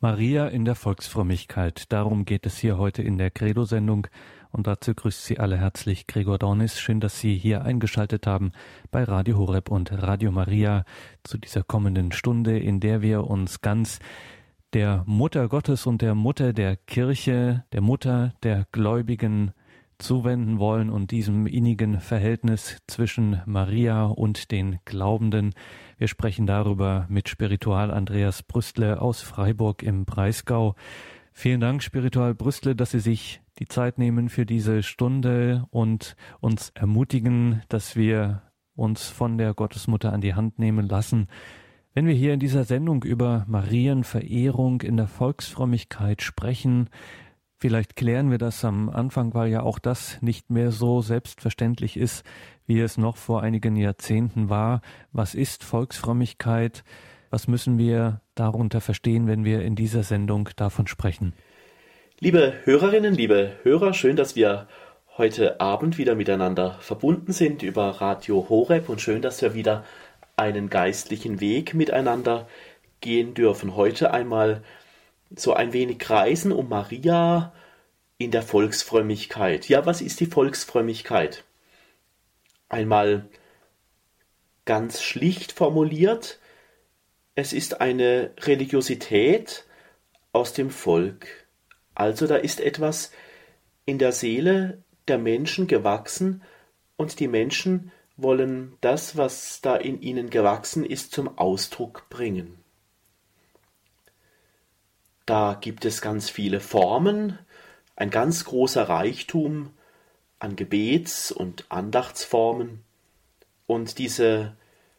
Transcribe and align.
Maria 0.00 0.46
in 0.46 0.64
der 0.64 0.76
Volksfrömmigkeit. 0.76 1.92
Darum 1.92 2.24
geht 2.24 2.46
es 2.46 2.56
hier 2.56 2.78
heute 2.78 3.02
in 3.02 3.18
der 3.18 3.32
Credo-Sendung. 3.32 4.06
Und 4.52 4.68
dazu 4.68 4.94
grüßt 4.94 5.24
Sie 5.24 5.40
alle 5.40 5.58
herzlich 5.58 6.06
Gregor 6.06 6.38
Dornis. 6.38 6.78
Schön, 6.78 7.00
dass 7.00 7.18
Sie 7.18 7.36
hier 7.36 7.62
eingeschaltet 7.64 8.24
haben 8.24 8.52
bei 8.92 9.02
Radio 9.02 9.38
Horeb 9.38 9.70
und 9.70 9.90
Radio 9.90 10.30
Maria 10.30 10.84
zu 11.24 11.36
dieser 11.36 11.64
kommenden 11.64 12.12
Stunde, 12.12 12.60
in 12.60 12.78
der 12.78 13.02
wir 13.02 13.24
uns 13.24 13.60
ganz 13.60 13.98
der 14.72 15.02
Mutter 15.06 15.48
Gottes 15.48 15.84
und 15.84 16.00
der 16.00 16.14
Mutter 16.14 16.52
der 16.52 16.76
Kirche, 16.76 17.64
der 17.72 17.80
Mutter 17.80 18.34
der 18.44 18.66
Gläubigen 18.70 19.52
zuwenden 19.98 20.58
wollen 20.58 20.90
und 20.90 21.10
diesem 21.10 21.46
innigen 21.46 22.00
Verhältnis 22.00 22.78
zwischen 22.86 23.42
Maria 23.46 24.06
und 24.06 24.50
den 24.50 24.78
Glaubenden. 24.84 25.54
Wir 25.98 26.08
sprechen 26.08 26.46
darüber 26.46 27.06
mit 27.08 27.28
Spiritual 27.28 27.90
Andreas 27.90 28.42
Brüstle 28.42 29.00
aus 29.00 29.22
Freiburg 29.22 29.82
im 29.82 30.04
Breisgau. 30.04 30.74
Vielen 31.32 31.60
Dank, 31.60 31.82
Spiritual 31.82 32.34
Brüstle, 32.34 32.74
dass 32.74 32.92
Sie 32.92 33.00
sich 33.00 33.40
die 33.58 33.66
Zeit 33.66 33.98
nehmen 33.98 34.28
für 34.28 34.46
diese 34.46 34.82
Stunde 34.82 35.66
und 35.70 36.16
uns 36.40 36.70
ermutigen, 36.74 37.62
dass 37.68 37.96
wir 37.96 38.42
uns 38.74 39.08
von 39.08 39.38
der 39.38 39.54
Gottesmutter 39.54 40.12
an 40.12 40.20
die 40.20 40.34
Hand 40.34 40.58
nehmen 40.58 40.88
lassen. 40.88 41.28
Wenn 41.94 42.06
wir 42.06 42.14
hier 42.14 42.32
in 42.32 42.40
dieser 42.40 42.62
Sendung 42.62 43.02
über 43.02 43.44
Marienverehrung 43.48 44.82
in 44.82 44.96
der 44.96 45.08
Volksfrömmigkeit 45.08 46.22
sprechen, 46.22 46.88
Vielleicht 47.60 47.96
klären 47.96 48.30
wir 48.30 48.38
das 48.38 48.64
am 48.64 48.88
Anfang, 48.88 49.34
weil 49.34 49.50
ja 49.50 49.62
auch 49.62 49.80
das 49.80 50.22
nicht 50.22 50.48
mehr 50.48 50.70
so 50.70 51.02
selbstverständlich 51.02 51.96
ist, 51.96 52.24
wie 52.66 52.78
es 52.78 52.98
noch 52.98 53.16
vor 53.16 53.42
einigen 53.42 53.74
Jahrzehnten 53.74 54.48
war. 54.48 54.80
Was 55.10 55.34
ist 55.34 55.64
Volksfrömmigkeit? 55.64 56.84
Was 57.30 57.48
müssen 57.48 57.76
wir 57.76 58.20
darunter 58.36 58.80
verstehen, 58.80 59.26
wenn 59.26 59.44
wir 59.44 59.62
in 59.62 59.74
dieser 59.74 60.04
Sendung 60.04 60.48
davon 60.54 60.86
sprechen? 60.86 61.32
Liebe 62.20 62.54
Hörerinnen, 62.62 63.14
liebe 63.14 63.56
Hörer, 63.64 63.92
schön, 63.92 64.14
dass 64.14 64.36
wir 64.36 64.68
heute 65.16 65.60
Abend 65.60 65.98
wieder 65.98 66.14
miteinander 66.14 66.76
verbunden 66.78 67.32
sind 67.32 67.64
über 67.64 68.00
Radio 68.00 68.48
Horeb 68.48 68.88
und 68.88 69.00
schön, 69.00 69.20
dass 69.20 69.42
wir 69.42 69.54
wieder 69.54 69.84
einen 70.36 70.70
geistlichen 70.70 71.40
Weg 71.40 71.74
miteinander 71.74 72.46
gehen 73.00 73.34
dürfen. 73.34 73.74
Heute 73.74 74.12
einmal 74.12 74.62
so 75.34 75.54
ein 75.54 75.72
wenig 75.72 75.98
kreisen 75.98 76.52
um 76.52 76.68
Maria 76.68 77.52
in 78.18 78.32
der 78.32 78.42
Volksfrömmigkeit. 78.42 79.68
Ja, 79.68 79.86
was 79.86 80.00
ist 80.00 80.20
die 80.20 80.26
Volksfrömmigkeit? 80.26 81.44
Einmal 82.68 83.28
ganz 84.64 85.00
schlicht 85.02 85.52
formuliert, 85.52 86.38
es 87.34 87.52
ist 87.52 87.80
eine 87.80 88.32
Religiosität 88.40 89.64
aus 90.32 90.52
dem 90.52 90.70
Volk. 90.70 91.46
Also 91.94 92.26
da 92.26 92.36
ist 92.36 92.60
etwas 92.60 93.12
in 93.86 93.98
der 93.98 94.12
Seele 94.12 94.82
der 95.06 95.18
Menschen 95.18 95.68
gewachsen 95.68 96.42
und 96.96 97.20
die 97.20 97.28
Menschen 97.28 97.92
wollen 98.16 98.76
das, 98.80 99.16
was 99.16 99.60
da 99.60 99.76
in 99.76 100.02
ihnen 100.02 100.30
gewachsen 100.30 100.84
ist, 100.84 101.12
zum 101.12 101.38
Ausdruck 101.38 102.10
bringen. 102.10 102.58
Da 105.24 105.56
gibt 105.60 105.84
es 105.84 106.02
ganz 106.02 106.28
viele 106.28 106.58
Formen, 106.58 107.38
ein 107.98 108.10
ganz 108.10 108.44
großer 108.44 108.88
Reichtum 108.88 109.70
an 110.38 110.54
Gebets- 110.54 111.32
und 111.32 111.64
Andachtsformen. 111.68 112.84
Und 113.66 113.98
diese 113.98 114.56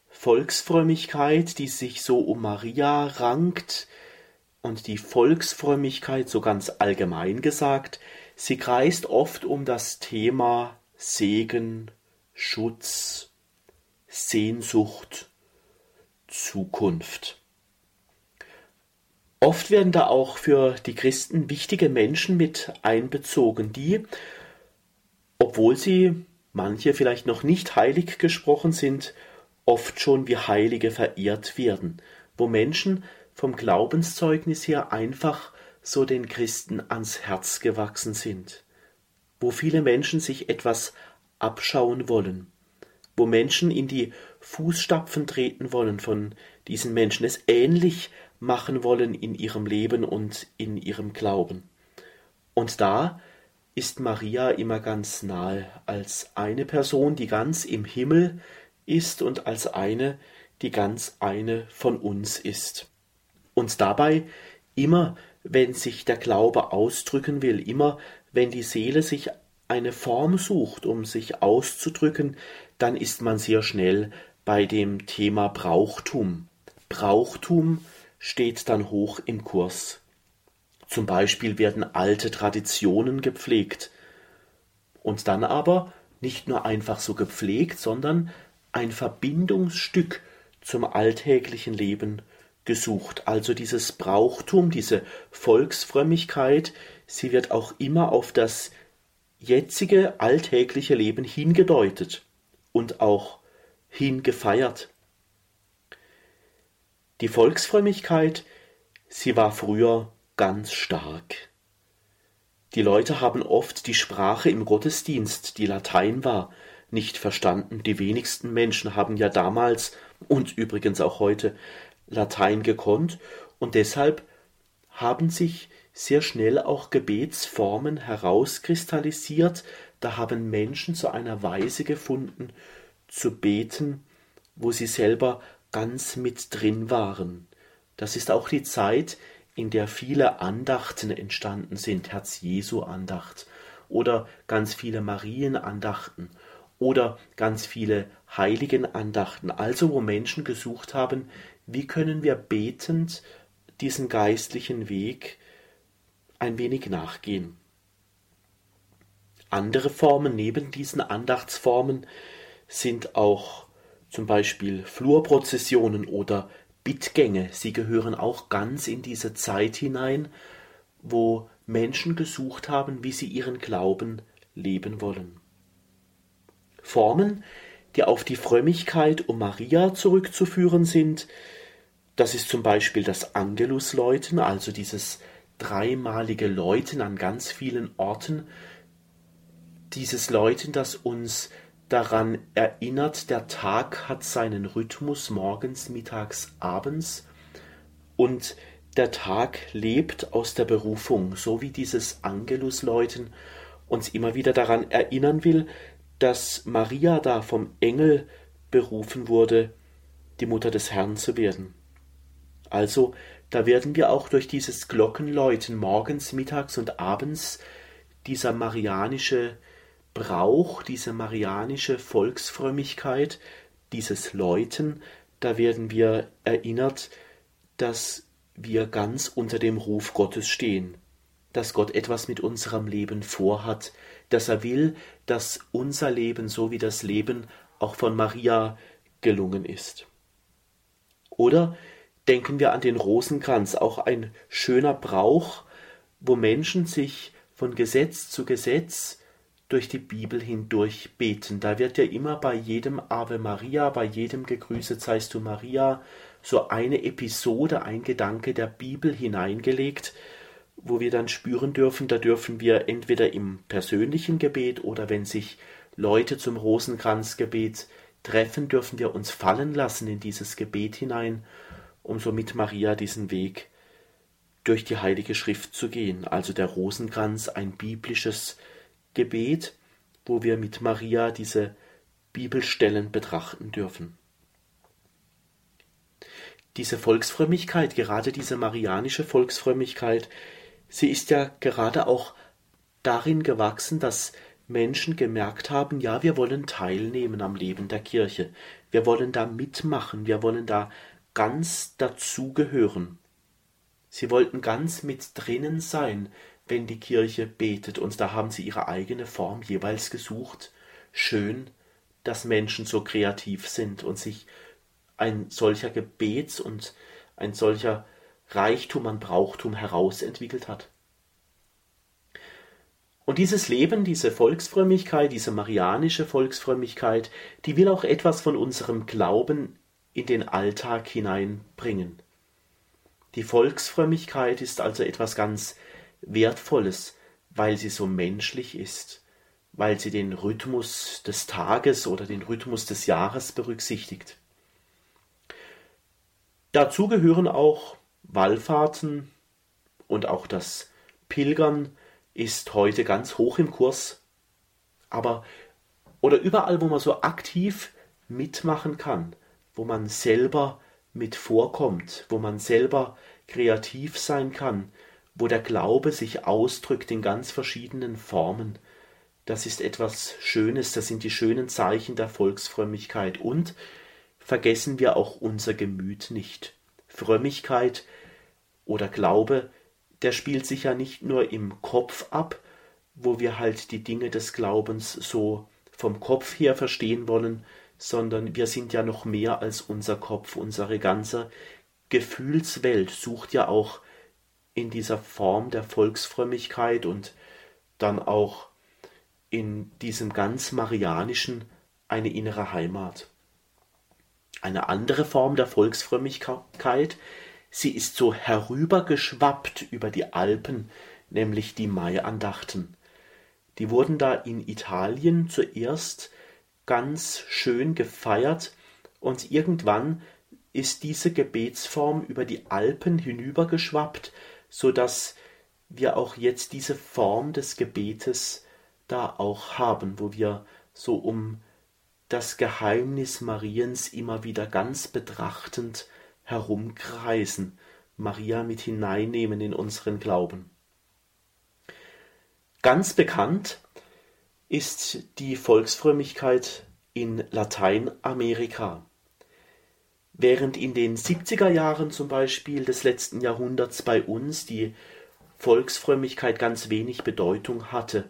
Volksfrömmigkeit, 0.09 1.59
die 1.59 1.69
sich 1.69 2.01
so 2.01 2.19
um 2.19 2.41
Maria 2.41 3.05
rankt, 3.07 3.87
und 4.61 4.87
die 4.87 4.97
Volksfrömmigkeit, 4.97 6.27
so 6.27 6.41
ganz 6.41 6.69
allgemein 6.79 7.41
gesagt, 7.41 8.01
sie 8.35 8.57
kreist 8.57 9.05
oft 9.05 9.45
um 9.45 9.63
das 9.63 9.99
Thema 9.99 10.77
Segen, 10.97 11.91
Schutz, 12.33 13.31
Sehnsucht, 14.09 15.29
Zukunft. 16.27 17.38
Oft 19.41 19.71
werden 19.71 19.93
da 19.93 20.07
auch 20.07 20.37
für 20.37 20.75
die 20.85 20.95
Christen 20.95 21.49
wichtige 21.49 21.87
Menschen 21.87 22.35
mit 22.35 22.73
einbezogen, 22.81 23.71
die, 23.71 24.03
obwohl 25.37 25.77
sie 25.77 26.25
manche 26.51 26.93
vielleicht 26.93 27.25
noch 27.25 27.43
nicht 27.43 27.77
heilig 27.77 28.17
gesprochen 28.17 28.73
sind, 28.73 29.13
oft 29.65 29.99
schon 29.99 30.27
wie 30.27 30.35
Heilige 30.35 30.91
verehrt 30.91 31.57
werden, 31.57 32.01
wo 32.37 32.47
Menschen 32.47 33.03
vom 33.33 33.55
Glaubenszeugnis 33.55 34.67
her 34.67 34.91
einfach 34.91 35.53
so 35.81 36.03
den 36.03 36.27
Christen 36.27 36.81
ans 36.89 37.21
Herz 37.21 37.61
gewachsen 37.61 38.13
sind, 38.13 38.65
wo 39.39 39.51
viele 39.51 39.81
Menschen 39.81 40.19
sich 40.19 40.49
etwas 40.49 40.93
abschauen 41.37 42.09
wollen, 42.09 42.47
wo 43.15 43.25
Menschen 43.25 43.71
in 43.71 43.87
die 43.87 44.11
Fußstapfen 44.41 45.27
treten 45.27 45.71
wollen 45.71 46.01
von 46.01 46.35
diesen 46.67 46.93
Menschen, 46.93 47.25
es 47.25 47.43
ähnlich 47.47 48.09
machen 48.39 48.83
wollen 48.83 49.13
in 49.13 49.35
ihrem 49.35 49.65
Leben 49.65 50.03
und 50.03 50.47
in 50.57 50.77
ihrem 50.77 51.13
Glauben. 51.13 51.63
Und 52.53 52.81
da 52.81 53.19
ist 53.75 53.99
Maria 53.99 54.49
immer 54.49 54.79
ganz 54.79 55.23
nahe, 55.23 55.67
als 55.85 56.31
eine 56.35 56.65
Person, 56.65 57.15
die 57.15 57.27
ganz 57.27 57.65
im 57.65 57.85
Himmel 57.85 58.41
ist 58.85 59.21
und 59.21 59.47
als 59.47 59.67
eine, 59.67 60.17
die 60.61 60.71
ganz 60.71 61.17
eine 61.19 61.65
von 61.69 61.97
uns 61.97 62.39
ist. 62.39 62.89
Und 63.53 63.79
dabei 63.79 64.23
immer, 64.75 65.15
wenn 65.43 65.73
sich 65.73 66.05
der 66.05 66.17
Glaube 66.17 66.73
ausdrücken 66.73 67.41
will, 67.41 67.59
immer, 67.67 67.97
wenn 68.31 68.51
die 68.51 68.63
Seele 68.63 69.01
sich 69.01 69.29
eine 69.67 69.91
Form 69.91 70.37
sucht, 70.37 70.85
um 70.85 71.05
sich 71.05 71.41
auszudrücken, 71.41 72.37
dann 72.77 72.95
ist 72.95 73.21
man 73.21 73.37
sehr 73.37 73.61
schnell 73.61 74.11
bei 74.43 74.65
dem 74.65 75.05
Thema 75.05 75.47
Brauchtum. 75.47 76.47
Brauchtum 76.89 77.85
steht 78.19 78.69
dann 78.69 78.91
hoch 78.91 79.19
im 79.25 79.43
Kurs. 79.43 80.01
Zum 80.87 81.05
Beispiel 81.05 81.57
werden 81.57 81.83
alte 81.83 82.29
Traditionen 82.29 83.21
gepflegt 83.21 83.89
und 85.01 85.27
dann 85.27 85.43
aber 85.43 85.93
nicht 86.21 86.47
nur 86.47 86.65
einfach 86.65 86.99
so 86.99 87.15
gepflegt, 87.15 87.79
sondern 87.79 88.29
ein 88.71 88.91
Verbindungsstück 88.91 90.21
zum 90.61 90.83
alltäglichen 90.83 91.73
Leben 91.73 92.21
gesucht. 92.65 93.27
Also 93.27 93.53
dieses 93.53 93.93
Brauchtum, 93.93 94.69
diese 94.69 95.03
Volksfrömmigkeit, 95.31 96.73
sie 97.07 97.31
wird 97.31 97.51
auch 97.51 97.73
immer 97.79 98.11
auf 98.11 98.31
das 98.31 98.71
jetzige 99.39 100.19
alltägliche 100.19 100.95
Leben 100.95 101.23
hingedeutet 101.23 102.25
und 102.71 102.99
auch 102.99 103.39
hingefeiert. 103.87 104.89
Die 107.21 107.27
Volksfrömmigkeit, 107.27 108.45
sie 109.09 109.35
war 109.35 109.51
früher 109.51 110.13
ganz 110.37 110.71
stark. 110.71 111.49
Die 112.75 112.81
Leute 112.81 113.19
haben 113.19 113.43
oft 113.43 113.87
die 113.87 113.93
Sprache 113.93 114.49
im 114.49 114.63
Gottesdienst, 114.63 115.57
die 115.57 115.65
Latein 115.65 116.23
war, 116.23 116.51
nicht 116.91 117.17
verstanden. 117.17 117.83
Die 117.83 117.99
wenigsten 117.99 118.53
Menschen 118.53 118.95
haben 118.95 119.17
ja 119.17 119.27
damals 119.27 119.97
und 120.29 120.57
übrigens 120.57 121.01
auch 121.01 121.19
heute 121.19 121.55
Latein 122.07 122.63
gekonnt 122.63 123.19
und 123.59 123.75
deshalb 123.75 124.23
haben 124.89 125.29
sich 125.29 125.69
sehr 125.91 126.21
schnell 126.21 126.57
auch 126.57 126.89
Gebetsformen 126.89 127.97
herauskristallisiert, 127.97 129.65
da 129.99 130.15
haben 130.15 130.49
Menschen 130.49 130.95
zu 130.95 131.09
einer 131.09 131.43
Weise 131.43 131.83
gefunden 131.83 132.53
zu 133.09 133.35
beten, 133.39 134.05
wo 134.55 134.71
sie 134.71 134.87
selber 134.87 135.41
ganz 135.71 136.15
mit 136.15 136.47
drin 136.51 136.89
waren. 136.89 137.47
Das 137.97 138.15
ist 138.15 138.31
auch 138.31 138.49
die 138.49 138.63
Zeit, 138.63 139.17
in 139.55 139.69
der 139.69 139.87
viele 139.87 140.39
Andachten 140.39 141.11
entstanden 141.11 141.75
sind, 141.75 142.11
Herz 142.11 142.41
Jesu 142.41 142.81
Andacht 142.81 143.45
oder 143.89 144.27
ganz 144.47 144.73
viele 144.73 145.01
Marienandachten 145.01 146.29
oder 146.77 147.17
ganz 147.35 147.65
viele 147.65 148.09
Heiligenandachten, 148.37 149.51
also 149.51 149.89
wo 149.89 149.99
Menschen 149.99 150.43
gesucht 150.43 150.93
haben, 150.93 151.29
wie 151.65 151.87
können 151.87 152.23
wir 152.23 152.35
betend 152.35 153.21
diesen 153.81 154.07
geistlichen 154.07 154.87
Weg 154.87 155.39
ein 156.37 156.57
wenig 156.57 156.89
nachgehen. 156.89 157.57
Andere 159.49 159.89
Formen 159.89 160.35
neben 160.35 160.71
diesen 160.71 161.01
Andachtsformen 161.01 162.05
sind 162.67 163.15
auch 163.15 163.68
zum 164.09 164.25
Beispiel 164.25 164.83
Flurprozessionen 164.83 166.05
oder 166.05 166.49
Bittgänge, 166.83 167.49
sie 167.51 167.73
gehören 167.73 168.15
auch 168.15 168.49
ganz 168.49 168.87
in 168.87 169.01
diese 169.01 169.33
Zeit 169.33 169.75
hinein, 169.75 170.29
wo 171.01 171.49
Menschen 171.65 172.15
gesucht 172.15 172.69
haben, 172.69 173.03
wie 173.03 173.11
sie 173.11 173.27
ihren 173.27 173.59
Glauben 173.59 174.21
leben 174.55 175.01
wollen. 175.01 175.39
Formen, 176.81 177.43
die 177.95 178.03
auf 178.03 178.23
die 178.23 178.35
Frömmigkeit 178.35 179.29
um 179.29 179.39
Maria 179.39 179.93
zurückzuführen 179.93 180.85
sind, 180.85 181.27
Das 182.19 182.35
ist 182.35 182.49
zum 182.49 182.63
Beispiel 182.63 183.05
das 183.05 183.33
Angelusläuten, 183.33 184.39
also 184.39 184.73
dieses 184.73 185.21
dreimalige 185.57 186.47
Läuten 186.47 187.01
an 187.01 187.15
ganz 187.15 187.49
vielen 187.49 187.91
Orten. 187.95 188.45
Dieses 189.93 190.29
Läuten, 190.29 190.73
das 190.73 190.95
uns 190.95 191.49
daran 191.89 192.39
erinnert, 192.53 193.29
der 193.29 193.47
Tag 193.47 194.07
hat 194.07 194.23
seinen 194.23 194.65
Rhythmus 194.65 195.29
morgens, 195.29 195.89
mittags, 195.89 196.55
abends 196.59 197.27
und 198.15 198.55
der 198.95 199.11
Tag 199.11 199.59
lebt 199.73 200.33
aus 200.33 200.53
der 200.53 200.65
Berufung, 200.65 201.35
so 201.35 201.61
wie 201.61 201.71
dieses 201.71 202.23
Angelusläuten 202.23 203.33
uns 203.87 204.09
immer 204.09 204.35
wieder 204.35 204.53
daran 204.53 204.89
erinnern 204.91 205.43
will, 205.43 205.67
dass 206.19 206.65
Maria 206.65 207.19
da 207.19 207.41
vom 207.41 207.71
Engel 207.79 208.27
berufen 208.71 209.27
wurde, 209.27 209.73
die 210.39 210.45
Mutter 210.45 210.71
des 210.71 210.91
Herrn 210.91 211.17
zu 211.17 211.37
werden. 211.37 211.73
Also, 212.69 213.13
da 213.49 213.65
werden 213.65 213.95
wir 213.95 214.11
auch 214.11 214.29
durch 214.29 214.47
dieses 214.47 214.87
Glockenläuten 214.87 215.75
morgens, 215.75 216.33
mittags 216.33 216.77
und 216.77 216.99
abends 216.99 217.59
dieser 218.27 218.53
marianische 218.53 219.57
Brauch, 220.13 220.83
diese 220.83 221.13
marianische 221.13 221.99
Volksfrömmigkeit, 221.99 223.39
dieses 223.93 224.33
Läuten, 224.33 225.01
da 225.39 225.57
werden 225.57 225.91
wir 225.91 226.31
erinnert, 226.43 227.09
dass 227.77 228.27
wir 228.55 228.87
ganz 228.87 229.29
unter 229.29 229.59
dem 229.59 229.77
Ruf 229.77 230.13
Gottes 230.13 230.47
stehen, 230.47 230.97
dass 231.53 231.73
Gott 231.73 231.95
etwas 231.95 232.27
mit 232.27 232.41
unserem 232.41 232.87
Leben 232.87 233.23
vorhat, 233.23 233.93
dass 234.29 234.49
er 234.49 234.63
will, 234.63 234.95
dass 235.25 235.59
unser 235.71 236.11
Leben 236.11 236.49
so 236.49 236.71
wie 236.71 236.77
das 236.77 237.03
Leben 237.03 237.47
auch 237.79 237.95
von 237.95 238.15
Maria 238.15 238.77
gelungen 239.21 239.65
ist. 239.65 240.07
Oder 241.29 241.77
denken 242.27 242.59
wir 242.59 242.73
an 242.73 242.81
den 242.81 242.97
Rosenkranz, 242.97 243.75
auch 243.75 243.97
ein 243.97 244.33
schöner 244.49 244.93
Brauch, 244.93 245.63
wo 246.19 246.35
Menschen 246.35 246.85
sich 246.85 247.33
von 247.53 247.75
Gesetz 247.75 248.29
zu 248.29 248.45
Gesetz 248.45 249.18
durch 249.69 249.87
die 249.87 249.99
Bibel 249.99 250.41
hindurch 250.41 251.11
beten. 251.17 251.59
Da 251.59 251.77
wird 251.77 251.99
ja 251.99 252.03
immer 252.03 252.35
bei 252.35 252.55
jedem 252.55 252.99
Ave 253.07 253.37
Maria, 253.37 253.89
bei 253.91 254.03
jedem 254.03 254.45
Gegrüßet 254.45 254.99
seist 254.99 255.33
du 255.35 255.39
Maria, 255.39 256.01
so 256.41 256.69
eine 256.69 257.03
Episode, 257.03 257.83
ein 257.83 258.03
Gedanke 258.03 258.55
der 258.55 258.65
Bibel 258.65 259.13
hineingelegt, 259.13 260.13
wo 260.75 260.99
wir 260.99 261.11
dann 261.11 261.27
spüren 261.27 261.73
dürfen, 261.73 262.07
da 262.07 262.17
dürfen 262.17 262.59
wir 262.59 262.89
entweder 262.89 263.33
im 263.33 263.59
persönlichen 263.67 264.39
Gebet 264.39 264.83
oder 264.83 265.09
wenn 265.09 265.25
sich 265.25 265.59
Leute 265.95 266.37
zum 266.37 266.57
Rosenkranzgebet 266.57 267.87
treffen, 268.23 268.69
dürfen 268.69 268.97
wir 268.97 269.13
uns 269.13 269.29
fallen 269.29 269.75
lassen 269.75 270.07
in 270.07 270.19
dieses 270.19 270.55
Gebet 270.55 270.95
hinein, 270.95 271.43
um 272.01 272.19
so 272.19 272.31
mit 272.31 272.55
Maria 272.55 272.95
diesen 272.95 273.29
Weg 273.29 273.67
durch 274.63 274.83
die 274.83 274.97
Heilige 274.97 275.35
Schrift 275.35 275.75
zu 275.75 275.89
gehen. 275.89 276.25
Also 276.25 276.53
der 276.53 276.67
Rosenkranz, 276.67 277.49
ein 277.49 277.73
biblisches 277.73 278.57
Gebet, 278.57 278.78
wo 280.25 280.43
wir 280.43 280.57
mit 280.57 280.81
Maria 280.81 281.31
diese 281.31 281.75
Bibelstellen 282.33 283.11
betrachten 283.11 283.71
dürfen. 283.71 284.17
Diese 286.77 286.97
Volksfrömmigkeit, 286.97 287.95
gerade 287.95 288.31
diese 288.31 288.55
marianische 288.55 289.23
Volksfrömmigkeit, 289.23 290.29
sie 290.87 291.09
ist 291.09 291.29
ja 291.29 291.51
gerade 291.59 292.07
auch 292.07 292.35
darin 293.03 293.43
gewachsen, 293.43 293.99
dass 293.99 294.33
Menschen 294.67 295.15
gemerkt 295.15 295.71
haben, 295.71 295.99
ja, 295.99 296.21
wir 296.21 296.37
wollen 296.37 296.67
teilnehmen 296.67 297.41
am 297.41 297.55
Leben 297.55 297.87
der 297.87 297.99
Kirche, 297.99 298.51
wir 298.91 299.05
wollen 299.05 299.31
da 299.31 299.45
mitmachen, 299.47 300.27
wir 300.27 300.43
wollen 300.43 300.67
da 300.67 300.91
ganz 301.33 301.97
dazugehören. 301.97 303.17
Sie 304.09 304.29
wollten 304.29 304.61
ganz 304.61 305.03
mit 305.03 305.31
drinnen 305.33 305.79
sein, 305.79 306.29
wenn 306.69 306.87
die 306.87 306.99
Kirche 306.99 307.45
betet, 307.45 307.99
und 307.99 308.19
da 308.19 308.31
haben 308.31 308.51
sie 308.51 308.63
ihre 308.63 308.87
eigene 308.87 309.25
Form 309.25 309.61
jeweils 309.61 310.09
gesucht. 310.09 310.71
Schön, 311.11 311.69
dass 312.23 312.45
Menschen 312.45 312.85
so 312.85 313.03
kreativ 313.03 313.67
sind 313.67 314.03
und 314.03 314.17
sich 314.17 314.45
ein 315.17 315.49
solcher 315.49 315.89
Gebets- 315.89 316.59
und 316.59 316.93
ein 317.35 317.53
solcher 317.53 318.05
Reichtum 318.49 319.07
an 319.07 319.19
Brauchtum 319.19 319.73
herausentwickelt 319.73 320.67
hat. 320.67 320.89
Und 323.25 323.37
dieses 323.37 323.67
Leben, 323.67 324.03
diese 324.03 324.31
Volksfrömmigkeit, 324.31 325.31
diese 325.31 325.51
marianische 325.51 326.25
Volksfrömmigkeit, 326.25 327.29
die 327.65 327.77
will 327.77 327.87
auch 327.87 328.03
etwas 328.03 328.41
von 328.41 328.55
unserem 328.55 329.05
Glauben 329.05 329.77
in 330.13 330.25
den 330.25 330.47
Alltag 330.47 331.07
hineinbringen. 331.07 332.21
Die 333.35 333.43
Volksfrömmigkeit 333.43 334.61
ist 334.61 334.81
also 334.81 335.03
etwas 335.03 335.35
ganz 335.35 335.75
Wertvolles, 336.21 337.15
weil 337.49 337.77
sie 337.77 337.89
so 337.89 338.05
menschlich 338.05 338.77
ist, 338.77 339.23
weil 339.73 339.99
sie 339.99 340.11
den 340.11 340.33
Rhythmus 340.33 341.23
des 341.23 341.47
Tages 341.47 342.07
oder 342.07 342.25
den 342.25 342.41
Rhythmus 342.41 342.85
des 342.85 343.05
Jahres 343.05 343.51
berücksichtigt. 343.51 344.37
Dazu 346.71 347.07
gehören 347.07 347.47
auch 347.47 347.97
Wallfahrten 348.23 349.31
und 350.07 350.27
auch 350.27 350.45
das 350.45 350.89
Pilgern 351.27 351.95
ist 352.33 352.73
heute 352.73 353.03
ganz 353.03 353.37
hoch 353.37 353.59
im 353.59 353.71
Kurs. 353.71 354.21
Aber 355.09 355.43
oder 356.21 356.39
überall, 356.39 356.81
wo 356.81 356.87
man 356.87 356.99
so 356.99 357.21
aktiv 357.21 357.93
mitmachen 358.27 358.97
kann, 358.97 359.35
wo 359.73 359.85
man 359.85 360.07
selber 360.07 360.79
mit 361.13 361.35
vorkommt, 361.35 362.25
wo 362.29 362.37
man 362.37 362.59
selber 362.59 363.17
kreativ 363.47 364.19
sein 364.19 364.51
kann, 364.51 364.91
wo 365.39 365.47
der 365.47 365.59
Glaube 365.59 366.11
sich 366.11 366.45
ausdrückt 366.45 367.09
in 367.09 367.21
ganz 367.21 367.49
verschiedenen 367.49 368.17
Formen. 368.17 368.77
Das 369.45 369.65
ist 369.65 369.81
etwas 369.81 370.35
Schönes, 370.41 370.91
das 370.91 371.07
sind 371.07 371.23
die 371.23 371.31
schönen 371.31 371.69
Zeichen 371.69 372.15
der 372.15 372.29
Volksfrömmigkeit 372.29 373.39
und 373.39 373.73
vergessen 374.37 374.99
wir 374.99 375.15
auch 375.15 375.37
unser 375.37 375.73
Gemüt 375.73 376.29
nicht. 376.29 376.75
Frömmigkeit 377.07 378.05
oder 378.85 379.07
Glaube, 379.07 379.69
der 380.21 380.33
spielt 380.33 380.65
sich 380.65 380.83
ja 380.83 380.93
nicht 380.93 381.23
nur 381.23 381.51
im 381.51 381.81
Kopf 381.81 382.27
ab, 382.31 382.59
wo 383.15 383.39
wir 383.39 383.59
halt 383.59 383.91
die 383.91 384.03
Dinge 384.03 384.29
des 384.29 384.53
Glaubens 384.53 385.13
so 385.13 385.67
vom 385.91 386.19
Kopf 386.19 386.59
her 386.59 386.75
verstehen 386.75 387.27
wollen, 387.27 387.65
sondern 387.97 388.55
wir 388.55 388.67
sind 388.67 388.93
ja 388.93 389.03
noch 389.03 389.25
mehr 389.25 389.61
als 389.61 389.81
unser 389.81 390.15
Kopf, 390.15 390.55
unsere 390.55 390.99
ganze 390.99 391.49
Gefühlswelt 392.09 393.09
sucht 393.09 393.53
ja 393.53 393.67
auch 393.67 394.01
in 394.73 394.89
dieser 394.89 395.17
Form 395.17 395.71
der 395.71 395.83
Volksfrömmigkeit 395.83 397.05
und 397.05 397.33
dann 397.97 398.19
auch 398.19 398.67
in 399.49 399.91
diesem 399.99 400.31
ganz 400.31 400.71
Marianischen 400.71 401.65
eine 402.07 402.29
innere 402.29 402.71
Heimat. 402.73 403.27
Eine 404.61 404.89
andere 404.89 405.25
Form 405.25 405.55
der 405.55 405.67
Volksfrömmigkeit, 405.67 407.17
sie 407.69 407.91
ist 407.91 408.15
so 408.15 408.33
herübergeschwappt 408.33 409.83
über 409.91 410.09
die 410.09 410.33
Alpen, 410.33 410.89
nämlich 411.29 411.75
die 411.75 411.87
Maiandachten. 411.87 412.95
Die 413.77 413.89
wurden 413.89 414.17
da 414.17 414.33
in 414.33 414.67
Italien 414.67 415.49
zuerst 415.49 416.31
ganz 416.85 417.43
schön 417.47 417.95
gefeiert 417.95 418.73
und 419.19 419.51
irgendwann 419.51 420.21
ist 420.73 421.03
diese 421.03 421.31
Gebetsform 421.31 422.23
über 422.27 422.45
die 422.45 422.65
Alpen 422.69 423.17
hinübergeschwappt, 423.17 424.33
so 424.69 424.91
dass 424.91 425.35
wir 425.89 426.17
auch 426.17 426.37
jetzt 426.37 426.73
diese 426.73 426.95
Form 426.95 427.53
des 427.53 427.75
Gebetes 427.75 428.65
da 429.07 429.35
auch 429.37 429.79
haben, 429.79 430.19
wo 430.19 430.33
wir 430.33 430.65
so 430.93 431.15
um 431.15 431.59
das 432.29 432.57
Geheimnis 432.57 433.41
Mariens 433.41 434.09
immer 434.09 434.43
wieder 434.43 434.67
ganz 434.67 435.07
betrachtend 435.07 436.07
herumkreisen, 436.43 437.77
Maria 438.17 438.63
mit 438.63 438.81
hineinnehmen 438.81 439.61
in 439.61 439.73
unseren 439.73 440.19
Glauben. 440.19 440.69
Ganz 442.81 443.13
bekannt 443.13 443.79
ist 444.67 445.39
die 445.39 445.55
Volksfrömmigkeit 445.55 446.83
in 447.13 447.43
Lateinamerika. 447.49 449.05
Während 450.41 450.77
in 450.77 450.93
den 450.93 451.17
70er 451.17 451.67
Jahren 451.67 452.11
zum 452.11 452.29
Beispiel 452.29 452.85
des 452.85 453.03
letzten 453.03 453.41
Jahrhunderts 453.41 454.03
bei 454.03 454.23
uns 454.23 454.65
die 454.65 454.95
Volksfrömmigkeit 455.57 456.57
ganz 456.57 456.89
wenig 456.89 457.25
Bedeutung 457.25 457.91
hatte, 457.91 458.29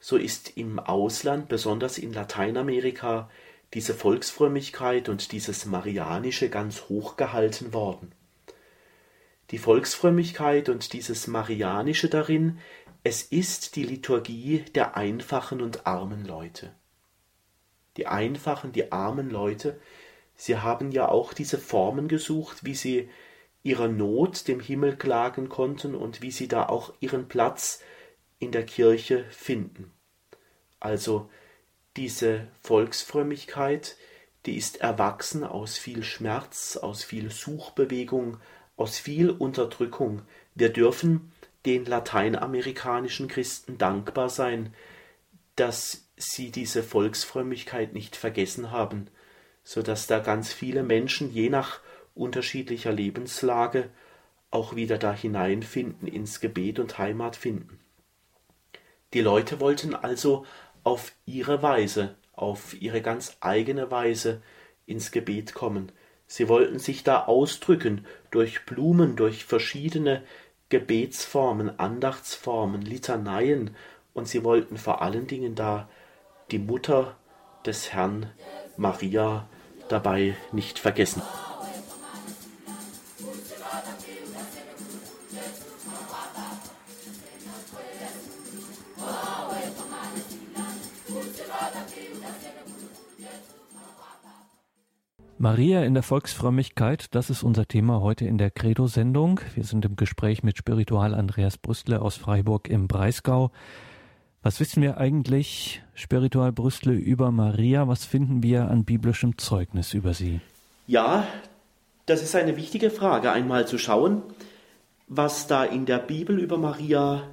so 0.00 0.16
ist 0.16 0.56
im 0.56 0.78
Ausland, 0.78 1.50
besonders 1.50 1.98
in 1.98 2.14
Lateinamerika, 2.14 3.28
diese 3.74 3.92
Volksfrömmigkeit 3.92 5.10
und 5.10 5.30
dieses 5.32 5.66
Marianische 5.66 6.48
ganz 6.48 6.88
hoch 6.88 7.18
gehalten 7.18 7.74
worden. 7.74 8.12
Die 9.50 9.58
Volksfrömmigkeit 9.58 10.70
und 10.70 10.94
dieses 10.94 11.26
Marianische 11.26 12.08
darin, 12.08 12.60
es 13.04 13.22
ist 13.22 13.76
die 13.76 13.84
Liturgie 13.84 14.64
der 14.74 14.96
einfachen 14.96 15.60
und 15.60 15.86
armen 15.86 16.24
Leute. 16.24 16.72
Die 17.98 18.06
einfachen, 18.06 18.72
die 18.72 18.90
armen 18.90 19.28
Leute, 19.28 19.78
Sie 20.36 20.58
haben 20.58 20.92
ja 20.92 21.08
auch 21.08 21.32
diese 21.32 21.58
Formen 21.58 22.08
gesucht, 22.08 22.64
wie 22.64 22.74
sie 22.74 23.08
ihrer 23.62 23.88
Not 23.88 24.46
dem 24.48 24.60
Himmel 24.60 24.96
klagen 24.96 25.48
konnten 25.48 25.94
und 25.94 26.22
wie 26.22 26.30
sie 26.30 26.46
da 26.46 26.66
auch 26.68 26.92
ihren 27.00 27.26
Platz 27.26 27.82
in 28.38 28.52
der 28.52 28.64
Kirche 28.64 29.24
finden. 29.30 29.90
Also 30.78 31.30
diese 31.96 32.46
Volksfrömmigkeit, 32.60 33.96
die 34.44 34.56
ist 34.56 34.80
erwachsen 34.80 35.42
aus 35.42 35.78
viel 35.78 36.04
Schmerz, 36.04 36.76
aus 36.76 37.02
viel 37.02 37.30
Suchbewegung, 37.30 38.36
aus 38.76 38.98
viel 38.98 39.30
Unterdrückung. 39.30 40.22
Wir 40.54 40.68
dürfen 40.68 41.32
den 41.64 41.84
lateinamerikanischen 41.84 43.26
Christen 43.26 43.78
dankbar 43.78 44.28
sein, 44.28 44.74
dass 45.56 46.08
sie 46.16 46.50
diese 46.50 46.82
Volksfrömmigkeit 46.82 47.94
nicht 47.94 48.14
vergessen 48.14 48.70
haben, 48.70 49.08
so 49.66 49.82
dass 49.82 50.06
da 50.06 50.20
ganz 50.20 50.52
viele 50.52 50.84
Menschen 50.84 51.32
je 51.32 51.50
nach 51.50 51.80
unterschiedlicher 52.14 52.92
Lebenslage 52.92 53.90
auch 54.52 54.76
wieder 54.76 54.96
da 54.96 55.12
hineinfinden 55.12 56.06
ins 56.06 56.38
Gebet 56.38 56.78
und 56.78 56.98
Heimat 56.98 57.34
finden. 57.34 57.80
Die 59.12 59.20
Leute 59.20 59.58
wollten 59.58 59.96
also 59.96 60.46
auf 60.84 61.10
ihre 61.26 61.62
Weise, 61.62 62.14
auf 62.32 62.80
ihre 62.80 63.02
ganz 63.02 63.38
eigene 63.40 63.90
Weise 63.90 64.40
ins 64.86 65.10
Gebet 65.10 65.52
kommen. 65.52 65.90
Sie 66.28 66.48
wollten 66.48 66.78
sich 66.78 67.02
da 67.02 67.24
ausdrücken 67.24 68.06
durch 68.30 68.66
Blumen, 68.66 69.16
durch 69.16 69.44
verschiedene 69.44 70.22
Gebetsformen, 70.68 71.76
Andachtsformen, 71.76 72.82
Litaneien, 72.82 73.74
und 74.14 74.28
sie 74.28 74.44
wollten 74.44 74.76
vor 74.76 75.02
allen 75.02 75.26
Dingen 75.26 75.56
da 75.56 75.88
die 76.52 76.60
Mutter 76.60 77.16
des 77.66 77.92
Herrn 77.92 78.30
Maria 78.76 79.48
dabei 79.88 80.34
nicht 80.52 80.78
vergessen. 80.78 81.22
Maria 95.38 95.84
in 95.84 95.94
der 95.94 96.02
Volksfrömmigkeit, 96.02 97.14
das 97.14 97.30
ist 97.30 97.42
unser 97.42 97.68
Thema 97.68 98.00
heute 98.00 98.24
in 98.24 98.36
der 98.36 98.50
Credo-Sendung. 98.50 99.40
Wir 99.54 99.62
sind 99.64 99.84
im 99.84 99.94
Gespräch 99.94 100.42
mit 100.42 100.58
Spiritual 100.58 101.14
Andreas 101.14 101.56
Brüstle 101.56 102.02
aus 102.02 102.16
Freiburg 102.16 102.68
im 102.68 102.88
Breisgau. 102.88 103.52
Was 104.46 104.60
wissen 104.60 104.80
wir 104.80 104.98
eigentlich, 104.98 105.82
Spiritual 105.96 106.52
Brüstle, 106.52 106.92
über 106.92 107.32
Maria? 107.32 107.88
Was 107.88 108.04
finden 108.04 108.44
wir 108.44 108.68
an 108.70 108.84
biblischem 108.84 109.38
Zeugnis 109.38 109.92
über 109.92 110.14
sie? 110.14 110.40
Ja, 110.86 111.26
das 112.06 112.22
ist 112.22 112.36
eine 112.36 112.56
wichtige 112.56 112.90
Frage, 112.90 113.32
einmal 113.32 113.66
zu 113.66 113.76
schauen, 113.76 114.22
was 115.08 115.48
da 115.48 115.64
in 115.64 115.84
der 115.84 115.98
Bibel 115.98 116.38
über 116.38 116.58
Maria 116.58 117.24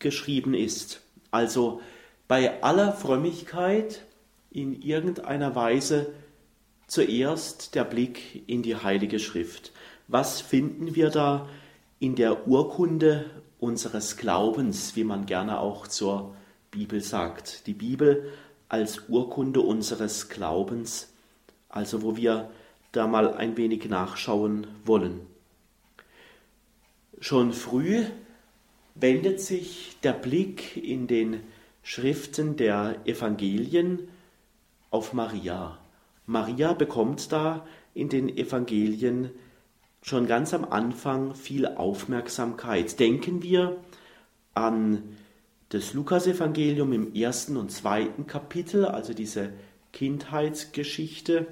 geschrieben 0.00 0.52
ist. 0.52 1.00
Also 1.30 1.80
bei 2.28 2.62
aller 2.62 2.92
Frömmigkeit 2.92 4.04
in 4.50 4.82
irgendeiner 4.82 5.54
Weise 5.54 6.12
Zuerst 6.88 7.74
der 7.74 7.84
Blick 7.84 8.42
in 8.46 8.62
die 8.62 8.76
Heilige 8.76 9.18
Schrift. 9.18 9.72
Was 10.08 10.42
finden 10.42 10.94
wir 10.94 11.08
da 11.08 11.48
in 12.00 12.16
der 12.16 12.46
Urkunde 12.46 13.30
unseres 13.60 14.16
Glaubens, 14.16 14.96
wie 14.96 15.04
man 15.04 15.26
gerne 15.26 15.60
auch 15.60 15.86
zur 15.86 16.34
Bibel 16.70 17.00
sagt? 17.00 17.66
Die 17.66 17.74
Bibel 17.74 18.32
als 18.68 19.08
Urkunde 19.08 19.60
unseres 19.60 20.28
Glaubens, 20.28 21.12
also 21.68 22.02
wo 22.02 22.16
wir 22.16 22.50
da 22.92 23.06
mal 23.06 23.34
ein 23.34 23.56
wenig 23.56 23.88
nachschauen 23.88 24.66
wollen. 24.84 25.20
Schon 27.20 27.52
früh 27.52 28.04
wendet 28.94 29.40
sich 29.40 29.96
der 30.02 30.12
Blick 30.12 30.76
in 30.76 31.06
den 31.06 31.40
Schriften 31.82 32.56
der 32.56 32.96
Evangelien 33.06 34.08
auf 34.90 35.12
Maria. 35.12 35.78
Maria 36.26 36.74
bekommt 36.74 37.32
da 37.32 37.66
in 37.94 38.08
den 38.08 38.28
Evangelien 38.36 39.30
schon 40.02 40.26
ganz 40.26 40.54
am 40.54 40.64
Anfang 40.64 41.34
viel 41.34 41.66
Aufmerksamkeit. 41.66 42.98
Denken 42.98 43.42
wir 43.42 43.76
an 44.54 45.16
das 45.68 45.92
Lukasevangelium 45.92 46.92
im 46.92 47.14
ersten 47.14 47.56
und 47.56 47.70
zweiten 47.70 48.26
Kapitel, 48.26 48.86
also 48.86 49.12
diese 49.12 49.50
Kindheitsgeschichte 49.92 51.46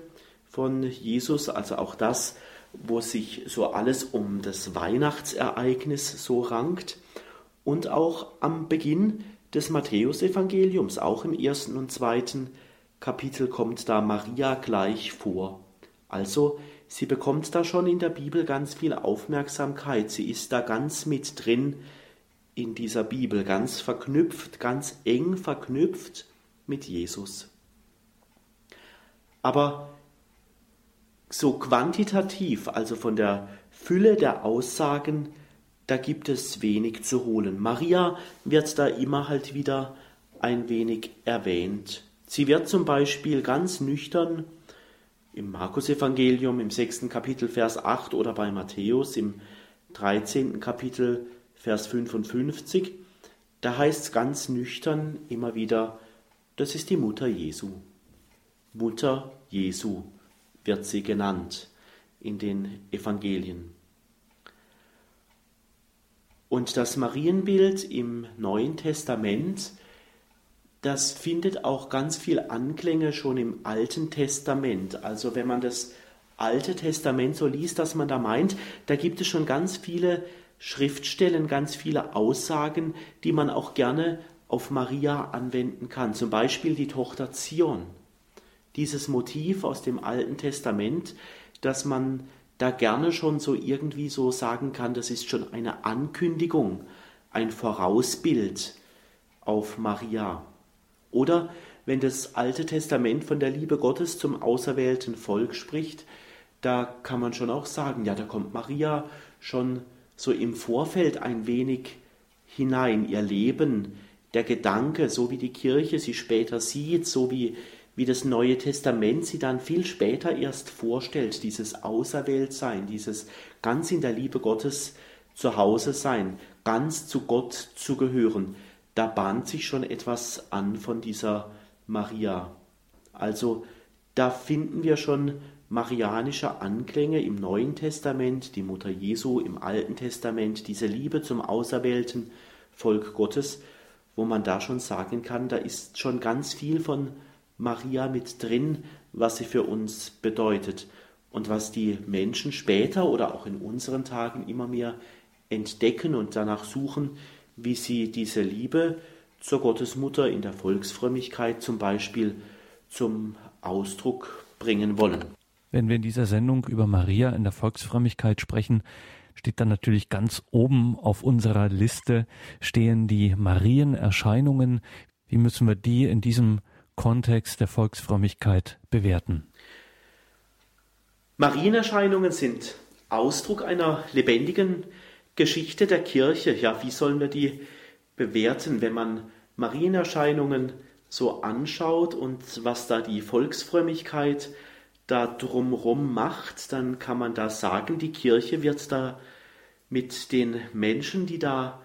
von 0.49 0.83
Jesus, 0.83 1.49
also 1.49 1.77
auch 1.77 1.95
das, 1.95 2.37
wo 2.73 3.01
sich 3.01 3.43
so 3.47 3.73
alles 3.73 4.05
um 4.05 4.43
das 4.43 4.75
Weihnachtsereignis 4.75 6.25
so 6.25 6.41
rankt. 6.41 6.99
Und 7.65 7.89
auch 7.89 8.33
am 8.41 8.69
Beginn 8.69 9.25
des 9.53 9.71
Matthäusevangeliums, 9.71 10.99
auch 10.99 11.25
im 11.25 11.35
ersten 11.35 11.77
und 11.77 11.91
zweiten 11.91 12.51
Kapitel 13.01 13.49
kommt 13.49 13.89
da 13.89 14.01
Maria 14.01 14.55
gleich 14.55 15.13
vor. 15.13 15.61
Also 16.09 16.61
sie 16.89 17.07
bekommt 17.07 17.55
da 17.55 17.65
schon 17.65 17.87
in 17.87 17.99
der 17.99 18.09
Bibel 18.09 18.45
ganz 18.45 18.75
viel 18.75 18.93
Aufmerksamkeit. 18.93 20.11
Sie 20.11 20.31
ist 20.31 20.53
da 20.53 20.61
ganz 20.61 21.07
mit 21.07 21.45
drin 21.45 21.77
in 22.55 22.75
dieser 22.75 23.05
Bibel, 23.05 23.45
ganz 23.45 23.81
verknüpft, 23.81 24.61
ganz 24.61 24.99
eng 25.05 25.37
verknüpft 25.37 26.27
mit 26.67 26.85
Jesus. 26.85 27.49
Aber 29.43 29.91
so 31.29 31.55
quantitativ, 31.55 32.69
also 32.69 32.97
von 32.97 33.17
der 33.17 33.49
Fülle 33.71 34.17
der 34.17 34.45
Aussagen, 34.45 35.29
da 35.87 35.97
gibt 35.97 36.29
es 36.29 36.63
wenig 36.63 37.05
zu 37.05 37.25
holen. 37.25 37.61
Maria 37.61 38.17
wird 38.45 38.79
da 38.79 38.87
immer 38.87 39.29
halt 39.29 39.55
wieder 39.55 39.95
ein 40.41 40.69
wenig 40.69 41.11
erwähnt. 41.25 42.05
Sie 42.27 42.47
wird 42.49 42.69
zum 42.69 42.85
Beispiel 42.85 43.43
ganz 43.43 43.81
nüchtern 43.81 44.45
im 45.37 45.51
Markus-Evangelium 45.51 46.61
im 46.61 46.71
sechsten 46.71 47.11
Kapitel 47.11 47.47
Vers 47.47 47.77
8 47.77 48.15
oder 48.15 48.33
bei 48.33 48.51
Matthäus 48.51 49.19
im 49.19 49.35
13. 49.93 50.61
Kapitel 50.61 51.27
Vers 51.55 51.87
55, 51.89 52.95
da 53.61 53.77
heißt 53.77 54.05
es 54.05 54.13
ganz 54.13 54.49
nüchtern 54.49 55.19
immer 55.29 55.55
wieder, 55.55 55.99
das 56.57 56.75
ist 56.75 56.89
die 56.89 56.97
Mutter 56.97 57.27
Jesu. 57.27 57.69
Mutter 58.73 59.31
Jesu 59.51 60.05
wird 60.65 60.87
sie 60.87 61.03
genannt 61.03 61.69
in 62.19 62.39
den 62.39 62.81
Evangelien. 62.91 63.73
Und 66.49 66.79
das 66.79 66.97
Marienbild 66.97 67.85
im 67.85 68.27
Neuen 68.39 68.79
Testament 68.79 69.73
das 70.83 71.13
findet 71.13 71.65
auch 71.65 71.89
ganz 71.89 72.17
viel 72.17 72.39
Anklänge 72.39 73.13
schon 73.13 73.37
im 73.37 73.61
Alten 73.65 74.11
Testament. 74.11 75.05
Also 75.05 75.35
wenn 75.35 75.47
man 75.47 75.61
das 75.61 75.93
Alte 76.37 76.77
Testament 76.77 77.35
so 77.35 77.47
liest, 77.47 77.79
dass 77.79 77.95
man 77.95 78.09
da 78.09 78.19
meint, 78.19 78.57
da 78.87 78.97
gibt 78.97 79.21
es 79.21 79.27
schon 79.27 79.47
ganz 79.47 79.77
viele 79.77 80.25
Schriftstellen, 80.59 81.49
ganz 81.49 81.75
viele 81.75 82.15
Aussagen, 82.15 82.95
die 83.25 83.33
man 83.33 83.51
auch 83.51 83.75
gerne 83.75 84.19
auf 84.49 84.71
Maria 84.71 85.31
anwenden 85.31 85.89
kann. 85.89 86.15
Zum 86.15 86.31
Beispiel 86.31 86.75
die 86.75 86.89
Tochter 86.89 87.33
Zion. 87.33 87.83
Dieses 88.77 89.09
Motiv 89.09 89.65
aus 89.65 89.83
dem 89.83 90.03
Alten 90.03 90.37
Testament, 90.37 91.15
dass 91.63 91.85
man 91.85 92.29
da 92.59 92.71
gerne 92.71 93.13
schon 93.13 93.41
so 93.41 93.55
irgendwie 93.55 94.09
so 94.09 94.31
sagen 94.31 94.73
kann, 94.73 94.95
das 94.95 95.11
ist 95.11 95.29
schon 95.29 95.53
eine 95.53 95.85
Ankündigung, 95.85 96.83
ein 97.31 97.51
Vorausbild 97.51 98.75
auf 99.41 99.79
Maria. 99.79 100.43
Oder 101.11 101.51
wenn 101.87 102.01
das 102.01 102.35
Alte 102.35 102.67
Testament 102.67 103.25
von 103.25 103.39
der 103.41 103.51
Liebe 103.51 103.79
Gottes 103.79 104.19
zum 104.19 104.43
auserwählten 104.43 105.15
Volk 105.15 105.55
spricht, 105.55 106.05
da 106.61 106.97
kann 107.03 107.21
man 107.21 107.33
schon 107.33 107.49
auch 107.49 107.67
sagen, 107.67 108.05
ja, 108.05 108.15
da 108.15 108.25
kommt 108.25 108.53
Maria 108.53 109.09
schon 109.39 109.83
so 110.17 110.33
im 110.33 110.55
Vorfeld 110.55 111.19
ein 111.19 111.47
wenig 111.47 111.97
hinein, 112.47 113.09
ihr 113.09 113.23
Leben, 113.23 113.99
der 114.35 114.43
Gedanke, 114.43 115.09
so 115.09 115.31
wie 115.31 115.39
die 115.39 115.53
Kirche 115.53 115.99
sie 115.99 116.15
später 116.15 116.61
sieht, 116.61 117.07
so 117.07 117.31
wie, 117.31 117.57
wie 117.95 118.05
das 118.05 118.25
Neue 118.25 118.59
Testament 118.59 119.25
sie 119.25 119.39
dann 119.39 119.61
viel 119.61 119.85
später 119.85 120.37
erst 120.37 120.69
vorstellt, 120.69 121.43
dieses 121.43 121.85
Auserwähltsein, 121.85 122.87
dieses 122.87 123.29
ganz 123.63 123.93
in 123.93 124.01
der 124.01 124.13
Liebe 124.13 124.41
Gottes 124.41 124.95
zu 125.35 125.57
Hause 125.57 125.93
sein, 125.93 126.39
ganz 126.65 127.07
zu 127.07 127.23
Gott 127.23 127.53
zu 127.77 127.97
gehören 127.97 128.57
da 128.97 129.07
bahnt 129.07 129.47
sich 129.47 129.67
schon 129.67 129.85
etwas 129.85 130.51
an 130.51 130.77
von 130.77 131.01
dieser 131.01 131.51
Maria. 131.87 132.57
Also 133.13 133.65
da 134.15 134.31
finden 134.31 134.83
wir 134.83 134.97
schon 134.97 135.35
marianische 135.69 136.63
Anklänge 136.63 137.21
im 137.21 137.35
Neuen 137.35 137.75
Testament, 137.75 138.57
die 138.57 138.63
Mutter 138.63 138.89
Jesu 138.89 139.39
im 139.39 139.59
Alten 139.63 139.97
Testament, 139.97 140.67
diese 140.67 140.87
Liebe 140.87 141.21
zum 141.21 141.43
auserwählten 141.43 142.31
Volk 142.73 143.13
Gottes, 143.13 143.61
wo 144.15 144.25
man 144.25 144.45
da 144.45 144.63
schon 144.63 144.81
sagen 144.81 145.21
kann, 145.21 145.49
da 145.49 145.57
ist 145.57 145.99
schon 145.99 146.19
ganz 146.19 146.55
viel 146.55 146.81
von 146.81 147.13
Maria 147.59 148.09
mit 148.09 148.43
drin, 148.43 148.85
was 149.13 149.37
sie 149.37 149.45
für 149.45 149.65
uns 149.65 150.09
bedeutet 150.09 150.87
und 151.31 151.51
was 151.51 151.71
die 151.71 151.99
Menschen 152.07 152.51
später 152.51 153.07
oder 153.07 153.35
auch 153.35 153.45
in 153.45 153.57
unseren 153.57 154.07
Tagen 154.07 154.49
immer 154.49 154.67
mehr 154.67 154.95
entdecken 155.51 156.15
und 156.15 156.35
danach 156.35 156.65
suchen, 156.65 157.19
wie 157.57 157.75
sie 157.75 158.11
diese 158.11 158.43
Liebe 158.43 158.99
zur 159.41 159.61
Gottesmutter 159.61 160.29
in 160.29 160.43
der 160.43 160.53
Volksfrömmigkeit 160.53 161.63
zum 161.63 161.79
Beispiel 161.79 162.37
zum 162.89 163.37
Ausdruck 163.61 164.45
bringen 164.59 164.99
wollen. 164.99 165.25
Wenn 165.71 165.89
wir 165.89 165.97
in 165.97 166.03
dieser 166.03 166.27
Sendung 166.27 166.67
über 166.67 166.87
Maria 166.87 167.31
in 167.31 167.43
der 167.43 167.53
Volksfrömmigkeit 167.53 168.41
sprechen, 168.41 168.83
steht 169.35 169.61
dann 169.61 169.69
natürlich 169.69 170.09
ganz 170.09 170.43
oben 170.51 170.99
auf 170.99 171.23
unserer 171.23 171.69
Liste 171.69 172.27
stehen 172.61 173.07
die 173.07 173.35
Marienerscheinungen. 173.37 174.81
Wie 175.29 175.37
müssen 175.37 175.67
wir 175.69 175.75
die 175.75 176.05
in 176.05 176.21
diesem 176.21 176.61
Kontext 176.95 177.61
der 177.61 177.69
Volksfrömmigkeit 177.69 178.79
bewerten? 178.91 179.49
Marienerscheinungen 181.37 182.33
sind 182.33 182.77
Ausdruck 183.11 183.63
einer 183.63 184.05
lebendigen 184.13 184.85
Geschichte 185.37 185.87
der 185.87 186.03
Kirche. 186.03 186.53
Ja, 186.53 186.83
wie 186.83 186.91
sollen 186.91 187.21
wir 187.21 187.29
die 187.29 187.61
bewerten, 188.17 188.81
wenn 188.81 188.93
man 188.93 189.31
Marienerscheinungen 189.57 190.73
so 191.09 191.43
anschaut 191.43 192.15
und 192.15 192.65
was 192.65 192.89
da 192.89 193.01
die 193.01 193.21
Volksfrömmigkeit 193.21 194.51
da 195.07 195.27
drumrum 195.27 196.13
macht, 196.13 196.73
dann 196.73 196.99
kann 196.99 197.19
man 197.19 197.35
da 197.35 197.49
sagen, 197.49 197.99
die 197.99 198.13
Kirche 198.13 198.63
wird 198.63 198.91
da 198.91 199.21
mit 199.89 200.33
den 200.33 200.61
Menschen, 200.73 201.27
die 201.27 201.39
da 201.39 201.81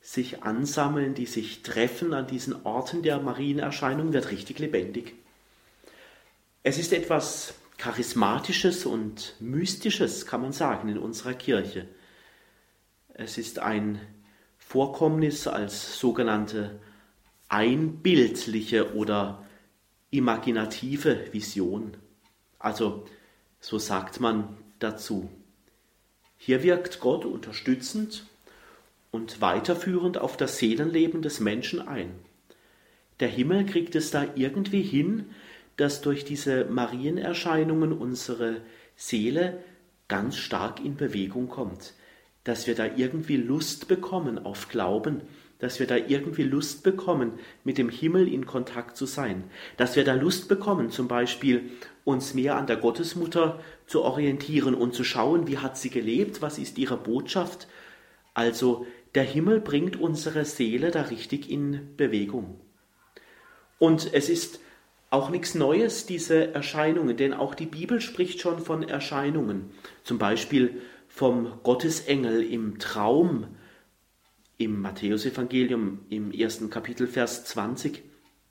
sich 0.00 0.42
ansammeln, 0.42 1.14
die 1.14 1.26
sich 1.26 1.62
treffen 1.62 2.14
an 2.14 2.26
diesen 2.26 2.64
Orten 2.64 3.02
der 3.02 3.18
Marienerscheinung, 3.20 4.12
wird 4.12 4.30
richtig 4.30 4.58
lebendig. 4.60 5.14
Es 6.62 6.78
ist 6.78 6.92
etwas 6.92 7.54
Charismatisches 7.76 8.86
und 8.86 9.34
Mystisches, 9.40 10.26
kann 10.26 10.42
man 10.42 10.52
sagen, 10.52 10.88
in 10.88 10.98
unserer 10.98 11.34
Kirche. 11.34 11.88
Es 13.14 13.38
ist 13.38 13.58
ein 13.58 14.00
Vorkommnis 14.58 15.46
als 15.46 15.98
sogenannte 15.98 16.80
einbildliche 17.48 18.94
oder 18.94 19.44
imaginative 20.10 21.32
Vision. 21.32 21.96
Also 22.58 23.04
so 23.60 23.78
sagt 23.78 24.20
man 24.20 24.56
dazu. 24.78 25.28
Hier 26.36 26.62
wirkt 26.62 27.00
Gott 27.00 27.24
unterstützend 27.24 28.24
und 29.10 29.40
weiterführend 29.40 30.18
auf 30.18 30.36
das 30.36 30.58
Seelenleben 30.58 31.20
des 31.20 31.40
Menschen 31.40 31.86
ein. 31.86 32.14
Der 33.18 33.28
Himmel 33.28 33.66
kriegt 33.66 33.94
es 33.94 34.10
da 34.10 34.26
irgendwie 34.34 34.82
hin, 34.82 35.26
dass 35.76 36.00
durch 36.00 36.24
diese 36.24 36.64
Marienerscheinungen 36.64 37.92
unsere 37.92 38.62
Seele 38.96 39.62
ganz 40.08 40.36
stark 40.36 40.84
in 40.84 40.96
Bewegung 40.96 41.48
kommt, 41.48 41.94
dass 42.44 42.66
wir 42.66 42.74
da 42.74 42.86
irgendwie 42.96 43.36
Lust 43.36 43.88
bekommen 43.88 44.44
auf 44.44 44.68
Glauben, 44.68 45.22
dass 45.58 45.78
wir 45.78 45.86
da 45.86 45.96
irgendwie 45.96 46.42
Lust 46.42 46.82
bekommen, 46.82 47.32
mit 47.64 47.78
dem 47.78 47.90
Himmel 47.90 48.32
in 48.32 48.46
Kontakt 48.46 48.96
zu 48.96 49.06
sein, 49.06 49.44
dass 49.76 49.94
wir 49.94 50.04
da 50.04 50.14
Lust 50.14 50.48
bekommen, 50.48 50.90
zum 50.90 51.06
Beispiel 51.06 51.70
uns 52.04 52.34
mehr 52.34 52.56
an 52.56 52.66
der 52.66 52.76
Gottesmutter 52.76 53.60
zu 53.86 54.02
orientieren 54.02 54.74
und 54.74 54.94
zu 54.94 55.04
schauen, 55.04 55.46
wie 55.46 55.58
hat 55.58 55.76
sie 55.76 55.90
gelebt, 55.90 56.40
was 56.40 56.58
ist 56.58 56.78
ihre 56.78 56.96
Botschaft. 56.96 57.68
Also 58.32 58.86
der 59.14 59.24
Himmel 59.24 59.60
bringt 59.60 60.00
unsere 60.00 60.44
Seele 60.44 60.90
da 60.90 61.02
richtig 61.02 61.50
in 61.50 61.94
Bewegung. 61.96 62.58
Und 63.78 64.12
es 64.14 64.28
ist 64.28 64.60
auch 65.10 65.30
nichts 65.30 65.54
Neues, 65.54 66.06
diese 66.06 66.54
Erscheinungen, 66.54 67.16
denn 67.16 67.34
auch 67.34 67.54
die 67.54 67.66
Bibel 67.66 68.00
spricht 68.00 68.40
schon 68.40 68.60
von 68.60 68.88
Erscheinungen, 68.88 69.70
zum 70.04 70.18
Beispiel 70.18 70.80
vom 71.10 71.62
Gottesengel 71.64 72.42
im 72.42 72.78
Traum, 72.78 73.48
im 74.56 74.80
Matthäusevangelium 74.80 76.06
im 76.08 76.32
ersten 76.32 76.70
Kapitel 76.70 77.06
Vers 77.06 77.44
20 77.44 78.02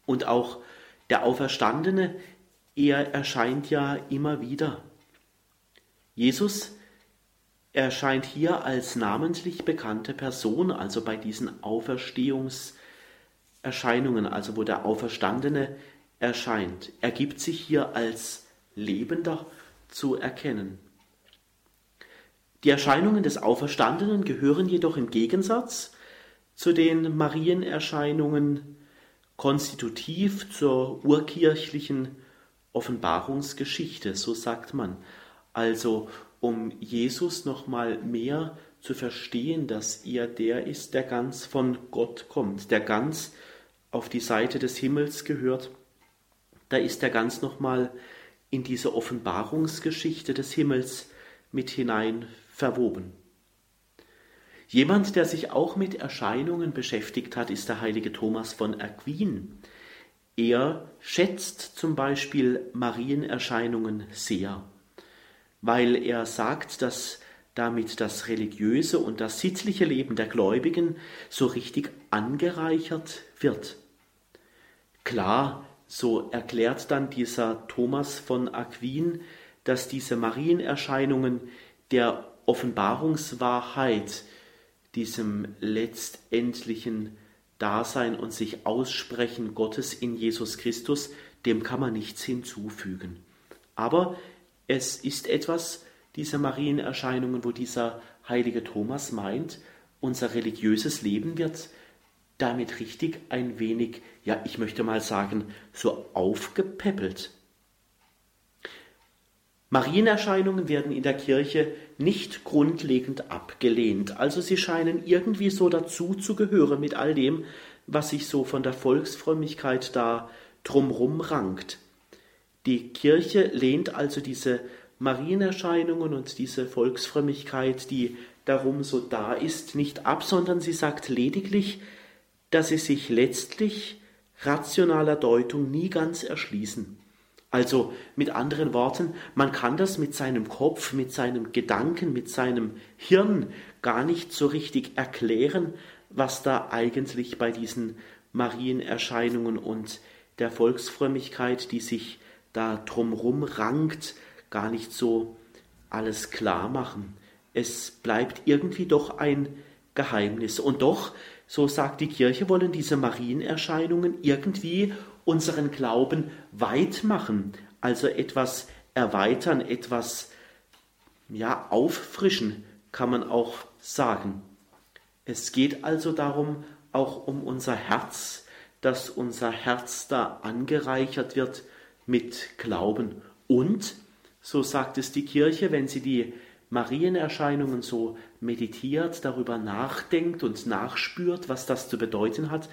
und 0.06 0.28
auch 0.28 0.60
der 1.10 1.24
Auferstandene, 1.24 2.14
er 2.76 3.12
erscheint 3.14 3.70
ja 3.70 3.96
immer 4.10 4.42
wieder. 4.42 4.84
Jesus 6.16 6.72
erscheint 7.72 8.26
hier 8.26 8.66
als 8.66 8.96
namentlich 8.96 9.66
bekannte 9.66 10.14
Person, 10.14 10.72
also 10.72 11.04
bei 11.04 11.16
diesen 11.16 11.64
Auferstehungserscheinungen, 11.64 14.28
also 14.28 14.58
wo 14.58 14.64
der 14.64 14.86
Auferstandene 14.86 15.76
erscheint. 16.20 16.92
Er 17.00 17.12
gibt 17.12 17.40
sich 17.40 17.62
hier 17.62 17.96
als 17.96 18.48
Lebender 18.76 19.46
zu 19.88 20.16
erkennen. 20.16 20.80
Die 22.64 22.70
Erscheinungen 22.70 23.24
des 23.24 23.38
Auferstandenen 23.38 24.26
gehören 24.26 24.68
jedoch 24.68 24.98
im 24.98 25.12
Gegensatz 25.12 25.92
zu 26.56 26.74
den 26.74 27.16
Marienerscheinungen 27.16 28.76
konstitutiv 29.38 30.52
zur 30.52 31.06
urkirchlichen 31.06 32.18
Offenbarungsgeschichte, 32.74 34.16
so 34.16 34.34
sagt 34.34 34.74
man. 34.74 34.98
Also 35.54 36.10
um 36.42 36.74
Jesus 36.82 37.46
nochmal 37.46 37.98
mehr 38.00 38.58
zu 38.82 38.94
verstehen, 38.94 39.68
dass 39.68 40.06
er 40.06 40.28
der 40.28 40.68
ist, 40.68 40.94
der 40.94 41.04
ganz 41.04 41.46
von 41.46 41.78
Gott 41.92 42.28
kommt, 42.28 42.72
der 42.72 42.82
ganz 42.82 43.34
auf 43.92 44.10
die 44.10 44.20
Seite 44.20 44.60
des 44.60 44.76
Himmels 44.78 45.24
gehört, 45.24 45.72
da 46.68 46.76
ist 46.76 47.02
er 47.04 47.10
ganz 47.10 47.42
nochmal 47.42 47.92
in 48.50 48.64
diese 48.64 48.94
Offenbarungsgeschichte 48.94 50.34
des 50.34 50.52
Himmels 50.52 51.10
mit 51.52 51.70
hinein 51.70 52.28
verwoben. 52.60 53.14
Jemand, 54.68 55.16
der 55.16 55.26
sich 55.26 55.50
auch 55.52 55.76
mit 55.76 55.96
Erscheinungen 55.96 56.74
beschäftigt 56.74 57.36
hat, 57.36 57.50
ist 57.50 57.70
der 57.70 57.82
heilige 57.82 58.12
Thomas 58.12 58.54
von 58.54 58.80
Aquin. 58.80 59.58
Er 60.38 60.92
schätzt 61.00 61.60
zum 61.78 61.96
Beispiel 61.96 62.70
Marienerscheinungen 62.74 64.04
sehr, 64.12 64.64
weil 65.62 65.96
er 65.96 66.28
sagt, 66.28 66.84
dass 66.84 67.20
damit 67.56 68.00
das 68.00 68.28
religiöse 68.28 69.00
und 69.00 69.20
das 69.22 69.40
sittliche 69.40 69.86
Leben 69.86 70.16
der 70.16 70.28
Gläubigen 70.28 70.98
so 71.30 71.48
richtig 71.48 71.90
angereichert 72.12 73.24
wird. 73.40 73.76
Klar, 75.04 75.66
so 75.88 76.30
erklärt 76.30 76.92
dann 76.92 77.10
dieser 77.10 77.68
Thomas 77.68 78.20
von 78.20 78.54
Aquin, 78.54 79.22
dass 79.64 79.88
diese 79.88 80.16
Marienerscheinungen 80.16 81.42
der 81.92 82.32
Offenbarungswahrheit 82.50 84.24
diesem 84.96 85.50
letztendlichen 85.60 87.16
Dasein 87.60 88.16
und 88.16 88.34
sich 88.34 88.66
Aussprechen 88.66 89.54
Gottes 89.54 89.94
in 89.94 90.16
Jesus 90.16 90.58
Christus, 90.58 91.12
dem 91.46 91.62
kann 91.62 91.80
man 91.80 91.94
nichts 91.94 92.24
hinzufügen. 92.24 93.24
Aber 93.76 94.18
es 94.68 94.96
ist 94.98 95.28
etwas, 95.28 95.86
diese 96.16 96.40
Marienerscheinungen, 96.40 97.44
wo 97.44 97.52
dieser 97.52 98.02
heilige 98.28 98.64
Thomas 98.64 99.12
meint, 99.12 99.60
unser 100.00 100.34
religiöses 100.34 101.04
Leben 101.04 101.38
wird 101.38 101.70
damit 102.40 102.80
richtig 102.80 103.20
ein 103.30 103.60
wenig, 103.60 104.02
ja, 104.24 104.42
ich 104.44 104.58
möchte 104.58 104.82
mal 104.84 105.02
sagen, 105.02 105.54
so 105.72 106.10
aufgepäppelt. 106.16 107.32
Marienerscheinungen 109.70 110.68
werden 110.68 110.92
in 110.92 111.04
der 111.04 111.16
Kirche 111.16 111.76
nicht 112.00 112.46
grundlegend 112.46 113.30
abgelehnt, 113.30 114.18
also 114.18 114.42
sie 114.42 114.58
scheinen 114.58 115.06
irgendwie 115.06 115.50
so 115.50 115.70
dazu 115.70 116.16
zu 116.16 116.36
gehören 116.36 116.80
mit 116.80 116.96
all 116.96 117.14
dem, 117.14 117.44
was 117.88 118.10
sich 118.10 118.28
so 118.28 118.46
von 118.46 118.64
der 118.64 118.74
Volksfrömmigkeit 118.74 119.96
da 119.96 120.30
drumrum 120.64 121.20
rankt. 121.22 121.78
Die 122.66 122.90
Kirche 122.90 123.52
lehnt 123.54 123.96
also 123.96 124.22
diese 124.22 124.62
Marienerscheinungen 125.00 126.14
und 126.14 126.38
diese 126.38 126.66
Volksfrömmigkeit, 126.66 127.92
die 127.92 128.18
darum 128.46 128.84
so 128.84 129.00
da 129.00 129.34
ist, 129.34 129.76
nicht 129.76 130.06
ab, 130.06 130.24
sondern 130.24 130.62
sie 130.62 130.74
sagt 130.74 131.10
lediglich, 131.10 131.82
dass 132.50 132.70
sie 132.70 132.78
sich 132.78 133.10
letztlich 133.10 134.00
rationaler 134.42 135.16
Deutung 135.16 135.70
nie 135.70 135.90
ganz 135.90 136.24
erschließen. 136.24 136.98
Also 137.52 137.94
mit 138.16 138.30
anderen 138.30 138.74
Worten, 138.74 139.16
man 139.34 139.52
kann 139.52 139.76
das 139.76 139.98
mit 139.98 140.14
seinem 140.14 140.48
Kopf, 140.48 140.94
mit 140.94 141.12
seinem 141.12 141.52
Gedanken, 141.52 142.14
mit 142.14 142.30
seinem 142.30 142.76
Hirn 142.96 143.48
gar 143.82 144.04
nicht 144.04 144.32
so 144.32 144.46
richtig 144.46 144.98
erklären, 144.98 145.74
was 146.12 146.44
da 146.44 146.70
eigentlich 146.70 147.38
bei 147.40 147.52
diesen 147.52 147.96
Marienerscheinungen 148.34 149.58
und 149.58 150.00
der 150.38 150.52
Volksfrömmigkeit, 150.52 151.72
die 151.72 151.80
sich 151.80 152.20
da 152.54 152.78
drumrum 152.78 153.44
rankt, 153.44 154.16
gar 154.50 154.70
nicht 154.70 154.92
so 154.92 155.36
alles 155.90 156.30
klar 156.30 156.70
machen. 156.70 157.16
Es 157.54 157.92
bleibt 157.92 158.44
irgendwie 158.46 158.86
doch 158.86 159.18
ein 159.18 159.50
Geheimnis. 159.96 160.60
Und 160.60 160.82
doch, 160.82 161.14
so 161.48 161.68
sagt 161.68 162.02
die 162.02 162.08
Kirche, 162.08 162.48
wollen 162.48 162.72
diese 162.72 162.96
Marienerscheinungen 162.96 164.16
irgendwie 164.22 164.94
unseren 165.30 165.70
Glauben 165.70 166.32
weit 166.52 167.04
machen, 167.04 167.54
also 167.82 168.08
etwas 168.08 168.68
erweitern, 168.96 169.62
etwas 169.62 170.32
ja, 171.30 171.68
auffrischen, 171.70 172.66
kann 172.92 173.12
man 173.12 173.30
auch 173.30 173.54
sagen. 173.80 174.42
Es 175.26 175.52
geht 175.52 175.84
also 175.84 176.14
darum, 176.14 176.64
auch 176.92 177.28
um 177.28 177.44
unser 177.44 177.76
Herz, 177.76 178.48
dass 178.82 179.12
unser 179.12 179.52
Herz 179.52 180.08
da 180.08 180.40
angereichert 180.42 181.36
wird 181.36 181.62
mit 182.08 182.58
Glauben. 182.58 183.22
Und, 183.46 183.94
so 184.42 184.64
sagt 184.64 184.98
es 184.98 185.12
die 185.12 185.26
Kirche, 185.26 185.72
wenn 185.72 185.88
sie 185.88 186.02
die 186.02 186.34
Marienerscheinungen 186.72 187.84
so 187.84 188.18
meditiert, 188.40 189.24
darüber 189.24 189.60
nachdenkt 189.60 190.42
und 190.42 190.66
nachspürt, 190.66 191.50
was 191.50 191.68
das 191.68 191.88
zu 191.88 192.00
bedeuten 192.00 192.50
hat, 192.50 192.68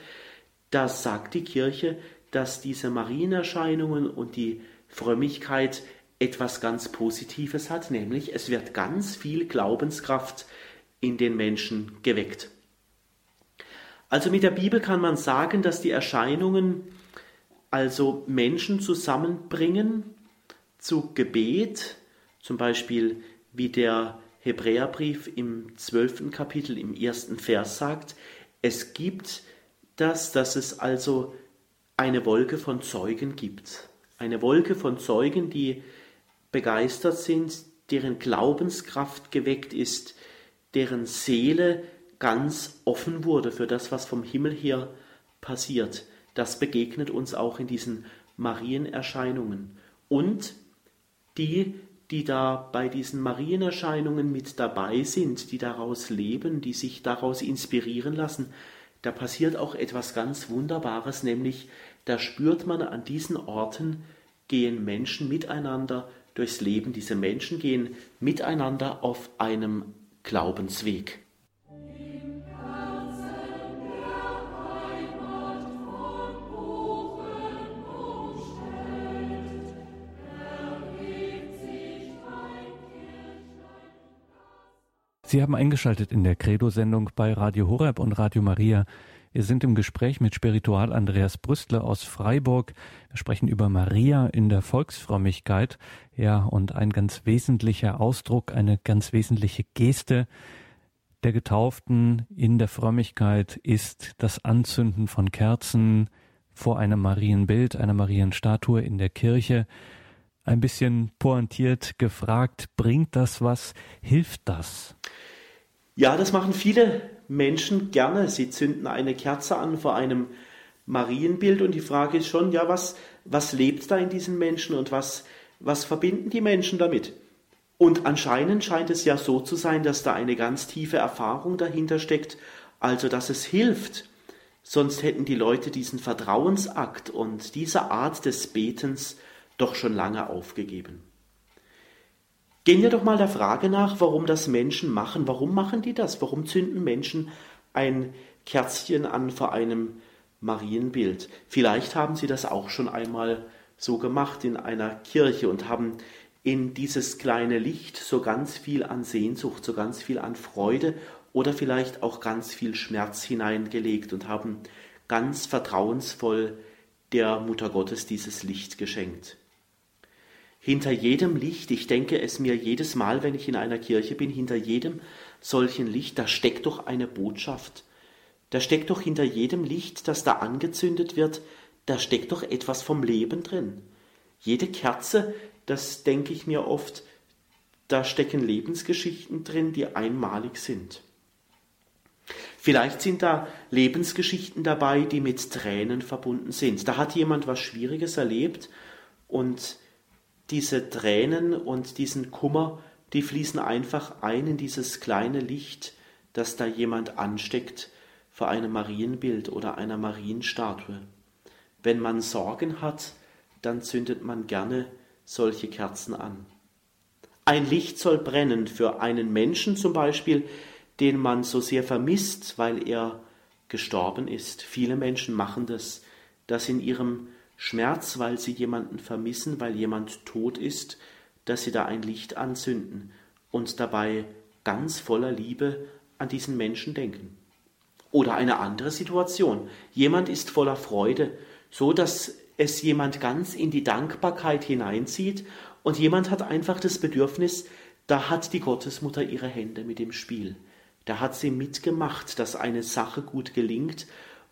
da 0.70 0.88
sagt 0.88 1.34
die 1.34 1.44
Kirche, 1.44 1.98
dass 2.36 2.60
diese 2.60 2.90
Marienerscheinungen 2.90 4.10
und 4.10 4.36
die 4.36 4.60
Frömmigkeit 4.88 5.82
etwas 6.18 6.60
ganz 6.60 6.90
Positives 6.92 7.70
hat, 7.70 7.90
nämlich 7.90 8.34
es 8.34 8.50
wird 8.50 8.74
ganz 8.74 9.16
viel 9.16 9.46
Glaubenskraft 9.46 10.44
in 11.00 11.16
den 11.16 11.34
Menschen 11.34 11.96
geweckt. 12.02 12.50
Also 14.10 14.30
mit 14.30 14.42
der 14.42 14.50
Bibel 14.50 14.80
kann 14.80 15.00
man 15.00 15.16
sagen, 15.16 15.62
dass 15.62 15.80
die 15.80 15.88
Erscheinungen 15.88 16.82
also 17.70 18.22
Menschen 18.26 18.80
zusammenbringen 18.80 20.02
zu 20.76 21.14
Gebet, 21.14 21.96
zum 22.42 22.58
Beispiel 22.58 23.22
wie 23.54 23.70
der 23.70 24.18
Hebräerbrief 24.40 25.26
im 25.34 25.78
zwölften 25.78 26.30
Kapitel 26.30 26.76
im 26.76 26.92
ersten 26.92 27.38
Vers 27.38 27.78
sagt, 27.78 28.14
es 28.60 28.92
gibt 28.92 29.42
das, 29.96 30.32
dass 30.32 30.54
es 30.54 30.78
also 30.78 31.34
eine 31.96 32.26
Wolke 32.26 32.58
von 32.58 32.82
Zeugen 32.82 33.36
gibt. 33.36 33.88
Eine 34.18 34.42
Wolke 34.42 34.74
von 34.74 34.98
Zeugen, 34.98 35.50
die 35.50 35.82
begeistert 36.52 37.18
sind, 37.18 37.54
deren 37.90 38.18
Glaubenskraft 38.18 39.30
geweckt 39.30 39.72
ist, 39.72 40.14
deren 40.74 41.06
Seele 41.06 41.84
ganz 42.18 42.80
offen 42.84 43.24
wurde 43.24 43.52
für 43.52 43.66
das, 43.66 43.92
was 43.92 44.06
vom 44.06 44.22
Himmel 44.22 44.52
her 44.52 44.88
passiert. 45.40 46.04
Das 46.34 46.58
begegnet 46.58 47.10
uns 47.10 47.34
auch 47.34 47.60
in 47.60 47.66
diesen 47.66 48.04
Marienerscheinungen. 48.36 49.78
Und 50.08 50.54
die, 51.38 51.74
die 52.10 52.24
da 52.24 52.56
bei 52.72 52.88
diesen 52.88 53.20
Marienerscheinungen 53.20 54.30
mit 54.30 54.58
dabei 54.58 55.02
sind, 55.02 55.50
die 55.50 55.58
daraus 55.58 56.10
leben, 56.10 56.60
die 56.60 56.72
sich 56.74 57.02
daraus 57.02 57.42
inspirieren 57.42 58.14
lassen, 58.14 58.52
da 59.06 59.12
passiert 59.12 59.54
auch 59.54 59.76
etwas 59.76 60.14
ganz 60.14 60.50
Wunderbares, 60.50 61.22
nämlich 61.22 61.68
da 62.06 62.18
spürt 62.18 62.66
man 62.66 62.82
an 62.82 63.04
diesen 63.04 63.36
Orten, 63.36 64.02
gehen 64.48 64.84
Menschen 64.84 65.28
miteinander 65.28 66.08
durchs 66.34 66.60
Leben. 66.60 66.92
Diese 66.92 67.14
Menschen 67.14 67.60
gehen 67.60 67.94
miteinander 68.18 69.04
auf 69.04 69.30
einem 69.38 69.94
Glaubensweg. 70.24 71.25
Sie 85.26 85.42
haben 85.42 85.56
eingeschaltet 85.56 86.12
in 86.12 86.22
der 86.22 86.36
Credo-Sendung 86.36 87.10
bei 87.16 87.32
Radio 87.32 87.66
Horeb 87.68 87.98
und 87.98 88.12
Radio 88.12 88.42
Maria. 88.42 88.84
Wir 89.32 89.42
sind 89.42 89.64
im 89.64 89.74
Gespräch 89.74 90.20
mit 90.20 90.36
Spiritual 90.36 90.92
Andreas 90.92 91.36
Brüstler 91.36 91.82
aus 91.82 92.04
Freiburg. 92.04 92.74
Wir 93.10 93.16
sprechen 93.16 93.48
über 93.48 93.68
Maria 93.68 94.28
in 94.28 94.48
der 94.48 94.62
Volksfrömmigkeit. 94.62 95.78
Ja, 96.16 96.44
und 96.44 96.76
ein 96.76 96.90
ganz 96.90 97.22
wesentlicher 97.24 98.00
Ausdruck, 98.00 98.54
eine 98.54 98.78
ganz 98.78 99.12
wesentliche 99.12 99.64
Geste 99.74 100.28
der 101.24 101.32
Getauften 101.32 102.26
in 102.36 102.58
der 102.58 102.68
Frömmigkeit 102.68 103.56
ist 103.56 104.12
das 104.18 104.44
Anzünden 104.44 105.08
von 105.08 105.32
Kerzen 105.32 106.08
vor 106.54 106.78
einem 106.78 107.00
Marienbild, 107.00 107.74
einer 107.74 107.94
Marienstatue 107.94 108.80
in 108.80 108.96
der 108.96 109.08
Kirche. 109.08 109.66
Ein 110.46 110.60
bisschen 110.60 111.10
pointiert 111.18 111.98
gefragt, 111.98 112.68
bringt 112.76 113.16
das 113.16 113.42
was? 113.42 113.74
Hilft 114.00 114.42
das? 114.44 114.94
Ja, 115.96 116.16
das 116.16 116.32
machen 116.32 116.52
viele 116.52 117.10
Menschen 117.26 117.90
gerne. 117.90 118.28
Sie 118.28 118.48
zünden 118.50 118.86
eine 118.86 119.16
Kerze 119.16 119.58
an 119.58 119.76
vor 119.76 119.96
einem 119.96 120.28
Marienbild 120.86 121.62
und 121.62 121.72
die 121.72 121.80
Frage 121.80 122.18
ist 122.18 122.28
schon, 122.28 122.52
ja, 122.52 122.68
was, 122.68 122.96
was 123.24 123.54
lebt 123.54 123.90
da 123.90 123.96
in 123.96 124.08
diesen 124.08 124.38
Menschen 124.38 124.76
und 124.76 124.92
was, 124.92 125.24
was 125.58 125.84
verbinden 125.84 126.30
die 126.30 126.40
Menschen 126.40 126.78
damit? 126.78 127.12
Und 127.76 128.06
anscheinend 128.06 128.62
scheint 128.62 128.88
es 128.90 129.04
ja 129.04 129.16
so 129.16 129.40
zu 129.40 129.56
sein, 129.56 129.82
dass 129.82 130.04
da 130.04 130.14
eine 130.14 130.36
ganz 130.36 130.68
tiefe 130.68 130.96
Erfahrung 130.96 131.58
dahinter 131.58 131.98
steckt, 131.98 132.38
also 132.78 133.08
dass 133.08 133.30
es 133.30 133.44
hilft. 133.44 134.08
Sonst 134.62 135.02
hätten 135.02 135.24
die 135.24 135.34
Leute 135.34 135.72
diesen 135.72 135.98
Vertrauensakt 135.98 137.10
und 137.10 137.56
diese 137.56 137.90
Art 137.90 138.24
des 138.24 138.46
Betens 138.46 139.16
doch 139.56 139.74
schon 139.74 139.94
lange 139.94 140.28
aufgegeben. 140.28 141.02
Gehen 142.64 142.82
wir 142.82 142.90
doch 142.90 143.04
mal 143.04 143.16
der 143.16 143.28
Frage 143.28 143.68
nach, 143.68 144.00
warum 144.00 144.26
das 144.26 144.48
Menschen 144.48 144.92
machen. 144.92 145.28
Warum 145.28 145.54
machen 145.54 145.82
die 145.82 145.94
das? 145.94 146.20
Warum 146.20 146.46
zünden 146.46 146.82
Menschen 146.82 147.28
ein 147.72 148.12
Kerzchen 148.44 149.06
an 149.06 149.30
vor 149.30 149.52
einem 149.52 150.00
Marienbild? 150.40 151.28
Vielleicht 151.48 151.94
haben 151.94 152.16
sie 152.16 152.26
das 152.26 152.44
auch 152.44 152.68
schon 152.68 152.88
einmal 152.88 153.46
so 153.76 153.98
gemacht 153.98 154.42
in 154.44 154.56
einer 154.56 154.96
Kirche 154.96 155.48
und 155.48 155.68
haben 155.68 155.98
in 156.42 156.74
dieses 156.74 157.18
kleine 157.18 157.58
Licht 157.58 157.96
so 157.96 158.20
ganz 158.20 158.56
viel 158.56 158.82
an 158.82 159.04
Sehnsucht, 159.04 159.64
so 159.64 159.72
ganz 159.72 160.02
viel 160.02 160.18
an 160.18 160.34
Freude 160.34 160.94
oder 161.32 161.52
vielleicht 161.52 162.02
auch 162.02 162.20
ganz 162.20 162.52
viel 162.52 162.74
Schmerz 162.74 163.22
hineingelegt 163.22 164.12
und 164.12 164.26
haben 164.26 164.58
ganz 165.06 165.46
vertrauensvoll 165.46 166.58
der 167.12 167.40
Mutter 167.40 167.68
Gottes 167.68 168.06
dieses 168.06 168.42
Licht 168.42 168.78
geschenkt. 168.78 169.36
Hinter 170.66 170.90
jedem 170.90 171.36
Licht, 171.36 171.70
ich 171.70 171.86
denke 171.86 172.20
es 172.20 172.40
mir 172.40 172.56
jedes 172.56 172.96
Mal, 172.96 173.22
wenn 173.22 173.36
ich 173.36 173.46
in 173.46 173.54
einer 173.54 173.78
Kirche 173.78 174.16
bin, 174.16 174.30
hinter 174.30 174.56
jedem 174.56 174.98
solchen 175.40 175.86
Licht, 175.86 176.18
da 176.18 176.26
steckt 176.26 176.66
doch 176.66 176.86
eine 176.86 177.06
Botschaft. 177.06 177.84
Da 178.50 178.58
steckt 178.58 178.90
doch 178.90 179.00
hinter 179.00 179.22
jedem 179.22 179.62
Licht, 179.62 180.08
das 180.08 180.24
da 180.24 180.32
angezündet 180.32 181.14
wird, 181.14 181.40
da 181.86 182.00
steckt 182.00 182.32
doch 182.32 182.42
etwas 182.42 182.82
vom 182.82 183.04
Leben 183.04 183.44
drin. 183.44 183.80
Jede 184.40 184.66
Kerze, 184.66 185.34
das 185.66 186.02
denke 186.02 186.32
ich 186.32 186.48
mir 186.48 186.66
oft, 186.66 187.04
da 187.86 188.02
stecken 188.02 188.44
Lebensgeschichten 188.44 189.44
drin, 189.44 189.72
die 189.72 189.94
einmalig 189.94 190.56
sind. 190.56 191.00
Vielleicht 192.58 193.02
sind 193.02 193.22
da 193.22 193.46
Lebensgeschichten 193.70 194.64
dabei, 194.64 195.02
die 195.02 195.20
mit 195.20 195.48
Tränen 195.48 196.02
verbunden 196.02 196.50
sind. 196.50 196.88
Da 196.88 196.96
hat 196.96 197.14
jemand 197.14 197.46
was 197.46 197.60
Schwieriges 197.60 198.16
erlebt 198.16 198.68
und 199.28 199.78
diese 200.50 200.90
Tränen 200.90 201.54
und 201.54 201.98
diesen 201.98 202.30
Kummer, 202.30 202.82
die 203.12 203.22
fließen 203.22 203.60
einfach 203.60 204.22
ein 204.22 204.46
in 204.46 204.56
dieses 204.56 205.00
kleine 205.00 205.40
Licht, 205.40 205.94
das 206.32 206.56
da 206.56 206.66
jemand 206.66 207.18
ansteckt 207.18 207.90
vor 208.30 208.48
einem 208.48 208.72
Marienbild 208.72 209.48
oder 209.48 209.78
einer 209.78 209.96
Marienstatue. 209.96 211.00
Wenn 211.82 212.00
man 212.00 212.20
Sorgen 212.20 212.80
hat, 212.82 213.12
dann 213.62 213.82
zündet 213.82 214.22
man 214.22 214.46
gerne 214.46 214.86
solche 215.24 215.68
Kerzen 215.68 216.14
an. 216.14 216.46
Ein 217.44 217.68
Licht 217.68 217.98
soll 217.98 218.18
brennen 218.18 218.66
für 218.66 219.00
einen 219.00 219.32
Menschen 219.32 219.76
zum 219.76 219.92
Beispiel, 219.92 220.48
den 221.00 221.16
man 221.16 221.44
so 221.44 221.60
sehr 221.60 221.82
vermisst, 221.82 222.58
weil 222.58 222.88
er 222.88 223.20
gestorben 223.68 224.28
ist. 224.28 224.62
Viele 224.62 224.96
Menschen 224.96 225.34
machen 225.34 225.66
das, 225.66 226.02
dass 226.46 226.68
in 226.68 226.80
ihrem 226.80 227.28
Schmerz, 227.56 228.18
weil 228.18 228.38
sie 228.38 228.52
jemanden 228.52 228.98
vermissen, 228.98 229.60
weil 229.60 229.74
jemand 229.74 230.24
tot 230.26 230.58
ist, 230.58 230.98
dass 231.44 231.62
sie 231.62 231.72
da 231.72 231.84
ein 231.84 232.02
Licht 232.02 232.36
anzünden 232.36 233.12
und 233.50 233.80
dabei 233.80 234.24
ganz 234.64 235.00
voller 235.00 235.32
Liebe 235.32 235.86
an 236.18 236.28
diesen 236.28 236.56
Menschen 236.56 236.94
denken. 236.94 237.36
Oder 238.10 238.34
eine 238.34 238.58
andere 238.58 238.90
Situation. 238.90 239.68
Jemand 239.92 240.28
ist 240.28 240.50
voller 240.50 240.76
Freude, 240.76 241.36
so 241.70 241.92
dass 241.92 242.34
es 242.56 242.82
jemand 242.82 243.20
ganz 243.20 243.54
in 243.54 243.70
die 243.70 243.84
Dankbarkeit 243.84 244.64
hineinzieht 244.64 245.46
und 245.82 245.98
jemand 245.98 246.30
hat 246.30 246.42
einfach 246.42 246.80
das 246.80 246.98
Bedürfnis, 246.98 247.66
da 248.06 248.30
hat 248.30 248.52
die 248.52 248.60
Gottesmutter 248.60 249.22
ihre 249.22 249.48
Hände 249.48 249.84
mit 249.84 249.98
dem 249.98 250.12
Spiel. 250.12 250.56
Da 251.04 251.20
hat 251.20 251.36
sie 251.36 251.50
mitgemacht, 251.50 252.38
dass 252.38 252.56
eine 252.56 252.82
Sache 252.82 253.22
gut 253.22 253.54
gelingt 253.54 254.06